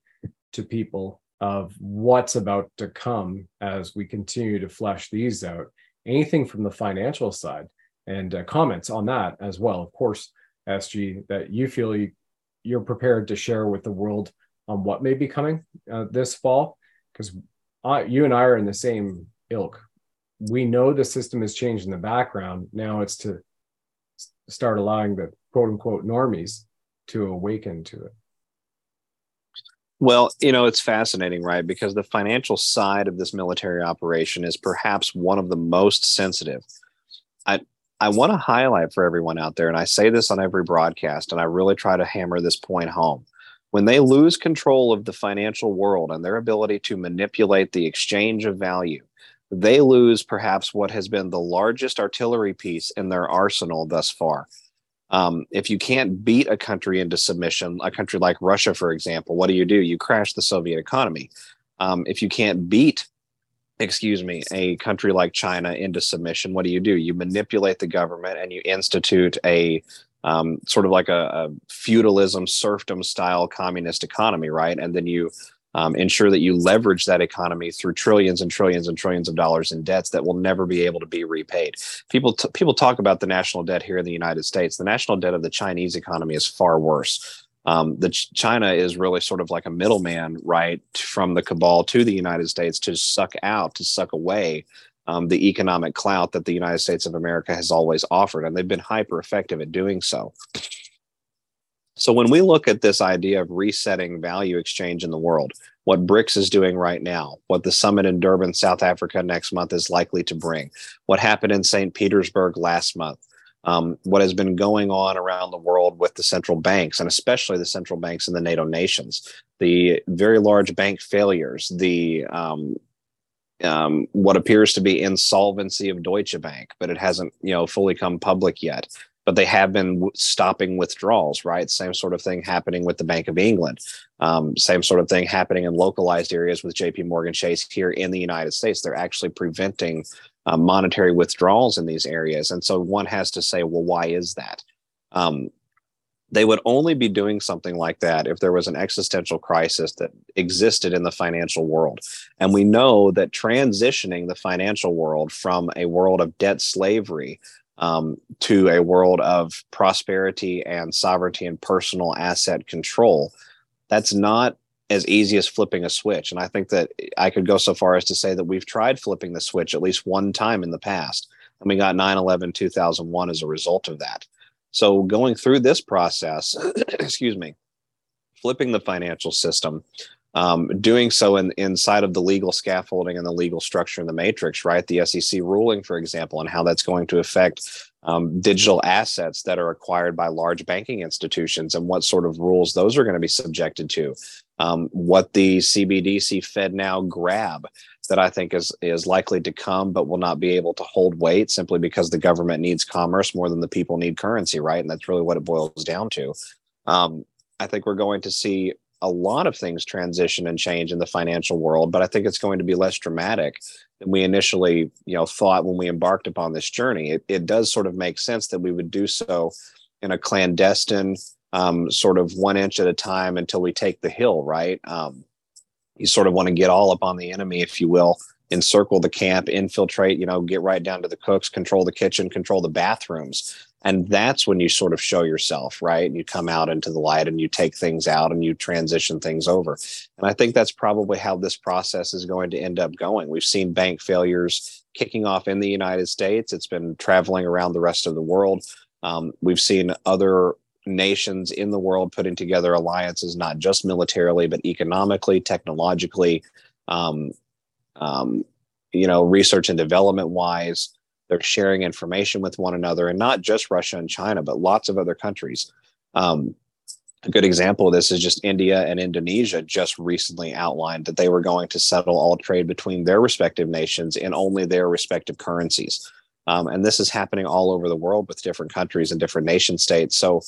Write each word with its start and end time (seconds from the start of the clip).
to 0.51 0.63
people 0.63 1.21
of 1.39 1.73
what's 1.79 2.35
about 2.35 2.69
to 2.77 2.89
come 2.89 3.47
as 3.61 3.95
we 3.95 4.05
continue 4.05 4.59
to 4.59 4.69
flesh 4.69 5.09
these 5.09 5.43
out. 5.43 5.67
Anything 6.05 6.45
from 6.45 6.63
the 6.63 6.71
financial 6.71 7.31
side 7.31 7.67
and 8.07 8.35
uh, 8.35 8.43
comments 8.43 8.89
on 8.89 9.05
that 9.05 9.37
as 9.39 9.59
well. 9.59 9.81
Of 9.81 9.93
course, 9.93 10.31
SG, 10.67 11.25
that 11.27 11.49
you 11.49 11.67
feel 11.67 11.95
you 11.95 12.11
you're 12.63 12.81
prepared 12.81 13.27
to 13.27 13.35
share 13.35 13.67
with 13.67 13.83
the 13.83 13.91
world 13.91 14.31
on 14.67 14.83
what 14.83 15.03
may 15.03 15.13
be 15.13 15.27
coming 15.27 15.63
uh, 15.91 16.05
this 16.09 16.35
fall 16.35 16.77
because 17.11 17.35
you 18.09 18.25
and 18.25 18.33
i 18.33 18.43
are 18.43 18.57
in 18.57 18.65
the 18.65 18.73
same 18.73 19.27
ilk 19.49 19.79
we 20.39 20.65
know 20.65 20.93
the 20.93 21.05
system 21.05 21.41
has 21.41 21.53
changed 21.53 21.85
in 21.85 21.91
the 21.91 21.97
background 21.97 22.67
now 22.73 23.01
it's 23.01 23.17
to 23.17 23.39
start 24.49 24.77
allowing 24.77 25.15
the 25.15 25.31
quote 25.51 25.69
unquote 25.69 26.05
normies 26.05 26.65
to 27.07 27.27
awaken 27.27 27.83
to 27.83 28.05
it 28.05 28.13
well, 30.03 30.31
you 30.41 30.51
know, 30.51 30.65
it's 30.65 30.81
fascinating, 30.81 31.43
right? 31.43 31.65
Because 31.65 31.93
the 31.93 32.03
financial 32.03 32.57
side 32.57 33.07
of 33.07 33.17
this 33.17 33.33
military 33.33 33.81
operation 33.81 34.43
is 34.43 34.57
perhaps 34.57 35.15
one 35.15 35.39
of 35.39 35.47
the 35.47 35.55
most 35.55 36.13
sensitive. 36.13 36.61
I, 37.45 37.61
I 38.03 38.09
want 38.09 38.33
to 38.33 38.37
highlight 38.37 38.91
for 38.91 39.05
everyone 39.05 39.37
out 39.37 39.55
there, 39.55 39.69
and 39.69 39.77
I 39.77 39.85
say 39.85 40.09
this 40.09 40.29
on 40.29 40.37
every 40.37 40.63
broadcast, 40.65 41.31
and 41.31 41.39
I 41.39 41.45
really 41.45 41.73
try 41.73 41.95
to 41.95 42.03
hammer 42.03 42.41
this 42.41 42.57
point 42.57 42.89
home. 42.89 43.23
When 43.71 43.85
they 43.85 44.01
lose 44.01 44.35
control 44.35 44.91
of 44.91 45.05
the 45.05 45.13
financial 45.13 45.71
world 45.71 46.11
and 46.11 46.23
their 46.23 46.35
ability 46.35 46.79
to 46.79 46.97
manipulate 46.97 47.71
the 47.71 47.85
exchange 47.85 48.43
of 48.43 48.57
value, 48.57 49.05
they 49.51 49.79
lose 49.79 50.21
perhaps 50.21 50.73
what 50.73 50.91
has 50.91 51.07
been 51.07 51.29
the 51.29 51.39
largest 51.39 51.97
artillery 51.97 52.53
piece 52.53 52.91
in 52.97 53.07
their 53.07 53.29
arsenal 53.29 53.85
thus 53.85 54.11
far. 54.11 54.49
Um, 55.09 55.45
if 55.49 55.69
you 55.69 55.77
can't 55.77 56.25
beat 56.25 56.49
a 56.49 56.57
country 56.57 56.99
into 56.99 57.15
submission, 57.15 57.79
a 57.81 57.89
country 57.89 58.19
like 58.19 58.35
Russia, 58.41 58.73
for 58.73 58.91
example, 58.91 59.37
what 59.37 59.47
do 59.47 59.53
you 59.53 59.63
do? 59.63 59.79
You 59.79 59.97
crash 59.97 60.33
the 60.33 60.41
Soviet 60.41 60.77
economy. 60.77 61.29
Um, 61.79 62.03
if 62.05 62.21
you 62.21 62.27
can't 62.27 62.67
beat 62.67 63.07
excuse 63.79 64.23
me, 64.23 64.43
a 64.51 64.75
country 64.77 65.11
like 65.11 65.33
China 65.33 65.73
into 65.73 66.01
submission, 66.01 66.53
what 66.53 66.65
do 66.65 66.71
you 66.71 66.79
do? 66.79 66.95
You 66.95 67.13
manipulate 67.13 67.79
the 67.79 67.87
government 67.87 68.37
and 68.39 68.51
you 68.51 68.61
institute 68.65 69.37
a 69.45 69.83
um, 70.23 70.59
sort 70.65 70.85
of 70.85 70.91
like 70.91 71.09
a, 71.09 71.13
a, 71.13 71.49
feudalism, 71.69 72.47
serfdom 72.47 73.03
style 73.03 73.45
communist 73.45 74.05
economy, 74.05 74.49
right? 74.49 74.79
And 74.79 74.95
then 74.95 75.05
you 75.05 75.31
um, 75.75 75.95
ensure 75.95 76.29
that 76.29 76.39
you 76.39 76.55
leverage 76.55 77.05
that 77.05 77.21
economy 77.21 77.71
through 77.71 77.93
trillions 77.93 78.41
and 78.41 78.49
trillions 78.49 78.87
and 78.87 78.97
trillions 78.97 79.27
of 79.27 79.35
dollars 79.35 79.71
in 79.71 79.83
debts 79.83 80.11
that 80.11 80.23
will 80.23 80.35
never 80.35 80.65
be 80.65 80.85
able 80.85 80.99
to 80.99 81.05
be 81.05 81.23
repaid. 81.23 81.75
People 82.09 82.33
t- 82.33 82.47
people 82.53 82.73
talk 82.73 82.99
about 82.99 83.19
the 83.19 83.27
national 83.27 83.63
debt 83.63 83.83
here 83.83 83.97
in 83.97 84.05
the 84.05 84.11
United 84.11 84.43
States. 84.45 84.77
The 84.77 84.83
national 84.83 85.17
debt 85.17 85.33
of 85.33 85.41
the 85.41 85.49
Chinese 85.49 85.95
economy 85.95 86.35
is 86.35 86.45
far 86.45 86.79
worse 86.79 87.42
um, 87.65 87.97
the 87.99 88.09
Ch- 88.09 88.31
China 88.33 88.73
is 88.73 88.97
really 88.97 89.21
sort 89.21 89.41
of 89.41 89.49
like 89.49 89.65
a 89.65 89.71
middleman, 89.71 90.37
right, 90.43 90.81
from 90.95 91.33
the 91.33 91.41
cabal 91.41 91.83
to 91.85 92.03
the 92.03 92.13
United 92.13 92.49
States 92.49 92.79
to 92.79 92.95
suck 92.95 93.33
out, 93.41 93.75
to 93.75 93.83
suck 93.83 94.13
away 94.13 94.65
um, 95.07 95.27
the 95.27 95.47
economic 95.47 95.95
clout 95.95 96.31
that 96.31 96.45
the 96.45 96.53
United 96.53 96.79
States 96.79 97.05
of 97.05 97.15
America 97.15 97.55
has 97.55 97.71
always 97.71 98.05
offered, 98.11 98.45
and 98.45 98.55
they've 98.55 98.67
been 98.67 98.79
hyper 98.79 99.19
effective 99.19 99.61
at 99.61 99.71
doing 99.71 100.01
so. 100.01 100.33
So 101.95 102.11
when 102.11 102.31
we 102.31 102.41
look 102.41 102.67
at 102.67 102.81
this 102.81 103.01
idea 103.01 103.41
of 103.41 103.51
resetting 103.51 104.19
value 104.19 104.57
exchange 104.57 105.03
in 105.03 105.11
the 105.11 105.17
world, 105.17 105.53
what 105.83 106.07
BRICS 106.07 106.37
is 106.37 106.49
doing 106.49 106.75
right 106.75 107.01
now, 107.01 107.37
what 107.47 107.63
the 107.63 107.71
summit 107.71 108.05
in 108.05 108.19
Durban, 108.19 108.53
South 108.53 108.81
Africa 108.81 109.21
next 109.21 109.51
month 109.51 109.73
is 109.73 109.89
likely 109.89 110.23
to 110.23 110.35
bring, 110.35 110.71
what 111.05 111.19
happened 111.19 111.51
in 111.51 111.63
St. 111.63 111.93
Petersburg 111.93 112.57
last 112.57 112.97
month, 112.97 113.19
um, 113.63 113.97
what 114.03 114.21
has 114.21 114.33
been 114.33 114.55
going 114.55 114.91
on 114.91 115.17
around 115.17 115.51
the 115.51 115.57
world 115.57 115.99
with 115.99 116.15
the 116.15 116.23
central 116.23 116.59
banks, 116.59 116.99
and 116.99 117.07
especially 117.07 117.57
the 117.57 117.65
central 117.65 117.99
banks 117.99 118.27
in 118.27 118.33
the 118.33 118.41
NATO 118.41 118.65
nations, 118.65 119.27
the 119.59 120.01
very 120.07 120.39
large 120.39 120.75
bank 120.75 121.01
failures, 121.01 121.71
the 121.75 122.25
um, 122.25 122.75
um, 123.63 124.07
what 124.11 124.35
appears 124.35 124.73
to 124.73 124.81
be 124.81 125.01
insolvency 125.01 125.89
of 125.89 126.03
Deutsche 126.03 126.39
Bank, 126.41 126.71
but 126.79 126.89
it 126.89 126.97
hasn't 126.97 127.33
you 127.41 127.53
know 127.53 127.65
fully 127.65 127.95
come 127.95 128.19
public 128.19 128.61
yet. 128.61 128.87
But 129.25 129.35
they 129.35 129.45
have 129.45 129.71
been 129.71 129.95
w- 129.95 130.11
stopping 130.15 130.75
withdrawals, 130.75 131.45
right? 131.45 131.69
Same 131.69 131.93
sort 131.93 132.13
of 132.13 132.21
thing 132.21 132.43
happening 132.43 132.83
with 132.83 132.97
the 132.97 133.05
Bank 133.05 133.29
of 133.29 133.37
England. 133.37 133.79
Um, 134.19 134.57
same 134.57 134.83
sort 134.83 134.99
of 134.99 135.07
thing 135.07 135.25
happening 135.25 135.63
in 135.63 135.75
localized 135.75 136.33
areas 136.33 136.61
with 136.61 136.75
J.P. 136.75 137.03
Morgan 137.03 137.31
Chase 137.31 137.65
here 137.69 137.91
in 137.91 138.11
the 138.11 138.19
United 138.19 138.51
States. 138.51 138.81
They're 138.81 138.93
actually 138.93 139.29
preventing 139.29 140.03
uh, 140.45 140.57
monetary 140.57 141.11
withdrawals 141.11 141.77
in 141.77 141.85
these 141.85 142.05
areas. 142.05 142.51
And 142.51 142.63
so 142.63 142.79
one 142.79 143.05
has 143.05 143.31
to 143.31 143.41
say, 143.41 143.63
well, 143.63 143.83
why 143.83 144.07
is 144.07 144.33
that? 144.35 144.63
Um, 145.11 145.49
they 146.31 146.45
would 146.45 146.59
only 146.65 146.95
be 146.95 147.09
doing 147.09 147.39
something 147.39 147.75
like 147.75 147.99
that 147.99 148.27
if 148.27 148.39
there 148.39 148.51
was 148.51 148.67
an 148.67 148.75
existential 148.75 149.37
crisis 149.37 149.93
that 149.93 150.11
existed 150.35 150.91
in 150.91 151.03
the 151.03 151.11
financial 151.11 151.67
world. 151.67 151.99
And 152.39 152.51
we 152.51 152.63
know 152.63 153.11
that 153.11 153.31
transitioning 153.31 154.27
the 154.27 154.35
financial 154.35 154.95
world 154.95 155.31
from 155.31 155.69
a 155.75 155.85
world 155.85 156.21
of 156.21 156.35
debt 156.39 156.59
slavery 156.59 157.39
um, 157.77 158.17
to 158.39 158.67
a 158.69 158.81
world 158.81 159.21
of 159.21 159.63
prosperity 159.69 160.65
and 160.65 160.93
sovereignty 160.93 161.45
and 161.45 161.61
personal 161.61 162.15
asset 162.15 162.65
control. 162.65 163.31
That's 163.89 164.13
not 164.13 164.57
as 164.93 165.07
easy 165.07 165.37
as 165.37 165.47
flipping 165.47 165.83
a 165.83 165.89
switch. 165.89 166.31
And 166.31 166.39
I 166.39 166.47
think 166.47 166.69
that 166.69 166.91
I 167.17 167.29
could 167.29 167.45
go 167.45 167.57
so 167.57 167.73
far 167.73 167.95
as 167.95 168.05
to 168.05 168.15
say 168.15 168.33
that 168.33 168.43
we've 168.43 168.65
tried 168.65 168.99
flipping 168.99 169.33
the 169.33 169.41
switch 169.41 169.73
at 169.73 169.81
least 169.81 170.05
one 170.05 170.33
time 170.33 170.63
in 170.63 170.71
the 170.71 170.79
past. 170.79 171.27
And 171.59 171.69
we 171.69 171.75
got 171.75 171.95
9 171.95 172.17
11 172.17 172.53
2001 172.53 173.29
as 173.29 173.41
a 173.41 173.47
result 173.47 173.87
of 173.87 173.99
that. 173.99 174.25
So 174.71 175.03
going 175.03 175.35
through 175.35 175.59
this 175.59 175.81
process, 175.81 176.55
excuse 176.99 177.37
me, 177.37 177.55
flipping 178.41 178.71
the 178.71 178.79
financial 178.79 179.31
system, 179.31 179.83
um, 180.35 180.67
doing 180.81 181.11
so 181.11 181.37
in, 181.37 181.53
inside 181.57 182.03
of 182.03 182.13
the 182.13 182.21
legal 182.21 182.51
scaffolding 182.51 183.17
and 183.17 183.25
the 183.25 183.31
legal 183.31 183.61
structure 183.61 184.01
in 184.01 184.07
the 184.07 184.13
matrix, 184.13 184.65
right? 184.65 184.85
The 184.87 185.05
SEC 185.05 185.41
ruling, 185.41 185.83
for 185.83 185.97
example, 185.97 186.41
and 186.41 186.49
how 186.49 186.63
that's 186.63 186.81
going 186.81 187.07
to 187.07 187.19
affect 187.19 187.61
um, 188.03 188.41
digital 188.41 188.81
assets 188.83 189.43
that 189.43 189.59
are 189.59 189.69
acquired 189.69 190.15
by 190.15 190.27
large 190.27 190.65
banking 190.65 191.01
institutions 191.01 191.75
and 191.75 191.87
what 191.87 192.03
sort 192.03 192.25
of 192.25 192.39
rules 192.39 192.73
those 192.73 192.97
are 192.97 193.03
going 193.03 193.13
to 193.13 193.19
be 193.19 193.27
subjected 193.27 193.89
to. 193.91 194.15
Um, 194.63 194.87
what 194.93 195.33
the 195.33 195.57
CBDC 195.57 196.45
Fed 196.45 196.73
now 196.73 197.01
grab 197.01 197.67
that 198.07 198.17
I 198.17 198.29
think 198.29 198.53
is 198.53 198.71
is 198.81 199.05
likely 199.05 199.41
to 199.41 199.51
come, 199.51 199.91
but 199.91 200.07
will 200.07 200.17
not 200.17 200.39
be 200.39 200.51
able 200.51 200.73
to 200.75 200.83
hold 200.83 201.19
weight 201.19 201.51
simply 201.51 201.79
because 201.79 202.09
the 202.09 202.17
government 202.17 202.61
needs 202.61 202.85
commerce 202.85 203.35
more 203.35 203.49
than 203.49 203.59
the 203.59 203.67
people 203.67 203.97
need 203.97 204.15
currency, 204.17 204.61
right? 204.61 204.79
And 204.79 204.89
that's 204.89 205.09
really 205.09 205.21
what 205.21 205.35
it 205.35 205.43
boils 205.43 205.83
down 205.83 206.09
to. 206.11 206.33
Um, 206.85 207.25
I 207.59 207.67
think 207.67 207.85
we're 207.85 207.95
going 207.95 208.21
to 208.21 208.31
see 208.31 208.73
a 209.01 209.09
lot 209.09 209.47
of 209.47 209.57
things 209.57 209.83
transition 209.83 210.47
and 210.47 210.57
change 210.57 210.93
in 210.93 210.99
the 210.99 211.05
financial 211.05 211.59
world, 211.59 211.91
but 211.91 212.01
I 212.01 212.07
think 212.07 212.25
it's 212.25 212.37
going 212.37 212.59
to 212.59 212.63
be 212.63 212.75
less 212.75 212.97
dramatic 212.97 213.59
than 213.99 214.11
we 214.11 214.23
initially, 214.23 214.91
you 215.05 215.15
know, 215.15 215.25
thought 215.25 215.65
when 215.65 215.75
we 215.75 215.89
embarked 215.89 216.27
upon 216.27 216.53
this 216.53 216.69
journey. 216.69 217.11
It, 217.11 217.25
it 217.27 217.45
does 217.45 217.71
sort 217.71 217.85
of 217.85 217.95
make 217.95 218.17
sense 218.17 218.47
that 218.47 218.59
we 218.59 218.71
would 218.71 218.91
do 218.91 219.07
so 219.07 219.51
in 220.01 220.11
a 220.11 220.17
clandestine, 220.17 221.17
um, 221.53 221.89
sort 221.91 222.17
of 222.17 222.33
one 222.33 222.57
inch 222.57 222.79
at 222.79 222.87
a 222.87 222.93
time 222.93 223.37
until 223.37 223.61
we 223.61 223.71
take 223.71 224.01
the 224.01 224.09
hill, 224.09 224.43
right? 224.43 224.81
Um, 224.83 225.23
you 225.95 226.07
sort 226.07 226.27
of 226.27 226.33
want 226.33 226.47
to 226.47 226.53
get 226.53 226.71
all 226.71 226.91
up 226.91 227.03
on 227.03 227.17
the 227.17 227.31
enemy, 227.31 227.61
if 227.61 227.79
you 227.79 227.87
will, 227.87 228.17
encircle 228.49 228.99
the 228.99 229.09
camp, 229.09 229.47
infiltrate, 229.47 230.19
you 230.19 230.25
know, 230.25 230.41
get 230.41 230.61
right 230.61 230.81
down 230.81 231.03
to 231.03 231.07
the 231.07 231.15
cooks, 231.15 231.49
control 231.49 231.85
the 231.85 231.91
kitchen, 231.91 232.29
control 232.29 232.59
the 232.59 232.69
bathrooms. 232.69 233.55
And 233.85 234.07
that's 234.07 234.47
when 234.47 234.59
you 234.59 234.69
sort 234.69 234.93
of 234.93 235.01
show 235.01 235.23
yourself 235.23 235.81
right? 235.81 236.05
And 236.05 236.15
you 236.15 236.23
come 236.23 236.49
out 236.49 236.69
into 236.69 236.89
the 236.89 236.99
light 236.99 237.27
and 237.27 237.39
you 237.39 237.47
take 237.47 237.75
things 237.75 238.07
out 238.07 238.31
and 238.31 238.43
you 238.43 238.53
transition 238.53 239.19
things 239.19 239.47
over. 239.47 239.77
And 240.17 240.25
i 240.25 240.33
think 240.33 240.55
that's 240.55 240.71
probably 240.71 241.17
how 241.19 241.35
this 241.35 241.57
process 241.57 242.13
is 242.13 242.25
going 242.25 242.49
to 242.51 242.57
end 242.57 242.79
up 242.79 242.95
going. 242.95 243.27
We've 243.27 243.43
seen 243.43 243.73
bank 243.73 244.01
failures 244.01 244.83
kicking 244.95 245.25
off 245.25 245.47
in 245.47 245.59
the 245.59 245.69
united 245.69 246.07
states. 246.07 246.53
It's 246.53 246.67
been 246.67 246.95
traveling 246.95 247.45
around 247.45 247.73
the 247.73 247.79
rest 247.79 248.07
of 248.07 248.15
the 248.15 248.21
world. 248.21 248.63
Um, 249.03 249.33
we've 249.41 249.59
seen 249.59 249.93
other 250.05 250.53
nations 250.85 251.51
in 251.51 251.71
the 251.71 251.79
world 251.79 252.11
putting 252.11 252.35
together 252.35 252.73
alliances 252.73 253.35
not 253.35 253.57
just 253.57 253.85
militarily 253.85 254.47
but 254.47 254.63
economically 254.65 255.39
technologically 255.39 256.43
um, 256.87 257.31
um, 257.95 258.43
you 258.91 259.07
know 259.07 259.23
research 259.23 259.69
and 259.69 259.77
development 259.77 260.29
wise 260.29 260.89
they're 261.33 261.41
sharing 261.41 261.81
information 261.81 262.41
with 262.41 262.59
one 262.59 262.73
another, 262.73 263.07
and 263.07 263.17
not 263.17 263.41
just 263.41 263.71
Russia 263.71 263.97
and 263.97 264.09
China, 264.09 264.43
but 264.43 264.59
lots 264.59 264.89
of 264.89 264.97
other 264.97 265.15
countries. 265.15 265.71
Um, 266.13 266.53
a 267.23 267.31
good 267.31 267.45
example 267.45 267.87
of 267.87 267.93
this 267.93 268.11
is 268.11 268.21
just 268.21 268.43
India 268.43 268.85
and 268.85 268.99
Indonesia 268.99 269.61
just 269.61 269.97
recently 269.97 270.53
outlined 270.53 271.05
that 271.05 271.17
they 271.17 271.29
were 271.29 271.41
going 271.41 271.69
to 271.69 271.79
settle 271.79 272.19
all 272.19 272.37
trade 272.37 272.67
between 272.67 273.05
their 273.05 273.21
respective 273.21 273.69
nations 273.69 274.15
in 274.15 274.33
only 274.33 274.65
their 274.65 274.89
respective 274.89 275.37
currencies. 275.37 276.11
Um, 276.45 276.67
and 276.67 276.85
this 276.85 276.99
is 276.99 277.09
happening 277.09 277.45
all 277.45 277.71
over 277.71 277.87
the 277.87 277.95
world 277.95 278.27
with 278.27 278.43
different 278.43 278.73
countries 278.73 279.09
and 279.09 279.19
different 279.19 279.47
nation 279.47 279.77
states. 279.77 280.17
So, 280.17 280.41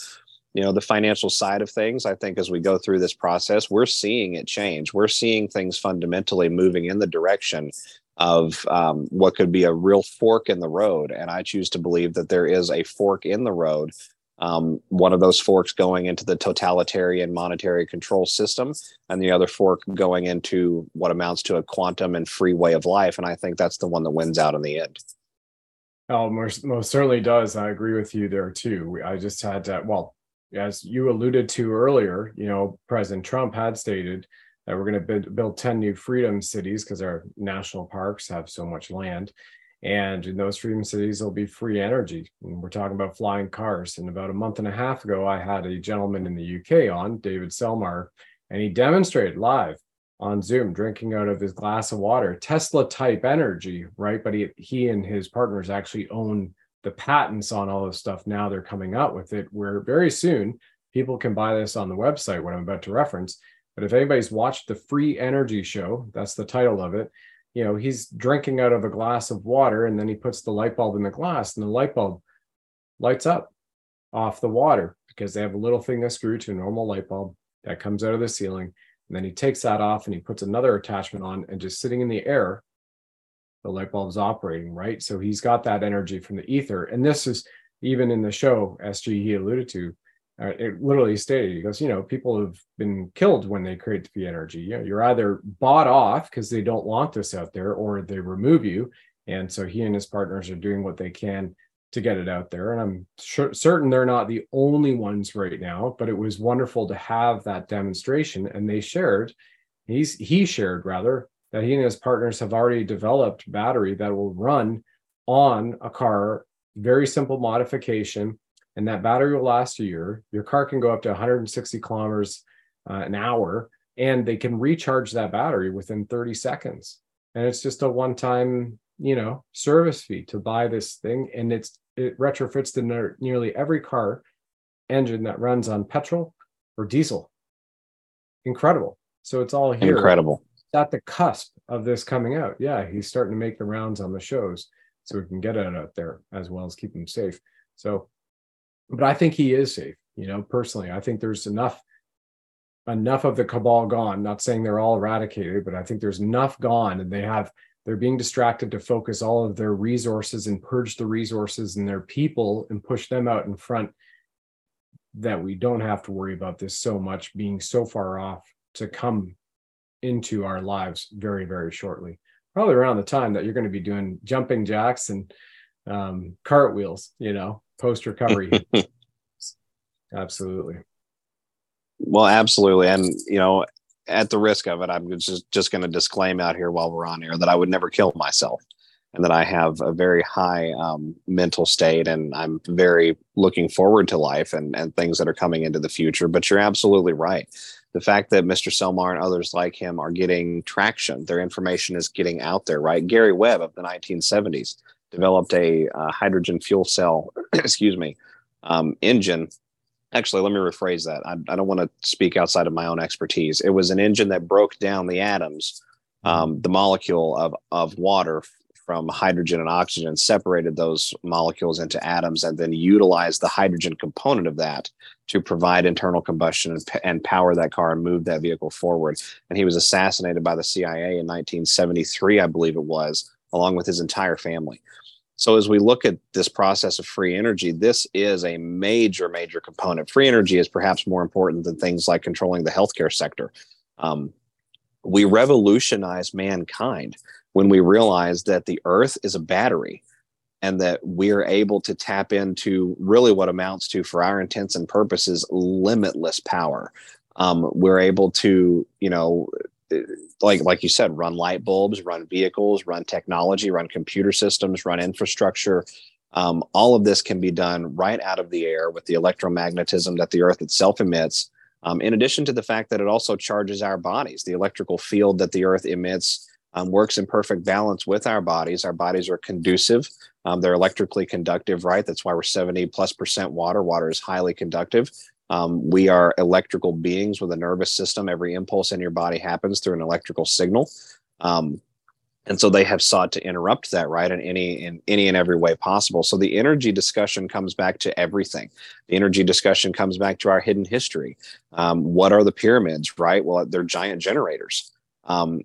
you 0.55 0.63
know, 0.63 0.71
the 0.71 0.79
financial 0.79 1.29
side 1.29 1.61
of 1.61 1.69
things, 1.69 2.05
I 2.05 2.15
think 2.15 2.37
as 2.37 2.49
we 2.49 2.61
go 2.61 2.77
through 2.77 2.99
this 2.99 3.13
process, 3.13 3.69
we're 3.69 3.85
seeing 3.85 4.35
it 4.35 4.47
change. 4.47 4.93
We're 4.93 5.09
seeing 5.09 5.49
things 5.49 5.77
fundamentally 5.77 6.47
moving 6.47 6.85
in 6.85 6.99
the 6.99 7.07
direction 7.07 7.71
of 8.15 8.65
um, 8.69 9.07
what 9.09 9.35
could 9.35 9.51
be 9.51 9.65
a 9.65 9.73
real 9.73 10.01
fork 10.01 10.47
in 10.47 10.61
the 10.61 10.69
road. 10.69 11.11
And 11.11 11.29
I 11.29 11.43
choose 11.43 11.69
to 11.71 11.77
believe 11.77 12.13
that 12.13 12.29
there 12.29 12.47
is 12.47 12.71
a 12.71 12.83
fork 12.83 13.25
in 13.25 13.43
the 13.43 13.51
road. 13.51 13.91
Um, 14.39 14.79
one 14.87 15.11
of 15.11 15.19
those 15.19 15.41
forks 15.41 15.73
going 15.73 16.05
into 16.05 16.23
the 16.23 16.37
totalitarian 16.37 17.33
monetary 17.33 17.85
control 17.85 18.25
system, 18.25 18.73
and 19.09 19.21
the 19.21 19.31
other 19.31 19.47
fork 19.47 19.81
going 19.93 20.25
into 20.25 20.89
what 20.93 21.11
amounts 21.11 21.43
to 21.43 21.57
a 21.57 21.63
quantum 21.63 22.15
and 22.15 22.29
free 22.29 22.53
way 22.53 22.71
of 22.71 22.85
life. 22.85 23.17
And 23.17 23.27
I 23.27 23.35
think 23.35 23.57
that's 23.57 23.77
the 23.77 23.87
one 23.87 24.03
that 24.03 24.11
wins 24.11 24.39
out 24.39 24.55
in 24.55 24.61
the 24.61 24.79
end. 24.79 24.99
Oh, 26.07 26.29
most, 26.29 26.63
most 26.63 26.91
certainly 26.91 27.19
does. 27.19 27.57
I 27.57 27.71
agree 27.71 27.93
with 27.93 28.15
you 28.15 28.29
there 28.29 28.51
too. 28.51 29.01
I 29.03 29.17
just 29.17 29.41
had 29.41 29.65
to, 29.65 29.81
well, 29.83 30.14
as 30.53 30.83
you 30.83 31.09
alluded 31.09 31.49
to 31.49 31.71
earlier, 31.71 32.33
you 32.35 32.47
know, 32.47 32.79
President 32.87 33.25
Trump 33.25 33.55
had 33.55 33.77
stated 33.77 34.27
that 34.65 34.75
we're 34.75 34.89
going 34.89 35.05
to 35.05 35.29
build 35.31 35.57
10 35.57 35.79
new 35.79 35.95
freedom 35.95 36.41
cities 36.41 36.83
because 36.83 37.01
our 37.01 37.23
national 37.37 37.85
parks 37.85 38.27
have 38.29 38.49
so 38.49 38.65
much 38.65 38.91
land. 38.91 39.31
And 39.83 40.25
in 40.25 40.35
those 40.35 40.57
freedom 40.57 40.83
cities, 40.83 41.19
there'll 41.19 41.33
be 41.33 41.45
free 41.45 41.79
energy. 41.79 42.31
And 42.43 42.61
we're 42.61 42.69
talking 42.69 42.95
about 42.95 43.17
flying 43.17 43.49
cars. 43.49 43.99
And 43.99 44.09
about 44.09 44.31
a 44.31 44.33
month 44.33 44.57
and 44.57 44.67
a 44.67 44.71
half 44.71 45.05
ago, 45.05 45.27
I 45.27 45.37
had 45.39 45.65
a 45.65 45.79
gentleman 45.79 46.25
in 46.25 46.35
the 46.35 46.59
UK 46.59 46.91
on, 46.95 47.19
David 47.19 47.49
Selmar, 47.49 48.07
and 48.49 48.59
he 48.59 48.69
demonstrated 48.69 49.37
live 49.37 49.77
on 50.19 50.41
Zoom 50.41 50.73
drinking 50.73 51.13
out 51.13 51.27
of 51.27 51.39
his 51.39 51.51
glass 51.51 51.91
of 51.91 51.99
water, 51.99 52.35
Tesla 52.35 52.89
type 52.89 53.25
energy, 53.25 53.85
right? 53.97 54.23
But 54.23 54.33
he, 54.33 54.49
he 54.57 54.87
and 54.87 55.05
his 55.05 55.27
partners 55.27 55.69
actually 55.69 56.09
own 56.09 56.55
the 56.85 56.91
patents 56.91 57.51
on 57.51 57.67
all 57.67 57.85
this 57.85 57.99
stuff. 57.99 58.25
Now 58.25 58.47
they're 58.47 58.61
coming 58.61 58.95
out 58.95 59.13
with 59.13 59.33
it, 59.33 59.47
where 59.51 59.81
very 59.81 60.09
soon 60.09 60.59
people 60.93 61.17
can 61.17 61.33
buy 61.33 61.55
this 61.55 61.75
on 61.75 61.89
the 61.89 61.95
website, 61.95 62.41
what 62.41 62.53
I'm 62.53 62.61
about 62.63 62.83
to 62.83 62.93
reference 62.93 63.39
but 63.75 63.83
if 63.83 63.93
anybody's 63.93 64.31
watched 64.31 64.67
the 64.67 64.75
Free 64.75 65.19
Energy 65.19 65.61
Show, 65.61 66.09
that's 66.13 66.35
the 66.35 66.45
title 66.45 66.81
of 66.81 66.93
it. 66.95 67.11
You 67.53 67.63
know, 67.63 67.75
he's 67.75 68.07
drinking 68.07 68.59
out 68.59 68.73
of 68.73 68.83
a 68.83 68.89
glass 68.89 69.31
of 69.31 69.45
water 69.45 69.85
and 69.85 69.99
then 69.99 70.07
he 70.07 70.15
puts 70.15 70.41
the 70.41 70.51
light 70.51 70.75
bulb 70.75 70.95
in 70.95 71.03
the 71.03 71.09
glass 71.09 71.55
and 71.55 71.65
the 71.65 71.69
light 71.69 71.93
bulb 71.93 72.21
lights 72.99 73.25
up 73.25 73.53
off 74.13 74.41
the 74.41 74.49
water 74.49 74.95
because 75.09 75.33
they 75.33 75.41
have 75.41 75.53
a 75.53 75.57
little 75.57 75.81
thing 75.81 76.01
that 76.01 76.11
screw 76.11 76.37
to 76.37 76.51
a 76.51 76.55
normal 76.55 76.87
light 76.87 77.07
bulb 77.07 77.35
that 77.63 77.79
comes 77.79 78.03
out 78.03 78.13
of 78.13 78.19
the 78.19 78.27
ceiling. 78.27 78.73
And 79.09 79.15
then 79.15 79.23
he 79.23 79.31
takes 79.31 79.61
that 79.61 79.81
off 79.81 80.07
and 80.07 80.13
he 80.13 80.21
puts 80.21 80.41
another 80.41 80.75
attachment 80.75 81.23
on 81.23 81.45
and 81.49 81.59
just 81.59 81.79
sitting 81.79 82.01
in 82.01 82.07
the 82.07 82.25
air, 82.25 82.63
the 83.65 83.71
light 83.71 83.91
bulb's 83.91 84.15
operating, 84.15 84.71
right? 84.71 85.01
So 85.01 85.17
he's 85.17 85.41
got 85.41 85.63
that 85.63 85.81
energy 85.81 86.19
from 86.19 86.35
the 86.35 86.47
ether. 86.47 86.83
And 86.83 87.03
this 87.03 87.25
is 87.25 87.47
even 87.81 88.11
in 88.11 88.21
the 88.21 88.31
show, 88.31 88.77
SG 88.83 89.23
he 89.23 89.33
alluded 89.33 89.67
to, 89.69 89.95
uh, 90.39 90.49
it 90.59 90.79
literally 90.83 91.17
stated, 91.17 91.55
he 91.55 91.63
goes, 91.63 91.81
you 91.81 91.87
know, 91.87 92.03
people 92.03 92.39
have 92.39 92.55
been 92.77 93.11
killed 93.15 93.49
when 93.49 93.63
they 93.63 93.75
create 93.75 94.07
the 94.13 94.27
energy. 94.27 94.59
You 94.59 94.77
know, 94.77 94.83
you're 94.83 95.03
either 95.03 95.41
bought 95.59 95.87
off 95.87 96.29
because 96.29 96.47
they 96.47 96.61
don't 96.61 96.85
want 96.85 97.11
this 97.11 97.33
out 97.33 97.53
there 97.53 97.73
or 97.73 98.03
they 98.03 98.19
remove 98.19 98.65
you. 98.65 98.91
And 99.25 99.51
so 99.51 99.65
he 99.65 99.81
and 99.81 99.95
his 99.95 100.05
partners 100.05 100.51
are 100.51 100.55
doing 100.55 100.83
what 100.83 100.97
they 100.97 101.09
can 101.09 101.55
to 101.93 102.01
get 102.01 102.17
it 102.17 102.29
out 102.29 102.51
there. 102.51 102.73
And 102.73 102.81
I'm 102.81 103.07
sure, 103.17 103.51
certain 103.51 103.89
they're 103.89 104.05
not 104.05 104.27
the 104.27 104.45
only 104.53 104.93
ones 104.93 105.33
right 105.33 105.59
now, 105.59 105.95
but 105.97 106.07
it 106.07 106.17
was 106.17 106.37
wonderful 106.37 106.87
to 106.87 106.95
have 106.95 107.43
that 107.45 107.67
demonstration. 107.67 108.45
And 108.45 108.69
they 108.69 108.81
shared, 108.81 109.33
he's 109.87 110.13
he 110.13 110.45
shared 110.45 110.85
rather, 110.85 111.29
that 111.55 111.63
he 111.63 111.73
and 111.73 111.85
his 111.85 111.95
partners 111.95 112.39
have 112.39 112.53
already 112.53 112.83
developed 112.83 113.49
battery 113.49 113.95
that 113.95 114.13
will 114.13 114.33
run 114.33 114.83
on 115.25 115.77
a 115.79 115.89
car, 115.89 116.45
very 116.75 117.07
simple 117.07 117.39
modification 117.39 118.37
and 118.75 118.89
that 118.89 119.01
battery 119.01 119.33
will 119.33 119.45
last 119.45 119.79
a 119.79 119.85
year. 119.85 120.21
Your 120.33 120.43
car 120.43 120.65
can 120.65 120.81
go 120.81 120.91
up 120.91 121.01
to 121.03 121.09
160 121.09 121.79
kilometers 121.79 122.43
uh, 122.89 122.95
an 122.95 123.15
hour, 123.15 123.69
and 123.97 124.25
they 124.25 124.35
can 124.35 124.59
recharge 124.59 125.13
that 125.13 125.31
battery 125.31 125.69
within 125.69 126.05
30 126.07 126.33
seconds. 126.33 126.99
And 127.35 127.45
it's 127.45 127.61
just 127.61 127.83
a 127.83 127.89
one-time, 127.89 128.77
you 128.99 129.15
know, 129.15 129.45
service 129.53 130.03
fee 130.03 130.23
to 130.25 130.39
buy 130.39 130.67
this 130.67 130.95
thing, 130.95 131.29
and 131.33 131.53
it's 131.53 131.79
it 131.95 132.19
retrofits 132.19 132.73
to 132.73 133.15
nearly 133.23 133.55
every 133.55 133.79
car 133.79 134.23
engine 134.89 135.23
that 135.23 135.39
runs 135.39 135.69
on 135.69 135.85
petrol 135.85 136.33
or 136.77 136.83
diesel. 136.83 137.31
Incredible. 138.43 138.97
So 139.23 139.39
it's 139.39 139.53
all 139.53 139.71
here. 139.71 139.95
Incredible. 139.95 140.43
At 140.73 140.91
the 140.91 141.01
cusp 141.01 141.53
of 141.69 141.85
this 141.85 142.03
coming 142.03 142.35
out. 142.35 142.55
Yeah, 142.59 142.85
he's 142.85 143.07
starting 143.07 143.31
to 143.31 143.37
make 143.37 143.57
the 143.57 143.65
rounds 143.65 144.01
on 144.01 144.11
the 144.11 144.19
shows, 144.19 144.67
so 145.03 145.17
we 145.17 145.25
can 145.25 145.39
get 145.39 145.55
it 145.55 145.65
out 145.65 145.95
there 145.95 146.19
as 146.33 146.49
well 146.49 146.65
as 146.65 146.75
keep 146.75 146.93
them 146.93 147.07
safe. 147.07 147.39
So 147.75 148.09
but 148.89 149.03
I 149.03 149.13
think 149.13 149.33
he 149.33 149.53
is 149.53 149.73
safe. 149.73 149.95
You 150.15 150.27
know, 150.27 150.41
personally, 150.41 150.91
I 150.91 150.99
think 150.99 151.19
there's 151.19 151.47
enough 151.47 151.81
enough 152.87 153.23
of 153.23 153.35
the 153.35 153.45
cabal 153.45 153.87
gone. 153.87 154.21
Not 154.21 154.41
saying 154.41 154.63
they're 154.63 154.79
all 154.79 154.95
eradicated, 154.95 155.65
but 155.65 155.73
I 155.73 155.83
think 155.83 156.01
there's 156.01 156.19
enough 156.19 156.59
gone, 156.59 157.01
and 157.01 157.11
they 157.11 157.21
have 157.21 157.51
they're 157.85 157.97
being 157.97 158.17
distracted 158.17 158.71
to 158.71 158.79
focus 158.79 159.21
all 159.21 159.45
of 159.45 159.55
their 159.55 159.73
resources 159.73 160.47
and 160.47 160.61
purge 160.61 160.95
the 160.95 161.05
resources 161.05 161.75
and 161.75 161.87
their 161.87 162.01
people 162.01 162.65
and 162.69 162.83
push 162.83 163.09
them 163.09 163.27
out 163.27 163.45
in 163.45 163.55
front. 163.55 163.91
That 165.15 165.43
we 165.43 165.55
don't 165.55 165.81
have 165.81 166.03
to 166.03 166.11
worry 166.11 166.33
about 166.33 166.57
this 166.57 166.77
so 166.77 166.99
much 166.99 167.35
being 167.35 167.59
so 167.59 167.85
far 167.85 168.19
off 168.19 168.43
to 168.75 168.87
come 168.87 169.35
into 170.05 170.45
our 170.45 170.61
lives 170.61 171.07
very 171.11 171.45
very 171.45 171.71
shortly. 171.71 172.19
Probably 172.53 172.75
around 172.75 172.97
the 172.97 173.03
time 173.03 173.33
that 173.33 173.43
you're 173.43 173.53
going 173.53 173.65
to 173.65 173.69
be 173.69 173.81
doing 173.81 174.19
jumping 174.23 174.65
jacks 174.65 175.09
and 175.09 175.31
um, 175.87 176.37
cartwheels, 176.43 177.11
you 177.19 177.33
know, 177.33 177.61
post 177.79 178.05
recovery. 178.05 178.51
absolutely. 180.15 180.75
Well, 181.99 182.27
absolutely. 182.27 182.87
And, 182.87 183.13
you 183.27 183.39
know, 183.39 183.65
at 184.07 184.29
the 184.29 184.37
risk 184.37 184.67
of 184.67 184.81
it, 184.81 184.89
I'm 184.89 185.09
just, 185.19 185.49
just 185.51 185.71
going 185.71 185.81
to 185.81 185.87
disclaim 185.87 186.39
out 186.39 186.55
here 186.55 186.71
while 186.71 186.91
we're 186.91 187.07
on 187.07 187.23
air 187.23 187.37
that 187.37 187.49
I 187.49 187.55
would 187.55 187.69
never 187.69 187.89
kill 187.89 188.11
myself 188.15 188.61
and 189.13 189.23
that 189.23 189.31
I 189.31 189.43
have 189.43 189.79
a 189.81 189.93
very 189.93 190.21
high 190.23 190.71
um, 190.73 191.15
mental 191.27 191.65
state 191.65 192.07
and 192.07 192.33
I'm 192.35 192.59
very 192.67 193.17
looking 193.35 193.69
forward 193.69 194.07
to 194.09 194.17
life 194.17 194.53
and, 194.53 194.75
and 194.75 194.95
things 194.95 195.17
that 195.17 195.27
are 195.27 195.33
coming 195.33 195.63
into 195.63 195.79
the 195.79 195.89
future. 195.89 196.27
But 196.27 196.49
you're 196.49 196.59
absolutely 196.59 197.13
right. 197.13 197.47
The 197.95 198.01
fact 198.01 198.29
that 198.31 198.43
Mr. 198.43 198.73
Selmar 198.73 199.15
and 199.15 199.23
others 199.23 199.53
like 199.53 199.73
him 199.73 200.01
are 200.01 200.11
getting 200.11 200.63
traction, 200.63 201.23
their 201.23 201.39
information 201.39 201.95
is 201.95 202.09
getting 202.09 202.41
out 202.41 202.65
there, 202.65 202.81
right? 202.81 203.07
Gary 203.07 203.31
Webb 203.31 203.61
of 203.61 203.73
the 203.73 203.83
1970s 203.83 204.75
developed 205.11 205.53
a 205.53 205.87
uh, 205.87 206.11
hydrogen 206.11 206.59
fuel 206.59 206.83
cell, 206.83 207.33
excuse 207.53 207.95
me, 207.95 208.17
um, 208.63 208.97
engine. 209.01 209.47
Actually, 210.11 210.41
let 210.41 210.51
me 210.51 210.57
rephrase 210.57 211.05
that. 211.05 211.25
I, 211.25 211.37
I 211.47 211.55
don't 211.55 211.67
want 211.67 211.79
to 211.79 211.89
speak 212.01 212.35
outside 212.35 212.67
of 212.67 212.73
my 212.73 212.85
own 212.85 212.99
expertise. 212.99 213.61
It 213.61 213.69
was 213.69 213.91
an 213.91 213.99
engine 214.01 214.27
that 214.27 214.45
broke 214.45 214.77
down 214.79 215.07
the 215.07 215.21
atoms, 215.21 215.81
um, 216.25 216.59
the 216.59 216.67
molecule 216.67 217.37
of, 217.37 217.55
of 217.71 217.97
water 217.97 218.43
from 218.73 219.07
hydrogen 219.07 219.61
and 219.61 219.69
oxygen, 219.69 220.17
separated 220.17 220.75
those 220.75 221.13
molecules 221.23 221.79
into 221.79 222.05
atoms, 222.05 222.43
and 222.43 222.57
then 222.57 222.73
utilized 222.73 223.39
the 223.39 223.47
hydrogen 223.47 223.95
component 223.95 224.47
of 224.47 224.57
that 224.57 224.91
to 225.27 225.41
provide 225.41 225.85
internal 225.85 226.21
combustion 226.21 226.71
and, 226.71 226.85
and 227.03 227.23
power 227.23 227.55
that 227.55 227.71
car 227.71 227.91
and 227.91 228.03
move 228.03 228.25
that 228.25 228.41
vehicle 228.41 228.69
forward. 228.69 229.19
And 229.49 229.57
he 229.57 229.65
was 229.65 229.75
assassinated 229.75 230.43
by 230.43 230.55
the 230.55 230.63
CIA 230.63 231.19
in 231.19 231.25
1973, 231.25 232.39
I 232.39 232.47
believe 232.47 232.75
it 232.75 232.83
was, 232.83 233.31
along 233.53 233.75
with 233.75 233.87
his 233.87 233.99
entire 233.99 234.37
family. 234.37 234.81
So, 235.37 235.57
as 235.57 235.67
we 235.67 235.79
look 235.79 236.05
at 236.05 236.17
this 236.33 236.47
process 236.47 236.97
of 236.97 237.05
free 237.05 237.35
energy, 237.35 237.71
this 237.73 238.07
is 238.13 238.45
a 238.45 238.57
major, 238.57 239.27
major 239.27 239.59
component. 239.59 240.09
Free 240.09 240.29
energy 240.29 240.57
is 240.57 240.69
perhaps 240.69 241.05
more 241.05 241.21
important 241.21 241.65
than 241.65 241.77
things 241.77 242.07
like 242.07 242.21
controlling 242.21 242.63
the 242.63 242.71
healthcare 242.71 243.11
sector. 243.11 243.51
Um, 243.97 244.31
we 245.03 245.25
revolutionize 245.25 246.33
mankind 246.33 247.17
when 247.51 247.69
we 247.69 247.79
realize 247.79 248.43
that 248.43 248.65
the 248.65 248.79
earth 248.85 249.17
is 249.23 249.35
a 249.35 249.39
battery 249.39 250.03
and 250.65 250.81
that 250.81 250.99
we're 251.03 251.45
able 251.45 251.79
to 251.79 251.93
tap 251.93 252.33
into 252.33 252.95
really 252.99 253.31
what 253.31 253.49
amounts 253.49 253.87
to, 253.87 254.03
for 254.03 254.23
our 254.23 254.41
intents 254.41 254.75
and 254.75 254.89
purposes, 254.89 255.45
limitless 255.51 256.39
power. 256.39 256.91
Um, 257.35 257.69
we're 257.73 257.99
able 257.99 258.31
to, 258.31 258.87
you 258.99 259.09
know, 259.11 259.47
like 260.41 260.63
like 260.63 260.81
you 260.81 260.89
said, 260.89 261.15
run 261.15 261.35
light 261.35 261.63
bulbs, 261.63 262.01
run 262.01 262.25
vehicles, 262.25 262.87
run 262.87 263.03
technology, 263.03 263.69
run 263.69 263.87
computer 263.87 264.31
systems, 264.31 264.85
run 264.85 264.99
infrastructure. 264.99 265.85
Um, 266.33 266.63
all 266.73 266.95
of 266.95 267.03
this 267.03 267.21
can 267.21 267.39
be 267.39 267.51
done 267.51 267.95
right 267.95 268.19
out 268.21 268.39
of 268.39 268.49
the 268.49 268.65
air 268.65 268.89
with 268.89 269.05
the 269.05 269.13
electromagnetism 269.13 270.17
that 270.17 270.31
the 270.31 270.41
Earth 270.41 270.63
itself 270.63 270.99
emits. 270.99 271.51
Um, 271.83 272.01
in 272.01 272.15
addition 272.15 272.43
to 272.45 272.53
the 272.53 272.63
fact 272.63 272.89
that 272.89 273.01
it 273.01 273.07
also 273.07 273.35
charges 273.35 273.83
our 273.83 273.97
bodies, 273.97 274.43
the 274.43 274.53
electrical 274.53 274.97
field 274.97 275.37
that 275.37 275.51
the 275.51 275.65
Earth 275.65 275.85
emits 275.85 276.49
um, 276.75 276.91
works 276.91 277.17
in 277.17 277.25
perfect 277.25 277.63
balance 277.63 278.05
with 278.05 278.27
our 278.27 278.41
bodies. 278.41 278.85
Our 278.85 278.93
bodies 278.93 279.29
are 279.29 279.37
conducive. 279.37 280.07
Um, 280.43 280.61
they're 280.61 280.73
electrically 280.73 281.25
conductive, 281.25 281.85
right? 281.85 282.05
That's 282.05 282.23
why 282.23 282.33
we're 282.33 282.43
70 282.43 282.85
plus 282.87 283.13
percent 283.13 283.51
water. 283.51 283.81
Water 283.81 284.09
is 284.09 284.19
highly 284.19 284.53
conductive. 284.53 285.09
Um, 285.49 285.89
we 285.89 286.09
are 286.09 286.33
electrical 286.37 286.91
beings 286.91 287.39
with 287.39 287.51
a 287.51 287.55
nervous 287.55 287.91
system. 287.91 288.29
Every 288.29 288.53
impulse 288.53 288.91
in 288.91 288.99
your 288.99 289.11
body 289.11 289.39
happens 289.39 289.79
through 289.79 289.93
an 289.93 290.01
electrical 290.01 290.45
signal. 290.45 290.89
Um, 291.39 291.81
and 292.47 292.59
so 292.59 292.69
they 292.69 292.83
have 292.83 293.01
sought 293.01 293.31
to 293.33 293.45
interrupt 293.45 293.91
that 293.91 294.09
right 294.09 294.31
in 294.31 294.39
any 294.41 294.83
in 294.83 295.01
any 295.07 295.27
and 295.27 295.35
every 295.35 295.57
way 295.57 295.75
possible 295.75 296.21
so 296.21 296.37
the 296.37 296.57
energy 296.57 296.91
discussion 296.91 297.47
comes 297.47 297.73
back 297.73 297.97
to 297.99 298.17
everything 298.19 298.69
the 299.07 299.15
energy 299.15 299.43
discussion 299.43 299.91
comes 299.91 300.17
back 300.17 300.37
to 300.37 300.49
our 300.49 300.59
hidden 300.59 300.85
history 300.85 301.37
um, 301.73 302.03
what 302.03 302.31
are 302.31 302.43
the 302.43 302.51
pyramids 302.51 303.17
right 303.17 303.43
well 303.43 303.65
they're 303.65 303.83
giant 303.83 304.21
generators 304.21 304.91
um, 305.23 305.61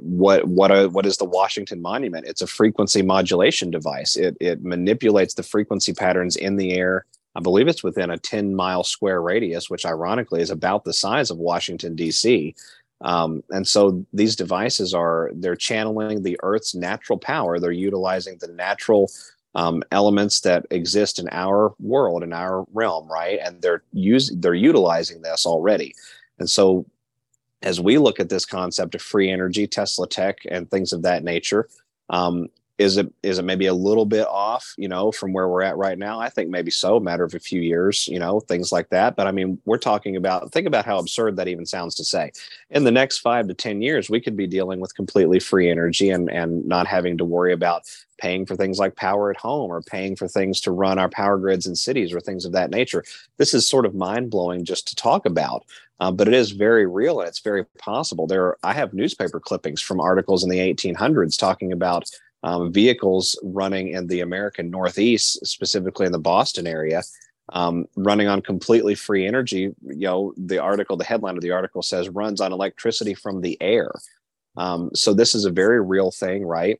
what 0.00 0.46
what 0.46 0.70
a, 0.70 0.88
what 0.88 1.06
is 1.06 1.16
the 1.16 1.24
Washington 1.24 1.80
Monument? 1.80 2.26
It's 2.26 2.42
a 2.42 2.46
frequency 2.46 3.02
modulation 3.02 3.70
device. 3.70 4.16
It 4.16 4.36
it 4.40 4.62
manipulates 4.62 5.34
the 5.34 5.42
frequency 5.42 5.92
patterns 5.92 6.36
in 6.36 6.56
the 6.56 6.72
air. 6.72 7.06
I 7.34 7.40
believe 7.40 7.68
it's 7.68 7.84
within 7.84 8.10
a 8.10 8.18
10 8.18 8.54
mile 8.54 8.82
square 8.82 9.20
radius, 9.20 9.68
which 9.68 9.84
ironically 9.84 10.40
is 10.40 10.50
about 10.50 10.84
the 10.84 10.94
size 10.94 11.30
of 11.30 11.36
Washington 11.36 11.94
D.C. 11.94 12.54
Um, 13.02 13.42
and 13.50 13.68
so 13.68 14.04
these 14.12 14.36
devices 14.36 14.94
are 14.94 15.30
they're 15.34 15.56
channeling 15.56 16.22
the 16.22 16.38
Earth's 16.42 16.74
natural 16.74 17.18
power. 17.18 17.58
They're 17.58 17.72
utilizing 17.72 18.38
the 18.38 18.48
natural 18.48 19.10
um, 19.54 19.82
elements 19.90 20.40
that 20.40 20.66
exist 20.70 21.18
in 21.18 21.28
our 21.32 21.74
world 21.78 22.22
in 22.22 22.32
our 22.32 22.66
realm, 22.72 23.10
right? 23.10 23.38
And 23.42 23.60
they're 23.62 23.82
using 23.92 24.40
they're 24.40 24.54
utilizing 24.54 25.22
this 25.22 25.46
already. 25.46 25.94
And 26.38 26.48
so 26.48 26.86
as 27.62 27.80
we 27.80 27.98
look 27.98 28.20
at 28.20 28.28
this 28.28 28.44
concept 28.44 28.94
of 28.94 29.02
free 29.02 29.30
energy, 29.30 29.66
Tesla 29.66 30.08
tech, 30.08 30.38
and 30.50 30.70
things 30.70 30.92
of 30.92 31.02
that 31.02 31.24
nature, 31.24 31.68
um, 32.10 32.48
is 32.78 32.98
it 32.98 33.10
is 33.22 33.38
it 33.38 33.44
maybe 33.44 33.66
a 33.66 33.74
little 33.74 34.04
bit 34.04 34.26
off, 34.26 34.74
you 34.76 34.88
know, 34.88 35.10
from 35.10 35.32
where 35.32 35.48
we're 35.48 35.62
at 35.62 35.76
right 35.76 35.98
now? 35.98 36.20
I 36.20 36.28
think 36.28 36.50
maybe 36.50 36.70
so, 36.70 37.00
matter 37.00 37.24
of 37.24 37.34
a 37.34 37.38
few 37.38 37.60
years, 37.60 38.06
you 38.06 38.18
know, 38.18 38.40
things 38.40 38.70
like 38.70 38.90
that. 38.90 39.16
But 39.16 39.26
I 39.26 39.32
mean, 39.32 39.58
we're 39.64 39.78
talking 39.78 40.16
about 40.16 40.52
think 40.52 40.66
about 40.66 40.84
how 40.84 40.98
absurd 40.98 41.36
that 41.36 41.48
even 41.48 41.64
sounds 41.64 41.94
to 41.96 42.04
say. 42.04 42.32
In 42.70 42.84
the 42.84 42.90
next 42.90 43.18
five 43.18 43.48
to 43.48 43.54
ten 43.54 43.80
years, 43.80 44.10
we 44.10 44.20
could 44.20 44.36
be 44.36 44.46
dealing 44.46 44.80
with 44.80 44.94
completely 44.94 45.40
free 45.40 45.70
energy 45.70 46.10
and 46.10 46.30
and 46.30 46.66
not 46.66 46.86
having 46.86 47.16
to 47.18 47.24
worry 47.24 47.52
about 47.52 47.84
paying 48.18 48.46
for 48.46 48.56
things 48.56 48.78
like 48.78 48.96
power 48.96 49.30
at 49.30 49.36
home 49.36 49.70
or 49.70 49.82
paying 49.82 50.16
for 50.16 50.28
things 50.28 50.60
to 50.62 50.70
run 50.70 50.98
our 50.98 51.08
power 51.08 51.38
grids 51.38 51.66
in 51.66 51.74
cities 51.74 52.12
or 52.12 52.20
things 52.20 52.44
of 52.44 52.52
that 52.52 52.70
nature. 52.70 53.04
This 53.36 53.54
is 53.54 53.68
sort 53.68 53.86
of 53.86 53.94
mind 53.94 54.30
blowing 54.30 54.64
just 54.64 54.88
to 54.88 54.96
talk 54.96 55.26
about. 55.26 55.64
Um, 55.98 56.16
but 56.16 56.28
it 56.28 56.34
is 56.34 56.50
very 56.50 56.86
real 56.86 57.20
and 57.20 57.28
it's 57.28 57.40
very 57.40 57.64
possible. 57.78 58.26
There, 58.26 58.44
are, 58.44 58.58
I 58.62 58.74
have 58.74 58.92
newspaper 58.92 59.40
clippings 59.40 59.80
from 59.80 60.00
articles 60.00 60.44
in 60.44 60.50
the 60.50 60.58
1800s 60.58 61.38
talking 61.38 61.72
about 61.72 62.10
um, 62.46 62.72
vehicles 62.72 63.36
running 63.42 63.88
in 63.88 64.06
the 64.06 64.20
American 64.20 64.70
Northeast, 64.70 65.44
specifically 65.44 66.06
in 66.06 66.12
the 66.12 66.18
Boston 66.20 66.64
area, 66.64 67.02
um, 67.48 67.86
running 67.96 68.28
on 68.28 68.40
completely 68.40 68.94
free 68.94 69.26
energy. 69.26 69.74
You 69.82 70.06
know, 70.06 70.34
the 70.36 70.58
article, 70.58 70.96
the 70.96 71.04
headline 71.04 71.34
of 71.34 71.42
the 71.42 71.50
article 71.50 71.82
says 71.82 72.08
runs 72.08 72.40
on 72.40 72.52
electricity 72.52 73.14
from 73.14 73.40
the 73.40 73.60
air. 73.60 73.90
Um, 74.56 74.90
so 74.94 75.12
this 75.12 75.34
is 75.34 75.44
a 75.44 75.50
very 75.50 75.82
real 75.82 76.12
thing, 76.12 76.46
right? 76.46 76.78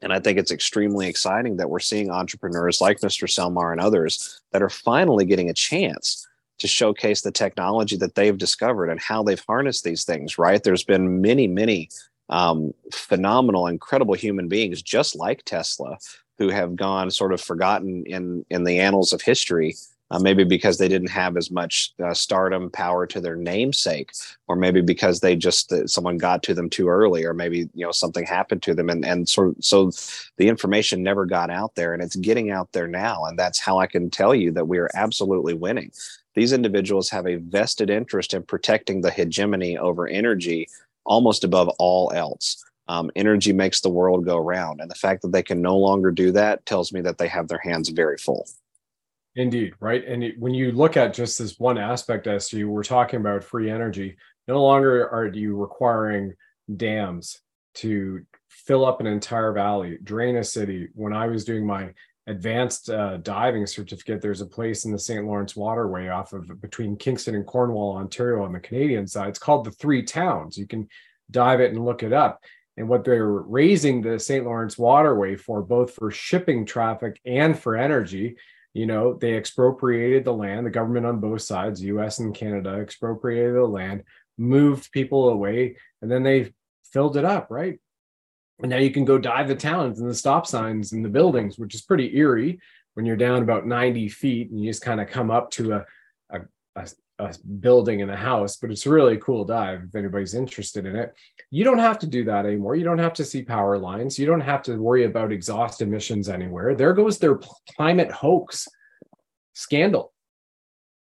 And 0.00 0.14
I 0.14 0.18
think 0.18 0.38
it's 0.38 0.50
extremely 0.50 1.08
exciting 1.08 1.58
that 1.58 1.68
we're 1.68 1.78
seeing 1.78 2.10
entrepreneurs 2.10 2.80
like 2.80 3.00
Mr. 3.00 3.28
Selmar 3.28 3.72
and 3.72 3.80
others 3.82 4.40
that 4.52 4.62
are 4.62 4.70
finally 4.70 5.26
getting 5.26 5.50
a 5.50 5.54
chance 5.54 6.26
to 6.58 6.66
showcase 6.66 7.20
the 7.20 7.30
technology 7.30 7.98
that 7.98 8.14
they've 8.14 8.38
discovered 8.38 8.88
and 8.88 8.98
how 8.98 9.22
they've 9.22 9.44
harnessed 9.46 9.84
these 9.84 10.04
things, 10.04 10.38
right? 10.38 10.62
There's 10.62 10.84
been 10.84 11.20
many, 11.20 11.46
many 11.46 11.90
um, 12.28 12.72
phenomenal, 12.92 13.66
incredible 13.66 14.14
human 14.14 14.48
beings 14.48 14.82
just 14.82 15.16
like 15.16 15.44
Tesla 15.44 15.98
who 16.38 16.50
have 16.50 16.76
gone 16.76 17.10
sort 17.10 17.32
of 17.32 17.40
forgotten 17.40 18.04
in 18.06 18.44
in 18.50 18.64
the 18.64 18.78
annals 18.78 19.12
of 19.12 19.22
history. 19.22 19.74
Uh, 20.08 20.20
maybe 20.20 20.44
because 20.44 20.78
they 20.78 20.86
didn't 20.86 21.10
have 21.10 21.36
as 21.36 21.50
much 21.50 21.92
uh, 22.00 22.14
stardom 22.14 22.70
power 22.70 23.08
to 23.08 23.20
their 23.20 23.34
namesake, 23.34 24.12
or 24.46 24.54
maybe 24.54 24.80
because 24.80 25.18
they 25.18 25.34
just 25.34 25.72
uh, 25.72 25.84
someone 25.84 26.16
got 26.16 26.44
to 26.44 26.54
them 26.54 26.70
too 26.70 26.86
early, 26.86 27.24
or 27.24 27.34
maybe 27.34 27.68
you 27.74 27.84
know 27.84 27.90
something 27.90 28.24
happened 28.24 28.62
to 28.62 28.72
them, 28.72 28.88
and 28.88 29.04
and 29.04 29.28
sort 29.28 29.48
of, 29.48 29.56
so 29.64 29.90
the 30.36 30.46
information 30.46 31.02
never 31.02 31.26
got 31.26 31.50
out 31.50 31.74
there, 31.74 31.92
and 31.92 32.04
it's 32.04 32.14
getting 32.14 32.52
out 32.52 32.70
there 32.70 32.86
now, 32.86 33.24
and 33.24 33.36
that's 33.36 33.58
how 33.58 33.78
I 33.80 33.88
can 33.88 34.08
tell 34.08 34.32
you 34.32 34.52
that 34.52 34.68
we 34.68 34.78
are 34.78 34.90
absolutely 34.94 35.54
winning. 35.54 35.90
These 36.36 36.52
individuals 36.52 37.10
have 37.10 37.26
a 37.26 37.36
vested 37.36 37.90
interest 37.90 38.32
in 38.32 38.44
protecting 38.44 39.00
the 39.00 39.10
hegemony 39.10 39.76
over 39.76 40.06
energy 40.06 40.68
almost 41.06 41.44
above 41.44 41.68
all 41.78 42.12
else. 42.14 42.62
Um, 42.88 43.10
energy 43.16 43.52
makes 43.52 43.80
the 43.80 43.88
world 43.88 44.24
go 44.24 44.38
round. 44.38 44.80
And 44.80 44.90
the 44.90 44.94
fact 44.94 45.22
that 45.22 45.32
they 45.32 45.42
can 45.42 45.60
no 45.60 45.76
longer 45.76 46.12
do 46.12 46.30
that 46.32 46.64
tells 46.66 46.92
me 46.92 47.00
that 47.00 47.18
they 47.18 47.28
have 47.28 47.48
their 47.48 47.58
hands 47.58 47.88
very 47.88 48.16
full. 48.16 48.46
Indeed, 49.34 49.74
right. 49.80 50.04
And 50.06 50.22
it, 50.22 50.38
when 50.38 50.54
you 50.54 50.72
look 50.72 50.96
at 50.96 51.12
just 51.12 51.38
this 51.38 51.58
one 51.58 51.78
aspect, 51.78 52.26
as 52.26 52.52
you 52.52 52.70
were 52.70 52.84
talking 52.84 53.20
about 53.20 53.44
free 53.44 53.70
energy, 53.70 54.16
no 54.48 54.62
longer 54.62 55.08
are 55.10 55.26
you 55.26 55.56
requiring 55.56 56.34
dams 56.74 57.40
to 57.74 58.24
fill 58.48 58.86
up 58.86 59.00
an 59.00 59.06
entire 59.06 59.52
valley, 59.52 59.98
drain 60.02 60.36
a 60.36 60.44
city. 60.44 60.88
When 60.94 61.12
I 61.12 61.26
was 61.26 61.44
doing 61.44 61.66
my 61.66 61.90
advanced 62.26 62.90
uh, 62.90 63.18
diving 63.18 63.66
certificate, 63.66 64.20
there's 64.20 64.40
a 64.40 64.46
place 64.46 64.84
in 64.84 64.92
the 64.92 64.98
St. 64.98 65.24
Lawrence 65.24 65.54
Waterway 65.54 66.08
off 66.08 66.32
of 66.32 66.60
between 66.60 66.96
Kingston 66.96 67.34
and 67.34 67.46
Cornwall, 67.46 67.96
Ontario, 67.96 68.44
on 68.44 68.52
the 68.52 68.60
Canadian 68.60 69.06
side. 69.06 69.28
It's 69.28 69.38
called 69.38 69.64
the 69.64 69.70
Three 69.70 70.02
Towns. 70.02 70.56
You 70.56 70.66
can 70.66 70.88
dive 71.30 71.60
it 71.60 71.72
and 71.72 71.84
look 71.84 72.02
it 72.02 72.12
up. 72.12 72.40
And 72.76 72.88
what 72.88 73.04
they're 73.04 73.26
raising 73.26 74.02
the 74.02 74.18
St. 74.18 74.44
Lawrence 74.44 74.76
Waterway 74.76 75.36
for, 75.36 75.62
both 75.62 75.94
for 75.94 76.10
shipping 76.10 76.66
traffic 76.66 77.20
and 77.24 77.58
for 77.58 77.76
energy, 77.76 78.36
you 78.74 78.84
know, 78.84 79.14
they 79.14 79.34
expropriated 79.34 80.24
the 80.24 80.34
land. 80.34 80.66
The 80.66 80.70
government 80.70 81.06
on 81.06 81.20
both 81.20 81.40
sides, 81.40 81.82
US 81.82 82.18
and 82.18 82.34
Canada, 82.34 82.78
expropriated 82.80 83.54
the 83.54 83.64
land, 83.64 84.02
moved 84.36 84.92
people 84.92 85.30
away, 85.30 85.76
and 86.02 86.10
then 86.10 86.22
they 86.22 86.52
filled 86.92 87.16
it 87.16 87.24
up, 87.24 87.50
right? 87.50 87.78
And 88.60 88.70
now 88.70 88.78
you 88.78 88.90
can 88.90 89.04
go 89.04 89.18
dive 89.18 89.48
the 89.48 89.54
towns 89.54 90.00
and 90.00 90.08
the 90.08 90.14
stop 90.14 90.46
signs 90.46 90.92
and 90.92 91.04
the 91.04 91.10
buildings, 91.10 91.58
which 91.58 91.74
is 91.74 91.82
pretty 91.82 92.16
eerie 92.16 92.58
when 92.94 93.04
you're 93.04 93.16
down 93.16 93.42
about 93.42 93.66
90 93.66 94.08
feet 94.08 94.50
and 94.50 94.60
you 94.60 94.70
just 94.70 94.82
kind 94.82 95.00
of 95.00 95.08
come 95.08 95.30
up 95.30 95.50
to 95.52 95.74
a, 95.74 95.84
a, 96.30 96.40
a, 96.76 96.88
a 97.18 97.34
building 97.60 98.00
and 98.00 98.10
a 98.10 98.16
house. 98.16 98.56
But 98.56 98.70
it's 98.70 98.86
a 98.86 98.90
really 98.90 99.18
cool 99.18 99.44
dive 99.44 99.82
if 99.86 99.94
anybody's 99.94 100.34
interested 100.34 100.86
in 100.86 100.96
it. 100.96 101.14
You 101.50 101.64
don't 101.64 101.78
have 101.78 101.98
to 101.98 102.06
do 102.06 102.24
that 102.24 102.46
anymore. 102.46 102.76
You 102.76 102.84
don't 102.84 102.98
have 102.98 103.12
to 103.14 103.24
see 103.24 103.42
power 103.42 103.76
lines. 103.76 104.18
You 104.18 104.24
don't 104.24 104.40
have 104.40 104.62
to 104.62 104.76
worry 104.76 105.04
about 105.04 105.32
exhaust 105.32 105.82
emissions 105.82 106.30
anywhere. 106.30 106.74
There 106.74 106.94
goes 106.94 107.18
their 107.18 107.38
climate 107.76 108.10
hoax 108.10 108.66
scandal 109.52 110.14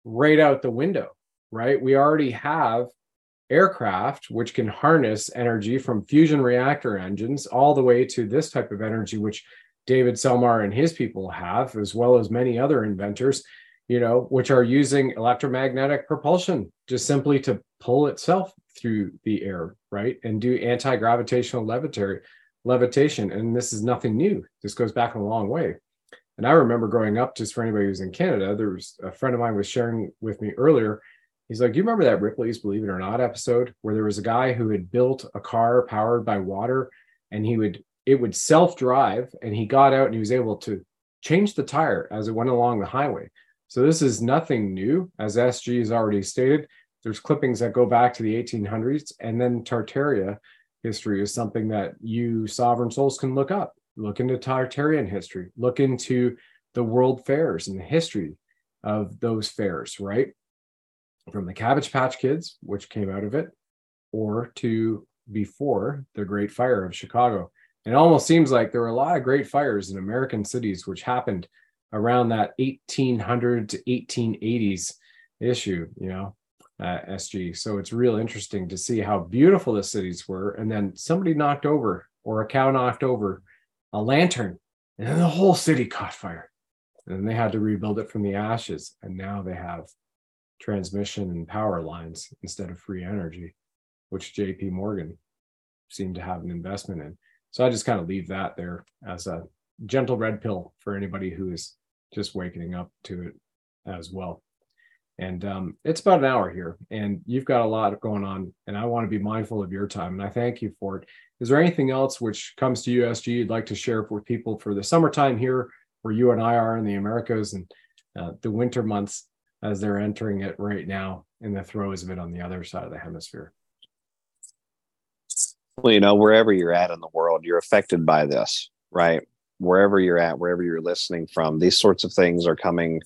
right 0.04 0.40
out 0.40 0.62
the 0.62 0.72
window, 0.72 1.10
right? 1.52 1.82
We 1.82 1.96
already 1.96 2.32
have 2.32 2.88
aircraft 3.50 4.30
which 4.30 4.54
can 4.54 4.68
harness 4.68 5.30
energy 5.36 5.78
from 5.78 6.06
fusion 6.06 6.42
reactor 6.42 6.98
engines 6.98 7.48
all 7.48 7.74
the 7.74 7.84
way 7.84 8.06
to 8.06 8.28
this 8.28 8.50
type 8.50 8.72
of 8.72 8.82
energy 8.82 9.18
which 9.18 9.46
david 9.88 10.16
selmar 10.16 10.64
and 10.64 10.74
his 10.74 10.94
people 10.94 11.30
have 11.30 11.76
as 11.76 11.96
well 11.96 12.18
as 12.18 12.30
many 12.30 12.60
other 12.60 12.84
inventors 12.84 13.44
you 13.88 14.00
know 14.00 14.28
which 14.30 14.52
are 14.52 14.64
using 14.64 15.12
electromagnetic 15.12 16.08
propulsion 16.08 16.72
just 16.88 17.06
simply 17.06 17.40
to 17.40 17.62
pull 17.80 18.08
itself 18.08 18.54
through 18.78 19.12
the 19.24 19.44
air 19.44 19.76
right? 19.92 20.20
And 20.24 20.42
do 20.42 20.58
anti-gravitational 20.58 21.66
levitary 21.66 22.22
levitation. 22.64 23.32
And 23.32 23.56
this 23.56 23.74
is 23.74 23.84
nothing 23.84 24.18
new. 24.18 24.46
This 24.62 24.74
goes 24.74 24.92
back 24.92 25.16
a 25.16 25.20
long 25.20 25.48
way. 25.50 25.76
And 26.38 26.48
i 26.48 26.52
remember 26.52 26.88
growing 26.88 27.18
up 27.18 27.36
just 27.36 27.54
for 27.54 27.64
anybody 27.64 27.86
who's 27.86 28.00
in 28.00 28.14
canada 28.14 28.56
there 28.56 28.70
was 28.70 28.98
a 29.04 29.12
friend 29.12 29.36
of 29.36 29.42
mine 29.42 29.56
was 29.56 29.68
sharing 29.68 30.10
with 30.22 30.42
me 30.42 30.54
earlier 30.56 31.02
He's 31.50 31.60
like, 31.60 31.76
you 31.76 31.82
remember 31.82 32.06
that 32.06 32.22
Ripley's 32.22 32.60
Believe 32.60 32.84
It 32.84 32.90
or 32.90 33.00
Not 33.00 33.20
episode 33.20 33.74
where 33.82 33.96
there 33.96 34.04
was 34.04 34.20
a 34.20 34.24
guy 34.24 34.54
who 34.54 34.70
had 34.70 34.92
built 34.92 35.26
a 35.34 35.40
car 35.40 35.86
powered 35.88 36.24
by 36.24 36.38
water 36.38 36.92
and 37.32 37.46
he 37.46 37.58
would, 37.58 37.84
it 38.06 38.16
would 38.16 38.36
self 38.36 38.78
drive 38.78 39.34
and 39.42 39.54
he 39.56 39.66
got 39.66 39.92
out 39.92 40.06
and 40.06 40.14
he 40.14 40.20
was 40.20 40.32
able 40.32 40.58
to 40.58 40.86
change 41.22 41.56
the 41.56 41.64
tire 41.64 42.08
as 42.12 42.28
it 42.28 42.36
went 42.36 42.52
along 42.52 42.80
the 42.80 42.86
highway. 42.86 43.30
So 43.68 43.82
this 43.82 44.02
is 44.02 44.22
nothing 44.22 44.74
new, 44.74 45.12
as 45.20 45.36
SG 45.36 45.80
has 45.80 45.92
already 45.92 46.24
stated. 46.24 46.68
There's 47.04 47.20
clippings 47.20 47.60
that 47.60 47.74
go 47.74 47.86
back 47.86 48.14
to 48.16 48.24
the 48.24 48.34
1800s, 48.42 49.14
and 49.20 49.40
then 49.40 49.64
Tartaria 49.64 50.38
history 50.84 51.22
is 51.22 51.34
something 51.34 51.68
that 51.70 51.94
you 52.02 52.48
sovereign 52.48 52.92
souls 52.92 53.18
can 53.18 53.36
look 53.36 53.52
up. 53.52 53.74
Look 53.96 54.20
into 54.20 54.38
Tartarian 54.38 55.08
history. 55.08 55.50
Look 55.58 55.80
into 55.80 56.38
the 56.74 56.84
world 56.84 57.26
fairs 57.26 57.68
and 57.68 57.80
the 57.80 57.84
history 57.84 58.38
of 58.84 59.20
those 59.20 59.50
fairs, 59.50 60.00
right? 60.00 60.30
From 61.30 61.46
the 61.46 61.54
Cabbage 61.54 61.92
Patch 61.92 62.20
Kids, 62.20 62.58
which 62.62 62.90
came 62.90 63.10
out 63.10 63.24
of 63.24 63.36
it, 63.36 63.50
or 64.12 64.52
to 64.56 65.08
before 65.32 66.06
the 66.16 66.26
Great 66.26 66.52
Fire 66.52 66.86
of 66.86 66.96
Chicago. 66.96 67.52
It 67.86 67.94
almost 67.94 68.28
seems 68.28 68.52
like 68.52 68.72
there 68.72 68.82
were 68.82 68.88
a 68.88 68.96
lot 68.96 69.16
of 69.16 69.24
great 69.24 69.48
fires 69.48 69.90
in 69.90 69.98
American 69.98 70.44
cities, 70.44 70.86
which 70.86 71.02
happened 71.02 71.48
around 71.94 72.30
that 72.30 72.54
1800 72.58 73.70
to 73.70 73.84
1880s 73.88 74.94
issue, 75.40 75.88
you 76.00 76.10
know, 76.10 76.36
uh, 76.80 77.00
SG. 77.10 77.56
So 77.58 77.78
it's 77.78 77.94
real 77.94 78.18
interesting 78.18 78.68
to 78.70 78.78
see 78.78 79.00
how 79.00 79.20
beautiful 79.20 79.74
the 79.74 79.84
cities 79.84 80.28
were. 80.28 80.52
And 80.52 80.72
then 80.72 80.96
somebody 80.96 81.34
knocked 81.34 81.66
over, 81.66 82.08
or 82.24 82.42
a 82.42 82.48
cow 82.48 82.72
knocked 82.72 83.04
over 83.04 83.42
a 83.94 84.02
lantern, 84.02 84.60
and 84.98 85.08
then 85.08 85.18
the 85.18 85.28
whole 85.28 85.56
city 85.56 85.86
caught 85.86 86.14
fire. 86.14 86.52
And 87.08 87.18
then 87.18 87.26
they 87.26 87.34
had 87.34 87.54
to 87.54 87.60
rebuild 87.60 88.00
it 88.00 88.12
from 88.12 88.22
the 88.22 88.36
ashes. 88.36 88.96
And 89.02 89.18
now 89.18 89.42
they 89.42 89.56
have 89.56 89.86
transmission 90.60 91.30
and 91.32 91.48
power 91.48 91.82
lines 91.82 92.32
instead 92.44 92.70
of 92.70 92.80
free 92.80 93.04
energy, 93.04 93.56
which 94.10 94.34
JP 94.36 94.72
Morgan 94.72 95.18
seemed 95.90 96.16
to 96.16 96.22
have 96.22 96.44
an 96.44 96.52
investment 96.52 97.02
in. 97.02 97.18
So 97.52 97.66
I 97.66 97.70
just 97.70 97.86
kind 97.86 98.00
of 98.00 98.08
leave 98.08 98.28
that 98.28 98.56
there 98.56 98.86
as 99.08 99.28
a 99.28 99.44
gentle 99.86 100.18
red 100.18 100.42
pill 100.42 100.74
for 100.80 100.96
anybody 100.96 101.30
who 101.30 101.52
is 101.52 101.76
just 102.14 102.36
waking 102.36 102.76
up 102.76 102.92
to 103.06 103.24
it 103.24 103.34
as 103.86 104.12
well. 104.12 104.44
And 105.18 105.44
um, 105.44 105.78
it's 105.84 106.00
about 106.00 106.20
an 106.20 106.26
hour 106.26 106.50
here, 106.50 106.78
and 106.92 107.22
you've 107.26 107.46
got 107.46 107.62
a 107.62 107.68
lot 107.68 108.00
going 108.00 108.24
on, 108.24 108.54
and 108.68 108.78
I 108.78 108.86
want 108.86 109.06
to 109.06 109.10
be 109.10 109.22
mindful 109.22 109.62
of 109.62 109.72
your 109.72 109.86
time, 109.86 110.14
and 110.14 110.24
I 110.24 110.30
thank 110.30 110.62
you 110.62 110.74
for 110.80 110.98
it. 110.98 111.10
Is 111.42 111.50
there 111.50 111.62
anything 111.62 111.92
else 111.92 112.22
which 112.22 112.54
comes 112.58 112.84
to 112.84 113.02
USG 113.02 113.28
you'd 113.28 113.50
like 113.50 113.66
to 113.66 113.76
share 113.76 114.04
with 114.04 114.24
people 114.24 114.58
for 114.60 114.74
the 114.74 114.84
summertime 114.84 115.38
here, 115.38 115.70
where 116.04 116.14
you 116.14 116.32
and 116.32 116.42
I 116.42 116.56
are 116.56 116.78
in 116.78 116.86
the 116.86 116.96
Americas, 116.96 117.54
and 117.54 117.70
uh, 118.18 118.32
the 118.42 118.52
winter 118.52 118.82
months 118.82 119.28
as 119.62 119.80
they're 119.80 120.00
entering 120.00 120.42
it 120.42 120.56
right 120.58 120.88
now 120.88 121.26
in 121.42 121.54
the 121.54 121.64
throes 121.64 122.04
of 122.04 122.10
it 122.10 122.20
on 122.20 122.32
the 122.32 122.42
other 122.42 122.64
side 122.64 122.84
of 122.84 122.92
the 122.92 122.98
hemisphere? 122.98 123.54
Well, 125.78 125.94
you 125.94 126.00
know, 126.00 126.16
wherever 126.16 126.52
you're 126.52 126.74
at 126.74 126.92
in 126.92 127.00
the 127.00 127.08
world, 127.14 127.44
you're 127.44 127.58
affected 127.58 128.06
by 128.06 128.26
this, 128.26 128.70
right? 128.92 129.22
Wherever 129.60 130.00
you're 130.00 130.18
at, 130.18 130.40
wherever 130.40 130.64
you're 130.64 130.82
listening 130.82 131.28
from, 131.28 131.60
these 131.60 131.78
sorts 131.78 132.04
of 132.04 132.14
things 132.14 132.46
are 132.48 132.56
coming, 132.56 133.02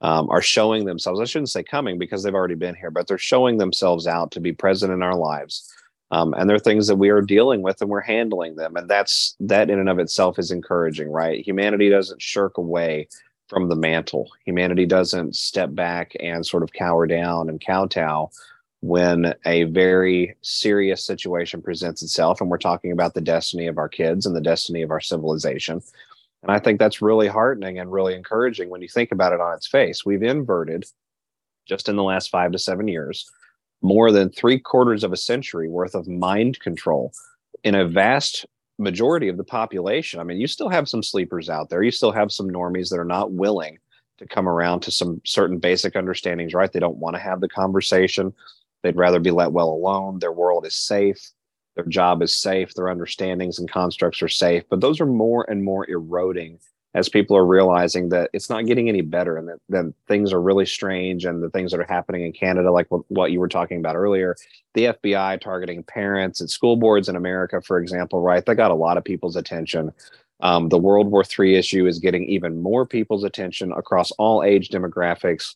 um, 0.00 0.28
are 0.30 0.42
showing 0.42 0.84
themselves. 0.84 1.20
I 1.20 1.24
shouldn't 1.24 1.50
say 1.50 1.62
coming 1.62 1.98
because 1.98 2.22
they've 2.22 2.34
already 2.34 2.54
been 2.54 2.74
here, 2.74 2.90
but 2.90 3.06
they're 3.06 3.18
showing 3.18 3.58
themselves 3.58 4.06
out 4.06 4.32
to 4.32 4.40
be 4.40 4.52
present 4.52 4.92
in 4.92 5.02
our 5.02 5.14
lives. 5.14 5.72
Um, 6.10 6.34
and 6.34 6.48
they're 6.48 6.58
things 6.58 6.86
that 6.86 6.96
we 6.96 7.10
are 7.10 7.20
dealing 7.20 7.62
with 7.62 7.82
and 7.82 7.90
we're 7.90 8.00
handling 8.00 8.56
them. 8.56 8.76
And 8.76 8.88
that's 8.88 9.36
that 9.40 9.68
in 9.68 9.78
and 9.78 9.88
of 9.88 9.98
itself 9.98 10.38
is 10.38 10.50
encouraging, 10.50 11.10
right? 11.10 11.46
Humanity 11.46 11.90
doesn't 11.90 12.22
shirk 12.22 12.56
away 12.56 13.08
from 13.48 13.68
the 13.68 13.76
mantle. 13.76 14.30
Humanity 14.44 14.86
doesn't 14.86 15.36
step 15.36 15.74
back 15.74 16.12
and 16.20 16.44
sort 16.44 16.62
of 16.62 16.72
cower 16.72 17.06
down 17.06 17.48
and 17.48 17.64
kowtow 17.64 18.30
when 18.80 19.34
a 19.44 19.64
very 19.64 20.36
serious 20.42 21.04
situation 21.04 21.60
presents 21.60 22.02
itself. 22.02 22.40
And 22.40 22.50
we're 22.50 22.58
talking 22.58 22.92
about 22.92 23.14
the 23.14 23.20
destiny 23.20 23.66
of 23.66 23.78
our 23.78 23.88
kids 23.88 24.26
and 24.26 24.36
the 24.36 24.40
destiny 24.40 24.82
of 24.82 24.90
our 24.90 25.00
civilization. 25.00 25.82
And 26.42 26.52
I 26.52 26.60
think 26.60 26.78
that's 26.78 27.02
really 27.02 27.26
heartening 27.26 27.78
and 27.78 27.90
really 27.90 28.14
encouraging 28.14 28.70
when 28.70 28.82
you 28.82 28.88
think 28.88 29.10
about 29.10 29.32
it 29.32 29.40
on 29.40 29.54
its 29.54 29.66
face. 29.66 30.04
We've 30.04 30.22
inverted 30.22 30.84
just 31.66 31.88
in 31.88 31.96
the 31.96 32.04
last 32.04 32.30
five 32.30 32.52
to 32.52 32.58
seven 32.58 32.86
years 32.86 33.28
more 33.82 34.10
than 34.10 34.30
three 34.30 34.58
quarters 34.58 35.04
of 35.04 35.12
a 35.12 35.16
century 35.16 35.68
worth 35.68 35.94
of 35.94 36.08
mind 36.08 36.58
control 36.60 37.12
in 37.64 37.74
a 37.74 37.86
vast 37.86 38.46
majority 38.78 39.28
of 39.28 39.36
the 39.36 39.44
population. 39.44 40.20
I 40.20 40.24
mean, 40.24 40.40
you 40.40 40.46
still 40.46 40.68
have 40.68 40.88
some 40.88 41.02
sleepers 41.02 41.50
out 41.50 41.68
there. 41.68 41.82
You 41.82 41.90
still 41.90 42.12
have 42.12 42.32
some 42.32 42.48
normies 42.48 42.90
that 42.90 43.00
are 43.00 43.04
not 43.04 43.32
willing 43.32 43.78
to 44.18 44.26
come 44.26 44.48
around 44.48 44.80
to 44.80 44.90
some 44.90 45.20
certain 45.24 45.58
basic 45.58 45.96
understandings, 45.96 46.54
right? 46.54 46.72
They 46.72 46.80
don't 46.80 46.98
want 46.98 47.16
to 47.16 47.22
have 47.22 47.40
the 47.40 47.48
conversation. 47.48 48.32
They'd 48.82 48.96
rather 48.96 49.20
be 49.20 49.30
let 49.30 49.52
well 49.52 49.70
alone. 49.70 50.18
Their 50.18 50.32
world 50.32 50.66
is 50.66 50.74
safe. 50.74 51.30
Their 51.74 51.86
job 51.86 52.22
is 52.22 52.34
safe. 52.34 52.74
Their 52.74 52.88
understandings 52.88 53.58
and 53.58 53.70
constructs 53.70 54.22
are 54.22 54.28
safe. 54.28 54.64
But 54.68 54.80
those 54.80 55.00
are 55.00 55.06
more 55.06 55.48
and 55.48 55.62
more 55.62 55.88
eroding 55.88 56.58
as 56.98 57.08
people 57.08 57.36
are 57.36 57.46
realizing 57.46 58.08
that 58.08 58.28
it's 58.32 58.50
not 58.50 58.66
getting 58.66 58.88
any 58.88 59.02
better 59.02 59.36
and 59.36 59.48
that, 59.48 59.60
that 59.68 59.94
things 60.08 60.32
are 60.32 60.42
really 60.42 60.66
strange 60.66 61.24
and 61.24 61.40
the 61.40 61.50
things 61.50 61.70
that 61.70 61.78
are 61.78 61.84
happening 61.84 62.22
in 62.22 62.32
Canada, 62.32 62.72
like 62.72 62.90
what, 62.90 63.02
what 63.08 63.30
you 63.30 63.38
were 63.38 63.48
talking 63.48 63.78
about 63.78 63.94
earlier, 63.94 64.34
the 64.74 64.86
FBI 64.86 65.40
targeting 65.40 65.84
parents 65.84 66.40
at 66.40 66.50
school 66.50 66.74
boards 66.74 67.08
in 67.08 67.14
America, 67.14 67.62
for 67.62 67.78
example, 67.78 68.20
right? 68.20 68.44
That 68.44 68.56
got 68.56 68.72
a 68.72 68.74
lot 68.74 68.96
of 68.96 69.04
people's 69.04 69.36
attention. 69.36 69.92
Um, 70.40 70.70
the 70.70 70.78
World 70.78 71.06
War 71.08 71.22
III 71.22 71.54
issue 71.54 71.86
is 71.86 72.00
getting 72.00 72.24
even 72.24 72.60
more 72.60 72.84
people's 72.84 73.22
attention 73.22 73.70
across 73.70 74.10
all 74.12 74.42
age 74.42 74.68
demographics, 74.68 75.54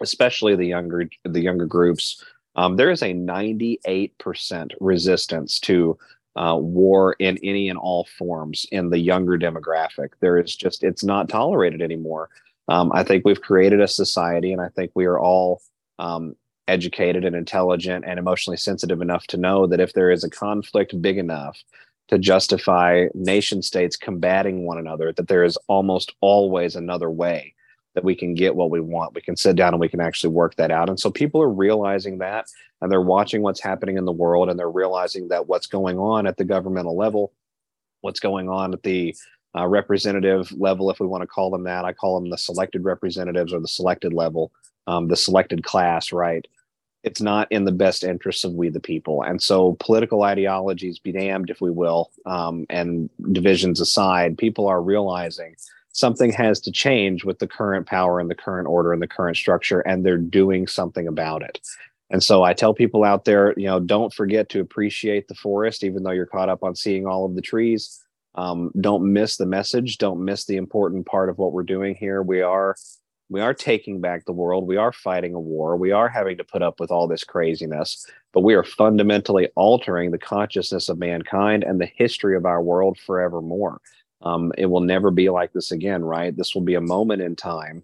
especially 0.00 0.56
the 0.56 0.66
younger 0.66 1.10
the 1.24 1.40
younger 1.40 1.66
groups. 1.66 2.24
Um, 2.56 2.76
there 2.76 2.90
is 2.90 3.02
a 3.02 3.14
98% 3.14 4.72
resistance 4.80 5.60
to 5.60 5.98
uh, 6.36 6.56
war 6.58 7.14
in 7.18 7.38
any 7.42 7.68
and 7.68 7.78
all 7.78 8.04
forms 8.18 8.66
in 8.72 8.90
the 8.90 8.98
younger 8.98 9.38
demographic. 9.38 10.10
There 10.20 10.38
is 10.38 10.54
just, 10.56 10.82
it's 10.82 11.04
not 11.04 11.28
tolerated 11.28 11.82
anymore. 11.82 12.30
Um, 12.68 12.92
I 12.94 13.02
think 13.02 13.24
we've 13.24 13.40
created 13.40 13.80
a 13.80 13.88
society, 13.88 14.52
and 14.52 14.60
I 14.60 14.68
think 14.68 14.92
we 14.94 15.04
are 15.04 15.18
all 15.18 15.60
um, 15.98 16.36
educated 16.68 17.24
and 17.24 17.36
intelligent 17.36 18.04
and 18.06 18.18
emotionally 18.18 18.56
sensitive 18.56 19.02
enough 19.02 19.26
to 19.28 19.36
know 19.36 19.66
that 19.66 19.80
if 19.80 19.92
there 19.92 20.10
is 20.10 20.24
a 20.24 20.30
conflict 20.30 21.00
big 21.02 21.18
enough 21.18 21.62
to 22.08 22.18
justify 22.18 23.06
nation 23.14 23.62
states 23.62 23.96
combating 23.96 24.64
one 24.64 24.78
another, 24.78 25.12
that 25.12 25.28
there 25.28 25.44
is 25.44 25.56
almost 25.66 26.14
always 26.20 26.76
another 26.76 27.10
way 27.10 27.54
that 27.94 28.04
we 28.04 28.14
can 28.14 28.34
get 28.34 28.54
what 28.54 28.70
we 28.70 28.80
want. 28.80 29.14
We 29.14 29.20
can 29.20 29.36
sit 29.36 29.56
down 29.56 29.74
and 29.74 29.80
we 29.80 29.88
can 29.88 30.00
actually 30.00 30.32
work 30.32 30.54
that 30.56 30.70
out. 30.70 30.88
And 30.88 30.98
so 30.98 31.10
people 31.10 31.42
are 31.42 31.48
realizing 31.48 32.18
that 32.18 32.46
and 32.80 32.90
they're 32.90 33.00
watching 33.00 33.42
what's 33.42 33.60
happening 33.60 33.96
in 33.96 34.04
the 34.04 34.12
world 34.12 34.48
and 34.48 34.58
they're 34.58 34.70
realizing 34.70 35.28
that 35.28 35.46
what's 35.46 35.66
going 35.66 35.98
on 35.98 36.26
at 36.26 36.36
the 36.36 36.44
governmental 36.44 36.96
level, 36.96 37.32
what's 38.00 38.20
going 38.20 38.48
on 38.48 38.72
at 38.72 38.82
the 38.82 39.14
uh, 39.56 39.66
representative 39.66 40.50
level, 40.52 40.90
if 40.90 40.98
we 40.98 41.06
want 41.06 41.22
to 41.22 41.26
call 41.26 41.50
them 41.50 41.64
that, 41.64 41.84
I 41.84 41.92
call 41.92 42.18
them 42.18 42.30
the 42.30 42.38
selected 42.38 42.84
representatives 42.84 43.52
or 43.52 43.60
the 43.60 43.68
selected 43.68 44.12
level, 44.12 44.50
um, 44.86 45.08
the 45.08 45.16
selected 45.16 45.62
class, 45.62 46.12
right? 46.12 46.46
It's 47.04 47.20
not 47.20 47.50
in 47.50 47.64
the 47.64 47.72
best 47.72 48.04
interests 48.04 48.44
of 48.44 48.54
we 48.54 48.68
the 48.68 48.80
people. 48.80 49.22
And 49.22 49.42
so 49.42 49.76
political 49.80 50.22
ideologies 50.22 50.98
be 50.98 51.12
damned, 51.12 51.50
if 51.50 51.60
we 51.60 51.70
will, 51.70 52.10
um, 52.26 52.64
and 52.70 53.10
divisions 53.32 53.80
aside, 53.80 54.38
people 54.38 54.68
are 54.68 54.80
realizing 54.80 55.56
something 55.92 56.32
has 56.32 56.60
to 56.60 56.72
change 56.72 57.24
with 57.24 57.38
the 57.38 57.46
current 57.46 57.86
power 57.86 58.18
and 58.18 58.30
the 58.30 58.34
current 58.34 58.66
order 58.66 58.92
and 58.92 59.00
the 59.00 59.08
current 59.08 59.36
structure, 59.36 59.80
and 59.80 60.04
they're 60.04 60.18
doing 60.18 60.66
something 60.66 61.06
about 61.06 61.42
it. 61.42 61.60
And 62.10 62.22
so 62.22 62.42
I 62.42 62.52
tell 62.52 62.74
people 62.74 63.04
out 63.04 63.24
there, 63.24 63.54
you 63.56 63.66
know, 63.66 63.80
don't 63.80 64.12
forget 64.12 64.50
to 64.50 64.60
appreciate 64.60 65.28
the 65.28 65.34
forest, 65.34 65.82
even 65.82 66.02
though 66.02 66.10
you're 66.10 66.26
caught 66.26 66.50
up 66.50 66.62
on 66.62 66.74
seeing 66.74 67.06
all 67.06 67.24
of 67.24 67.34
the 67.34 67.40
trees. 67.40 68.04
Um, 68.34 68.70
don't 68.80 69.12
miss 69.12 69.36
the 69.36 69.46
message. 69.46 69.98
Don't 69.98 70.24
miss 70.24 70.44
the 70.44 70.56
important 70.56 71.06
part 71.06 71.30
of 71.30 71.38
what 71.38 71.52
we're 71.52 71.62
doing 71.62 71.94
here. 71.94 72.22
We 72.22 72.42
are 72.42 72.76
we 73.30 73.40
are 73.40 73.54
taking 73.54 74.02
back 74.02 74.26
the 74.26 74.32
world. 74.32 74.66
We 74.66 74.76
are 74.76 74.92
fighting 74.92 75.32
a 75.32 75.40
war. 75.40 75.74
We 75.74 75.90
are 75.90 76.08
having 76.08 76.36
to 76.36 76.44
put 76.44 76.60
up 76.60 76.78
with 76.78 76.90
all 76.90 77.08
this 77.08 77.24
craziness, 77.24 78.06
but 78.34 78.42
we 78.42 78.52
are 78.52 78.62
fundamentally 78.62 79.48
altering 79.56 80.10
the 80.10 80.18
consciousness 80.18 80.90
of 80.90 80.98
mankind 80.98 81.64
and 81.64 81.80
the 81.80 81.86
history 81.86 82.36
of 82.36 82.44
our 82.44 82.62
world 82.62 82.98
forevermore. 82.98 83.80
Um, 84.22 84.52
it 84.56 84.66
will 84.66 84.80
never 84.80 85.10
be 85.10 85.30
like 85.30 85.52
this 85.52 85.72
again, 85.72 86.04
right? 86.04 86.36
This 86.36 86.54
will 86.54 86.62
be 86.62 86.74
a 86.74 86.80
moment 86.80 87.22
in 87.22 87.36
time 87.36 87.82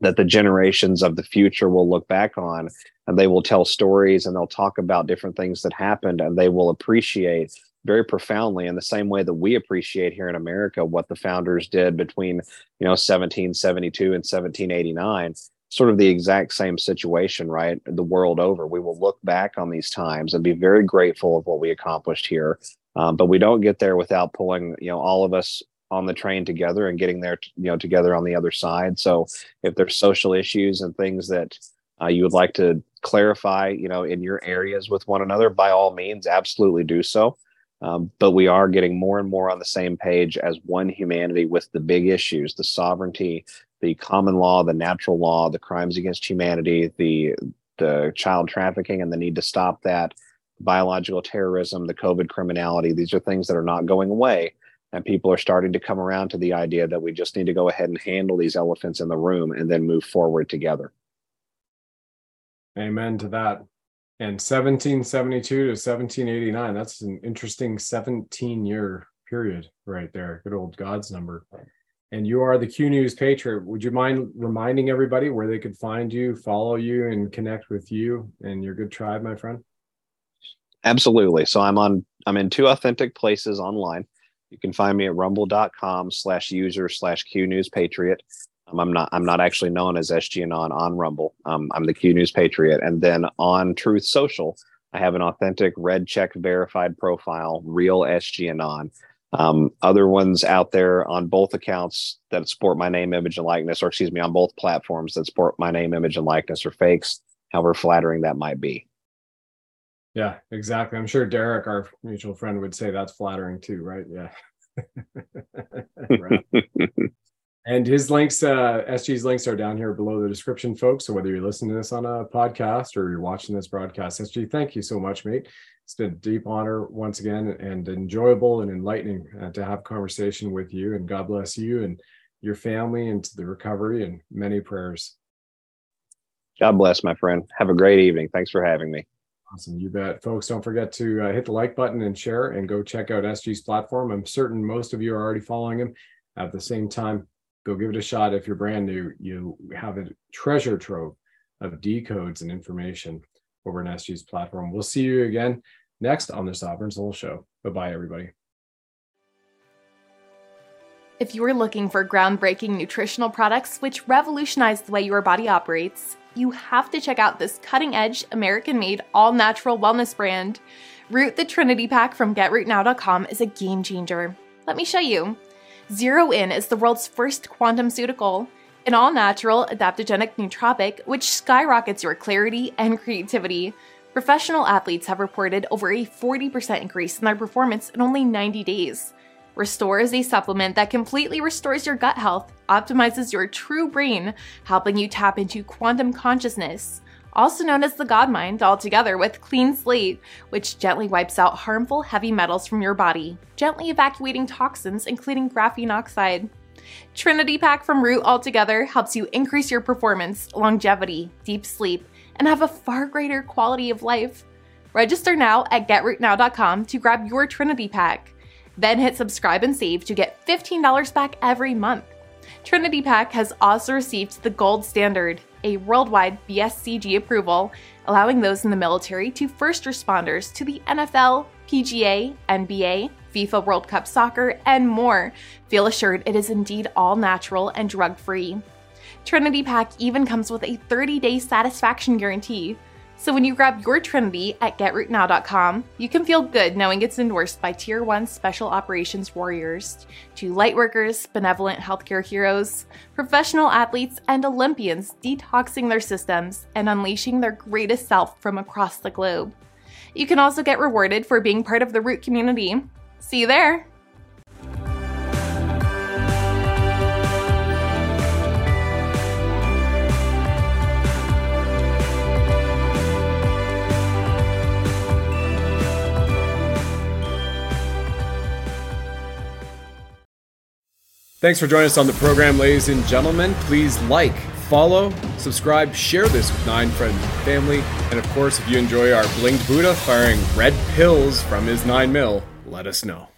that 0.00 0.16
the 0.16 0.24
generations 0.24 1.02
of 1.02 1.16
the 1.16 1.22
future 1.22 1.68
will 1.68 1.88
look 1.88 2.06
back 2.08 2.36
on 2.36 2.68
and 3.06 3.18
they 3.18 3.26
will 3.26 3.42
tell 3.42 3.64
stories 3.64 4.26
and 4.26 4.36
they'll 4.36 4.46
talk 4.46 4.78
about 4.78 5.06
different 5.06 5.36
things 5.36 5.62
that 5.62 5.72
happened 5.72 6.20
and 6.20 6.36
they 6.36 6.48
will 6.48 6.70
appreciate 6.70 7.52
very 7.84 8.04
profoundly 8.04 8.66
in 8.66 8.74
the 8.74 8.82
same 8.82 9.08
way 9.08 9.22
that 9.22 9.34
we 9.34 9.54
appreciate 9.54 10.12
here 10.12 10.28
in 10.28 10.34
America 10.34 10.84
what 10.84 11.08
the 11.08 11.16
founders 11.16 11.68
did 11.68 11.96
between 11.96 12.36
you 12.80 12.84
know 12.84 12.90
1772 12.90 14.04
and 14.06 14.24
1789 14.24 15.34
sort 15.68 15.90
of 15.90 15.96
the 15.96 16.06
exact 16.06 16.52
same 16.52 16.76
situation 16.76 17.48
right 17.48 17.80
the 17.86 18.02
world 18.02 18.40
over 18.40 18.66
we 18.66 18.80
will 18.80 18.98
look 18.98 19.18
back 19.22 19.54
on 19.56 19.70
these 19.70 19.88
times 19.88 20.34
and 20.34 20.42
be 20.42 20.52
very 20.52 20.82
grateful 20.82 21.38
of 21.38 21.46
what 21.46 21.60
we 21.60 21.70
accomplished 21.70 22.26
here 22.26 22.58
um, 22.96 23.16
but 23.16 23.26
we 23.26 23.38
don't 23.38 23.60
get 23.60 23.78
there 23.78 23.96
without 23.96 24.32
pulling 24.32 24.74
you 24.80 24.88
know 24.88 24.98
all 24.98 25.24
of 25.24 25.32
us 25.32 25.62
on 25.90 26.06
the 26.06 26.14
train 26.14 26.44
together 26.44 26.88
and 26.88 26.98
getting 26.98 27.20
there 27.20 27.38
you 27.56 27.64
know 27.64 27.76
together 27.76 28.14
on 28.14 28.24
the 28.24 28.34
other 28.34 28.50
side 28.50 28.98
so 28.98 29.26
if 29.62 29.74
there's 29.76 29.96
social 29.96 30.32
issues 30.32 30.80
and 30.80 30.96
things 30.96 31.28
that 31.28 31.56
uh, 32.00 32.08
you 32.08 32.22
would 32.22 32.32
like 32.32 32.52
to 32.54 32.82
clarify, 33.06 33.68
you 33.68 33.88
know, 33.88 34.02
in 34.02 34.22
your 34.22 34.42
areas 34.44 34.90
with 34.90 35.06
one 35.06 35.22
another, 35.22 35.48
by 35.48 35.70
all 35.70 35.94
means, 35.94 36.26
absolutely 36.26 36.84
do 36.84 37.02
so. 37.02 37.36
Um, 37.82 38.10
but 38.18 38.32
we 38.32 38.46
are 38.48 38.68
getting 38.68 38.98
more 38.98 39.18
and 39.18 39.28
more 39.28 39.50
on 39.50 39.58
the 39.58 39.64
same 39.64 39.96
page 39.96 40.36
as 40.38 40.58
one 40.64 40.88
humanity 40.88 41.44
with 41.44 41.70
the 41.72 41.80
big 41.80 42.08
issues 42.08 42.54
the 42.54 42.64
sovereignty 42.64 43.44
the 43.82 43.94
common 43.96 44.36
law 44.36 44.64
the 44.64 44.72
natural 44.72 45.18
law 45.18 45.50
the 45.50 45.58
crimes 45.58 45.98
against 45.98 46.24
humanity 46.24 46.90
the 46.96 47.34
the 47.76 48.14
child 48.16 48.48
trafficking 48.48 49.02
and 49.02 49.12
the 49.12 49.16
need 49.18 49.34
to 49.34 49.42
stop 49.42 49.82
that 49.82 50.14
biological 50.60 51.22
terrorism 51.22 51.86
the 51.86 51.94
covid 51.94 52.28
criminality 52.28 52.92
these 52.92 53.12
are 53.12 53.20
things 53.20 53.46
that 53.46 53.56
are 53.56 53.62
not 53.62 53.86
going 53.86 54.10
away 54.10 54.52
and 54.92 55.04
people 55.04 55.30
are 55.30 55.36
starting 55.36 55.72
to 55.72 55.80
come 55.80 55.98
around 55.98 56.28
to 56.30 56.38
the 56.38 56.52
idea 56.52 56.86
that 56.86 57.02
we 57.02 57.12
just 57.12 57.36
need 57.36 57.46
to 57.46 57.52
go 57.52 57.68
ahead 57.68 57.88
and 57.88 58.00
handle 58.00 58.36
these 58.36 58.56
elephants 58.56 59.00
in 59.00 59.08
the 59.08 59.16
room 59.16 59.52
and 59.52 59.70
then 59.70 59.82
move 59.82 60.04
forward 60.04 60.48
together 60.48 60.92
Amen 62.78 63.16
to 63.18 63.28
that. 63.28 63.64
And 64.18 64.40
1772 64.40 65.56
to 65.56 65.66
1789, 65.68 66.74
that's 66.74 67.02
an 67.02 67.20
interesting 67.22 67.78
17 67.78 68.64
year 68.64 69.08
period 69.28 69.68
right 69.84 70.12
there. 70.12 70.40
Good 70.44 70.54
old 70.54 70.76
God's 70.76 71.10
number. 71.10 71.46
And 72.12 72.26
you 72.26 72.40
are 72.42 72.56
the 72.56 72.66
Q 72.66 72.88
News 72.88 73.14
Patriot. 73.14 73.66
Would 73.66 73.82
you 73.82 73.90
mind 73.90 74.30
reminding 74.36 74.90
everybody 74.90 75.28
where 75.28 75.48
they 75.48 75.58
could 75.58 75.76
find 75.76 76.12
you, 76.12 76.36
follow 76.36 76.76
you, 76.76 77.08
and 77.08 77.32
connect 77.32 77.68
with 77.68 77.90
you 77.90 78.30
and 78.42 78.62
your 78.62 78.74
good 78.74 78.92
tribe, 78.92 79.22
my 79.22 79.34
friend? 79.34 79.62
Absolutely. 80.86 81.44
So 81.44 81.60
I'm 81.60 81.78
on 81.78 82.06
I'm 82.26 82.36
in 82.36 82.48
two 82.48 82.68
authentic 82.68 83.14
places 83.16 83.60
online. 83.60 84.06
You 84.50 84.58
can 84.58 84.72
find 84.72 84.96
me 84.96 85.06
at 85.06 85.14
rumble.com 85.14 86.12
slash 86.12 86.50
user 86.52 86.88
slash 86.88 87.24
Q 87.24 87.46
News 87.46 87.68
Patriot. 87.68 88.22
Um, 88.68 88.78
I'm 88.78 88.92
not 88.92 89.08
I'm 89.12 89.24
not 89.24 89.40
actually 89.40 89.70
known 89.70 89.96
as 89.96 90.10
SG 90.10 90.42
Anon 90.42 90.70
on 90.70 90.96
Rumble. 90.96 91.34
Um, 91.44 91.70
I'm 91.74 91.84
the 91.84 91.92
Q 91.92 92.14
News 92.14 92.30
Patriot, 92.30 92.80
and 92.82 93.02
then 93.02 93.26
on 93.38 93.74
Truth 93.74 94.04
Social, 94.04 94.56
I 94.92 94.98
have 94.98 95.16
an 95.16 95.22
authentic 95.22 95.74
red 95.76 96.06
check 96.06 96.32
verified 96.36 96.96
profile, 96.96 97.62
real 97.66 98.00
SG 98.00 98.48
Anon. 98.48 98.92
Um, 99.32 99.70
other 99.82 100.06
ones 100.06 100.44
out 100.44 100.70
there 100.70 101.06
on 101.08 101.26
both 101.26 101.52
accounts 101.52 102.18
that 102.30 102.48
support 102.48 102.78
my 102.78 102.88
name, 102.88 103.12
image, 103.12 103.38
and 103.38 103.46
likeness, 103.46 103.82
or 103.82 103.88
excuse 103.88 104.12
me, 104.12 104.20
on 104.20 104.32
both 104.32 104.54
platforms 104.56 105.14
that 105.14 105.26
support 105.26 105.56
my 105.58 105.72
name, 105.72 105.92
image, 105.94 106.16
and 106.16 106.24
likeness, 106.24 106.64
are 106.64 106.70
fakes, 106.70 107.20
however 107.50 107.74
flattering 107.74 108.20
that 108.20 108.36
might 108.36 108.60
be. 108.60 108.86
Yeah, 110.16 110.36
exactly. 110.50 110.98
I'm 110.98 111.06
sure 111.06 111.26
Derek, 111.26 111.66
our 111.66 111.88
mutual 112.02 112.34
friend, 112.34 112.58
would 112.62 112.74
say 112.74 112.90
that's 112.90 113.12
flattering 113.12 113.60
too, 113.60 113.82
right? 113.82 114.06
Yeah. 114.10 114.30
And 117.68 117.84
his 117.84 118.12
links, 118.12 118.44
uh, 118.44 118.84
SG's 118.88 119.24
links 119.24 119.48
are 119.48 119.56
down 119.56 119.76
here 119.76 119.92
below 119.92 120.22
the 120.22 120.28
description, 120.28 120.76
folks. 120.76 121.04
So 121.04 121.12
whether 121.12 121.30
you're 121.30 121.44
listening 121.44 121.70
to 121.70 121.76
this 121.76 121.90
on 121.90 122.06
a 122.06 122.24
podcast 122.24 122.96
or 122.96 123.10
you're 123.10 123.20
watching 123.20 123.56
this 123.56 123.66
broadcast, 123.66 124.20
SG, 124.20 124.48
thank 124.48 124.76
you 124.76 124.82
so 124.82 125.00
much, 125.00 125.24
mate. 125.24 125.48
It's 125.82 125.94
been 125.94 126.12
a 126.12 126.14
deep 126.14 126.46
honor 126.46 126.86
once 126.86 127.18
again 127.18 127.56
and 127.58 127.88
enjoyable 127.88 128.60
and 128.60 128.70
enlightening 128.70 129.26
uh, 129.42 129.50
to 129.50 129.64
have 129.64 129.82
conversation 129.82 130.52
with 130.52 130.72
you. 130.72 130.94
And 130.94 131.08
God 131.08 131.26
bless 131.26 131.58
you 131.58 131.82
and 131.82 132.00
your 132.40 132.54
family 132.54 133.08
and 133.08 133.28
the 133.34 133.44
recovery 133.44 134.04
and 134.04 134.20
many 134.30 134.60
prayers. 134.60 135.16
God 136.60 136.78
bless, 136.78 137.02
my 137.02 137.16
friend. 137.16 137.50
Have 137.58 137.68
a 137.68 137.74
great 137.74 137.98
evening. 137.98 138.28
Thanks 138.32 138.52
for 138.52 138.64
having 138.64 138.92
me. 138.92 139.08
Awesome. 139.52 139.78
You 139.78 139.90
bet. 139.90 140.22
Folks, 140.22 140.48
don't 140.48 140.62
forget 140.62 140.90
to 140.92 141.28
uh, 141.28 141.32
hit 141.32 141.44
the 141.44 141.52
like 141.52 141.76
button 141.76 142.02
and 142.02 142.18
share 142.18 142.48
and 142.50 142.68
go 142.68 142.82
check 142.82 143.10
out 143.10 143.22
SG's 143.22 143.60
platform. 143.60 144.10
I'm 144.10 144.26
certain 144.26 144.64
most 144.64 144.92
of 144.92 145.00
you 145.00 145.14
are 145.14 145.22
already 145.22 145.40
following 145.40 145.78
him. 145.78 145.94
At 146.36 146.52
the 146.52 146.60
same 146.60 146.88
time, 146.88 147.26
go 147.64 147.74
give 147.76 147.90
it 147.90 147.96
a 147.96 148.02
shot. 148.02 148.34
If 148.34 148.46
you're 148.46 148.56
brand 148.56 148.86
new, 148.86 149.12
you 149.20 149.56
have 149.74 149.98
a 149.98 150.08
treasure 150.32 150.76
trove 150.76 151.14
of 151.60 151.80
decodes 151.80 152.42
and 152.42 152.50
information 152.50 153.22
over 153.64 153.80
an 153.80 153.86
SG's 153.86 154.22
platform. 154.22 154.72
We'll 154.72 154.82
see 154.82 155.02
you 155.02 155.24
again 155.24 155.62
next 156.00 156.30
on 156.30 156.44
the 156.44 156.54
Sovereign 156.54 156.90
Soul 156.90 157.12
Show. 157.12 157.46
Bye 157.62 157.70
bye, 157.70 157.92
everybody. 157.92 158.30
If 161.18 161.34
you 161.34 161.42
are 161.44 161.54
looking 161.54 161.88
for 161.88 162.06
groundbreaking 162.06 162.76
nutritional 162.76 163.30
products 163.30 163.78
which 163.78 164.06
revolutionize 164.06 164.82
the 164.82 164.92
way 164.92 165.00
your 165.00 165.22
body 165.22 165.48
operates, 165.48 166.18
you 166.34 166.50
have 166.50 166.90
to 166.90 167.00
check 167.00 167.18
out 167.18 167.38
this 167.38 167.58
cutting 167.62 167.96
edge, 167.96 168.26
American 168.32 168.78
made, 168.78 169.00
all 169.14 169.32
natural 169.32 169.78
wellness 169.78 170.14
brand. 170.14 170.60
Root 171.08 171.36
the 171.36 171.46
Trinity 171.46 171.88
Pack 171.88 172.14
from 172.14 172.34
GetRootNow.com 172.34 173.26
is 173.30 173.40
a 173.40 173.46
game 173.46 173.82
changer. 173.82 174.36
Let 174.66 174.76
me 174.76 174.84
show 174.84 174.98
you. 174.98 175.38
Zero 175.90 176.32
In 176.32 176.52
is 176.52 176.66
the 176.66 176.76
world's 176.76 177.08
first 177.08 177.48
quantum 177.48 177.88
ceutical, 177.88 178.46
an 178.84 178.92
all 178.92 179.10
natural, 179.10 179.66
adaptogenic 179.70 180.36
nootropic 180.36 181.00
which 181.06 181.30
skyrockets 181.30 182.02
your 182.02 182.14
clarity 182.14 182.74
and 182.76 183.00
creativity. 183.00 183.72
Professional 184.12 184.66
athletes 184.66 185.06
have 185.06 185.20
reported 185.20 185.64
over 185.70 185.90
a 185.90 186.04
40% 186.04 186.82
increase 186.82 187.18
in 187.18 187.24
their 187.24 187.36
performance 187.36 187.88
in 187.88 188.02
only 188.02 188.22
90 188.22 188.64
days. 188.64 189.14
Restore 189.56 189.98
is 189.98 190.14
a 190.14 190.22
supplement 190.22 190.76
that 190.76 190.90
completely 190.90 191.40
restores 191.40 191.86
your 191.86 191.96
gut 191.96 192.18
health, 192.18 192.52
optimizes 192.68 193.32
your 193.32 193.46
true 193.46 193.90
brain, 193.90 194.34
helping 194.64 194.96
you 194.96 195.08
tap 195.08 195.38
into 195.38 195.64
quantum 195.64 196.12
consciousness 196.12 197.00
also 197.36 197.62
known 197.62 197.84
as 197.84 197.94
the 197.94 198.04
God 198.04 198.30
Mind, 198.30 198.62
altogether 198.62 199.18
with 199.18 199.40
Clean 199.40 199.76
Slate, 199.76 200.20
which 200.48 200.78
gently 200.78 201.06
wipes 201.06 201.38
out 201.38 201.54
harmful 201.54 202.02
heavy 202.02 202.32
metals 202.32 202.66
from 202.66 202.80
your 202.82 202.94
body, 202.94 203.36
gently 203.54 203.90
evacuating 203.90 204.46
toxins, 204.46 205.06
including 205.06 205.50
graphene 205.50 205.90
oxide. 205.90 206.48
Trinity 207.14 207.58
Pack 207.58 207.84
from 207.84 208.02
Root 208.02 208.22
altogether 208.24 208.86
helps 208.86 209.14
you 209.14 209.28
increase 209.32 209.70
your 209.70 209.82
performance, 209.82 210.48
longevity, 210.54 211.30
deep 211.44 211.66
sleep, 211.66 212.08
and 212.36 212.48
have 212.48 212.62
a 212.62 212.68
far 212.68 213.06
greater 213.06 213.42
quality 213.42 213.90
of 213.90 214.02
life. 214.02 214.44
Register 214.94 215.36
now 215.36 215.64
at 215.70 215.86
getrootnow.com 215.86 216.86
to 216.86 216.98
grab 216.98 217.26
your 217.26 217.46
Trinity 217.46 217.86
Pack. 217.86 218.32
Then 218.78 218.98
hit 218.98 219.16
subscribe 219.16 219.62
and 219.62 219.74
save 219.74 220.04
to 220.04 220.14
get 220.14 220.44
$15 220.46 221.12
back 221.14 221.36
every 221.42 221.74
month. 221.74 222.04
Trinity 222.64 223.02
Pack 223.02 223.32
has 223.32 223.52
also 223.60 223.94
received 223.94 224.42
the 224.42 224.50
gold 224.50 224.84
standard, 224.84 225.40
a 225.64 225.78
worldwide 225.78 226.38
BSCG 226.48 227.16
approval, 227.16 227.72
allowing 228.06 228.40
those 228.40 228.64
in 228.64 228.70
the 228.70 228.76
military 228.76 229.30
to 229.32 229.48
first 229.48 229.84
responders 229.84 230.52
to 230.54 230.64
the 230.64 230.80
NFL, 230.86 231.46
PGA, 231.68 232.36
NBA, 232.48 233.10
FIFA 233.34 233.64
World 233.64 233.88
Cup 233.88 234.06
Soccer, 234.06 234.58
and 234.66 234.88
more 234.88 235.32
feel 235.68 235.86
assured 235.86 236.22
it 236.26 236.36
is 236.36 236.50
indeed 236.50 236.88
all 236.96 237.16
natural 237.16 237.70
and 237.70 237.88
drug 237.88 238.16
free. 238.16 238.60
Trinity 239.24 239.62
Pack 239.62 239.90
even 239.98 240.24
comes 240.24 240.50
with 240.50 240.62
a 240.62 240.76
30 240.88 241.18
day 241.18 241.38
satisfaction 241.38 242.16
guarantee, 242.16 242.76
so 243.26 243.34
when 243.34 243.44
you 243.44 243.56
grab 243.56 243.82
your 243.84 243.98
Trinity 243.98 244.54
at 244.60 244.78
GetRootNow.com, 244.78 245.82
you 245.98 246.08
can 246.08 246.24
feel 246.24 246.42
good 246.42 246.76
knowing 246.76 247.02
it's 247.02 247.18
endorsed 247.18 247.60
by 247.60 247.72
Tier 247.72 248.04
1 248.04 248.24
Special 248.24 248.68
Operations 248.68 249.34
Warriors, 249.34 250.06
to 250.36 250.54
lightworkers, 250.54 251.26
benevolent 251.32 251.80
healthcare 251.80 252.24
heroes, 252.24 252.86
professional 253.16 253.68
athletes, 253.68 254.20
and 254.28 254.44
Olympians 254.44 255.16
detoxing 255.24 255.88
their 255.88 255.98
systems 255.98 256.68
and 256.76 256.88
unleashing 256.88 257.40
their 257.40 257.50
greatest 257.50 258.06
self 258.06 258.40
from 258.40 258.58
across 258.58 258.98
the 258.98 259.10
globe. 259.10 259.52
You 260.14 260.28
can 260.28 260.38
also 260.38 260.62
get 260.62 260.78
rewarded 260.78 261.26
for 261.26 261.40
being 261.40 261.64
part 261.64 261.82
of 261.82 261.92
the 261.92 262.00
Root 262.00 262.22
community. 262.22 262.80
See 263.18 263.40
you 263.40 263.48
there! 263.48 263.88
Thanks 281.38 281.60
for 281.60 281.66
joining 281.66 281.84
us 281.84 281.98
on 281.98 282.06
the 282.06 282.14
program, 282.14 282.58
ladies 282.58 282.88
and 282.88 283.06
gentlemen. 283.06 283.52
Please 283.64 284.00
like, 284.04 284.34
follow, 284.70 285.12
subscribe, 285.36 285.94
share 285.94 286.28
this 286.28 286.50
with 286.50 286.66
nine 286.66 286.88
friends 286.88 287.22
and 287.22 287.32
family. 287.42 287.80
And 288.10 288.18
of 288.18 288.26
course, 288.30 288.58
if 288.58 288.66
you 288.70 288.78
enjoy 288.78 289.12
our 289.12 289.24
blinged 289.24 289.66
Buddha 289.68 289.94
firing 289.94 290.40
red 290.56 290.72
pills 290.94 291.42
from 291.42 291.66
his 291.66 291.84
nine 291.84 292.10
mil, 292.10 292.42
let 292.64 292.86
us 292.86 293.04
know. 293.04 293.28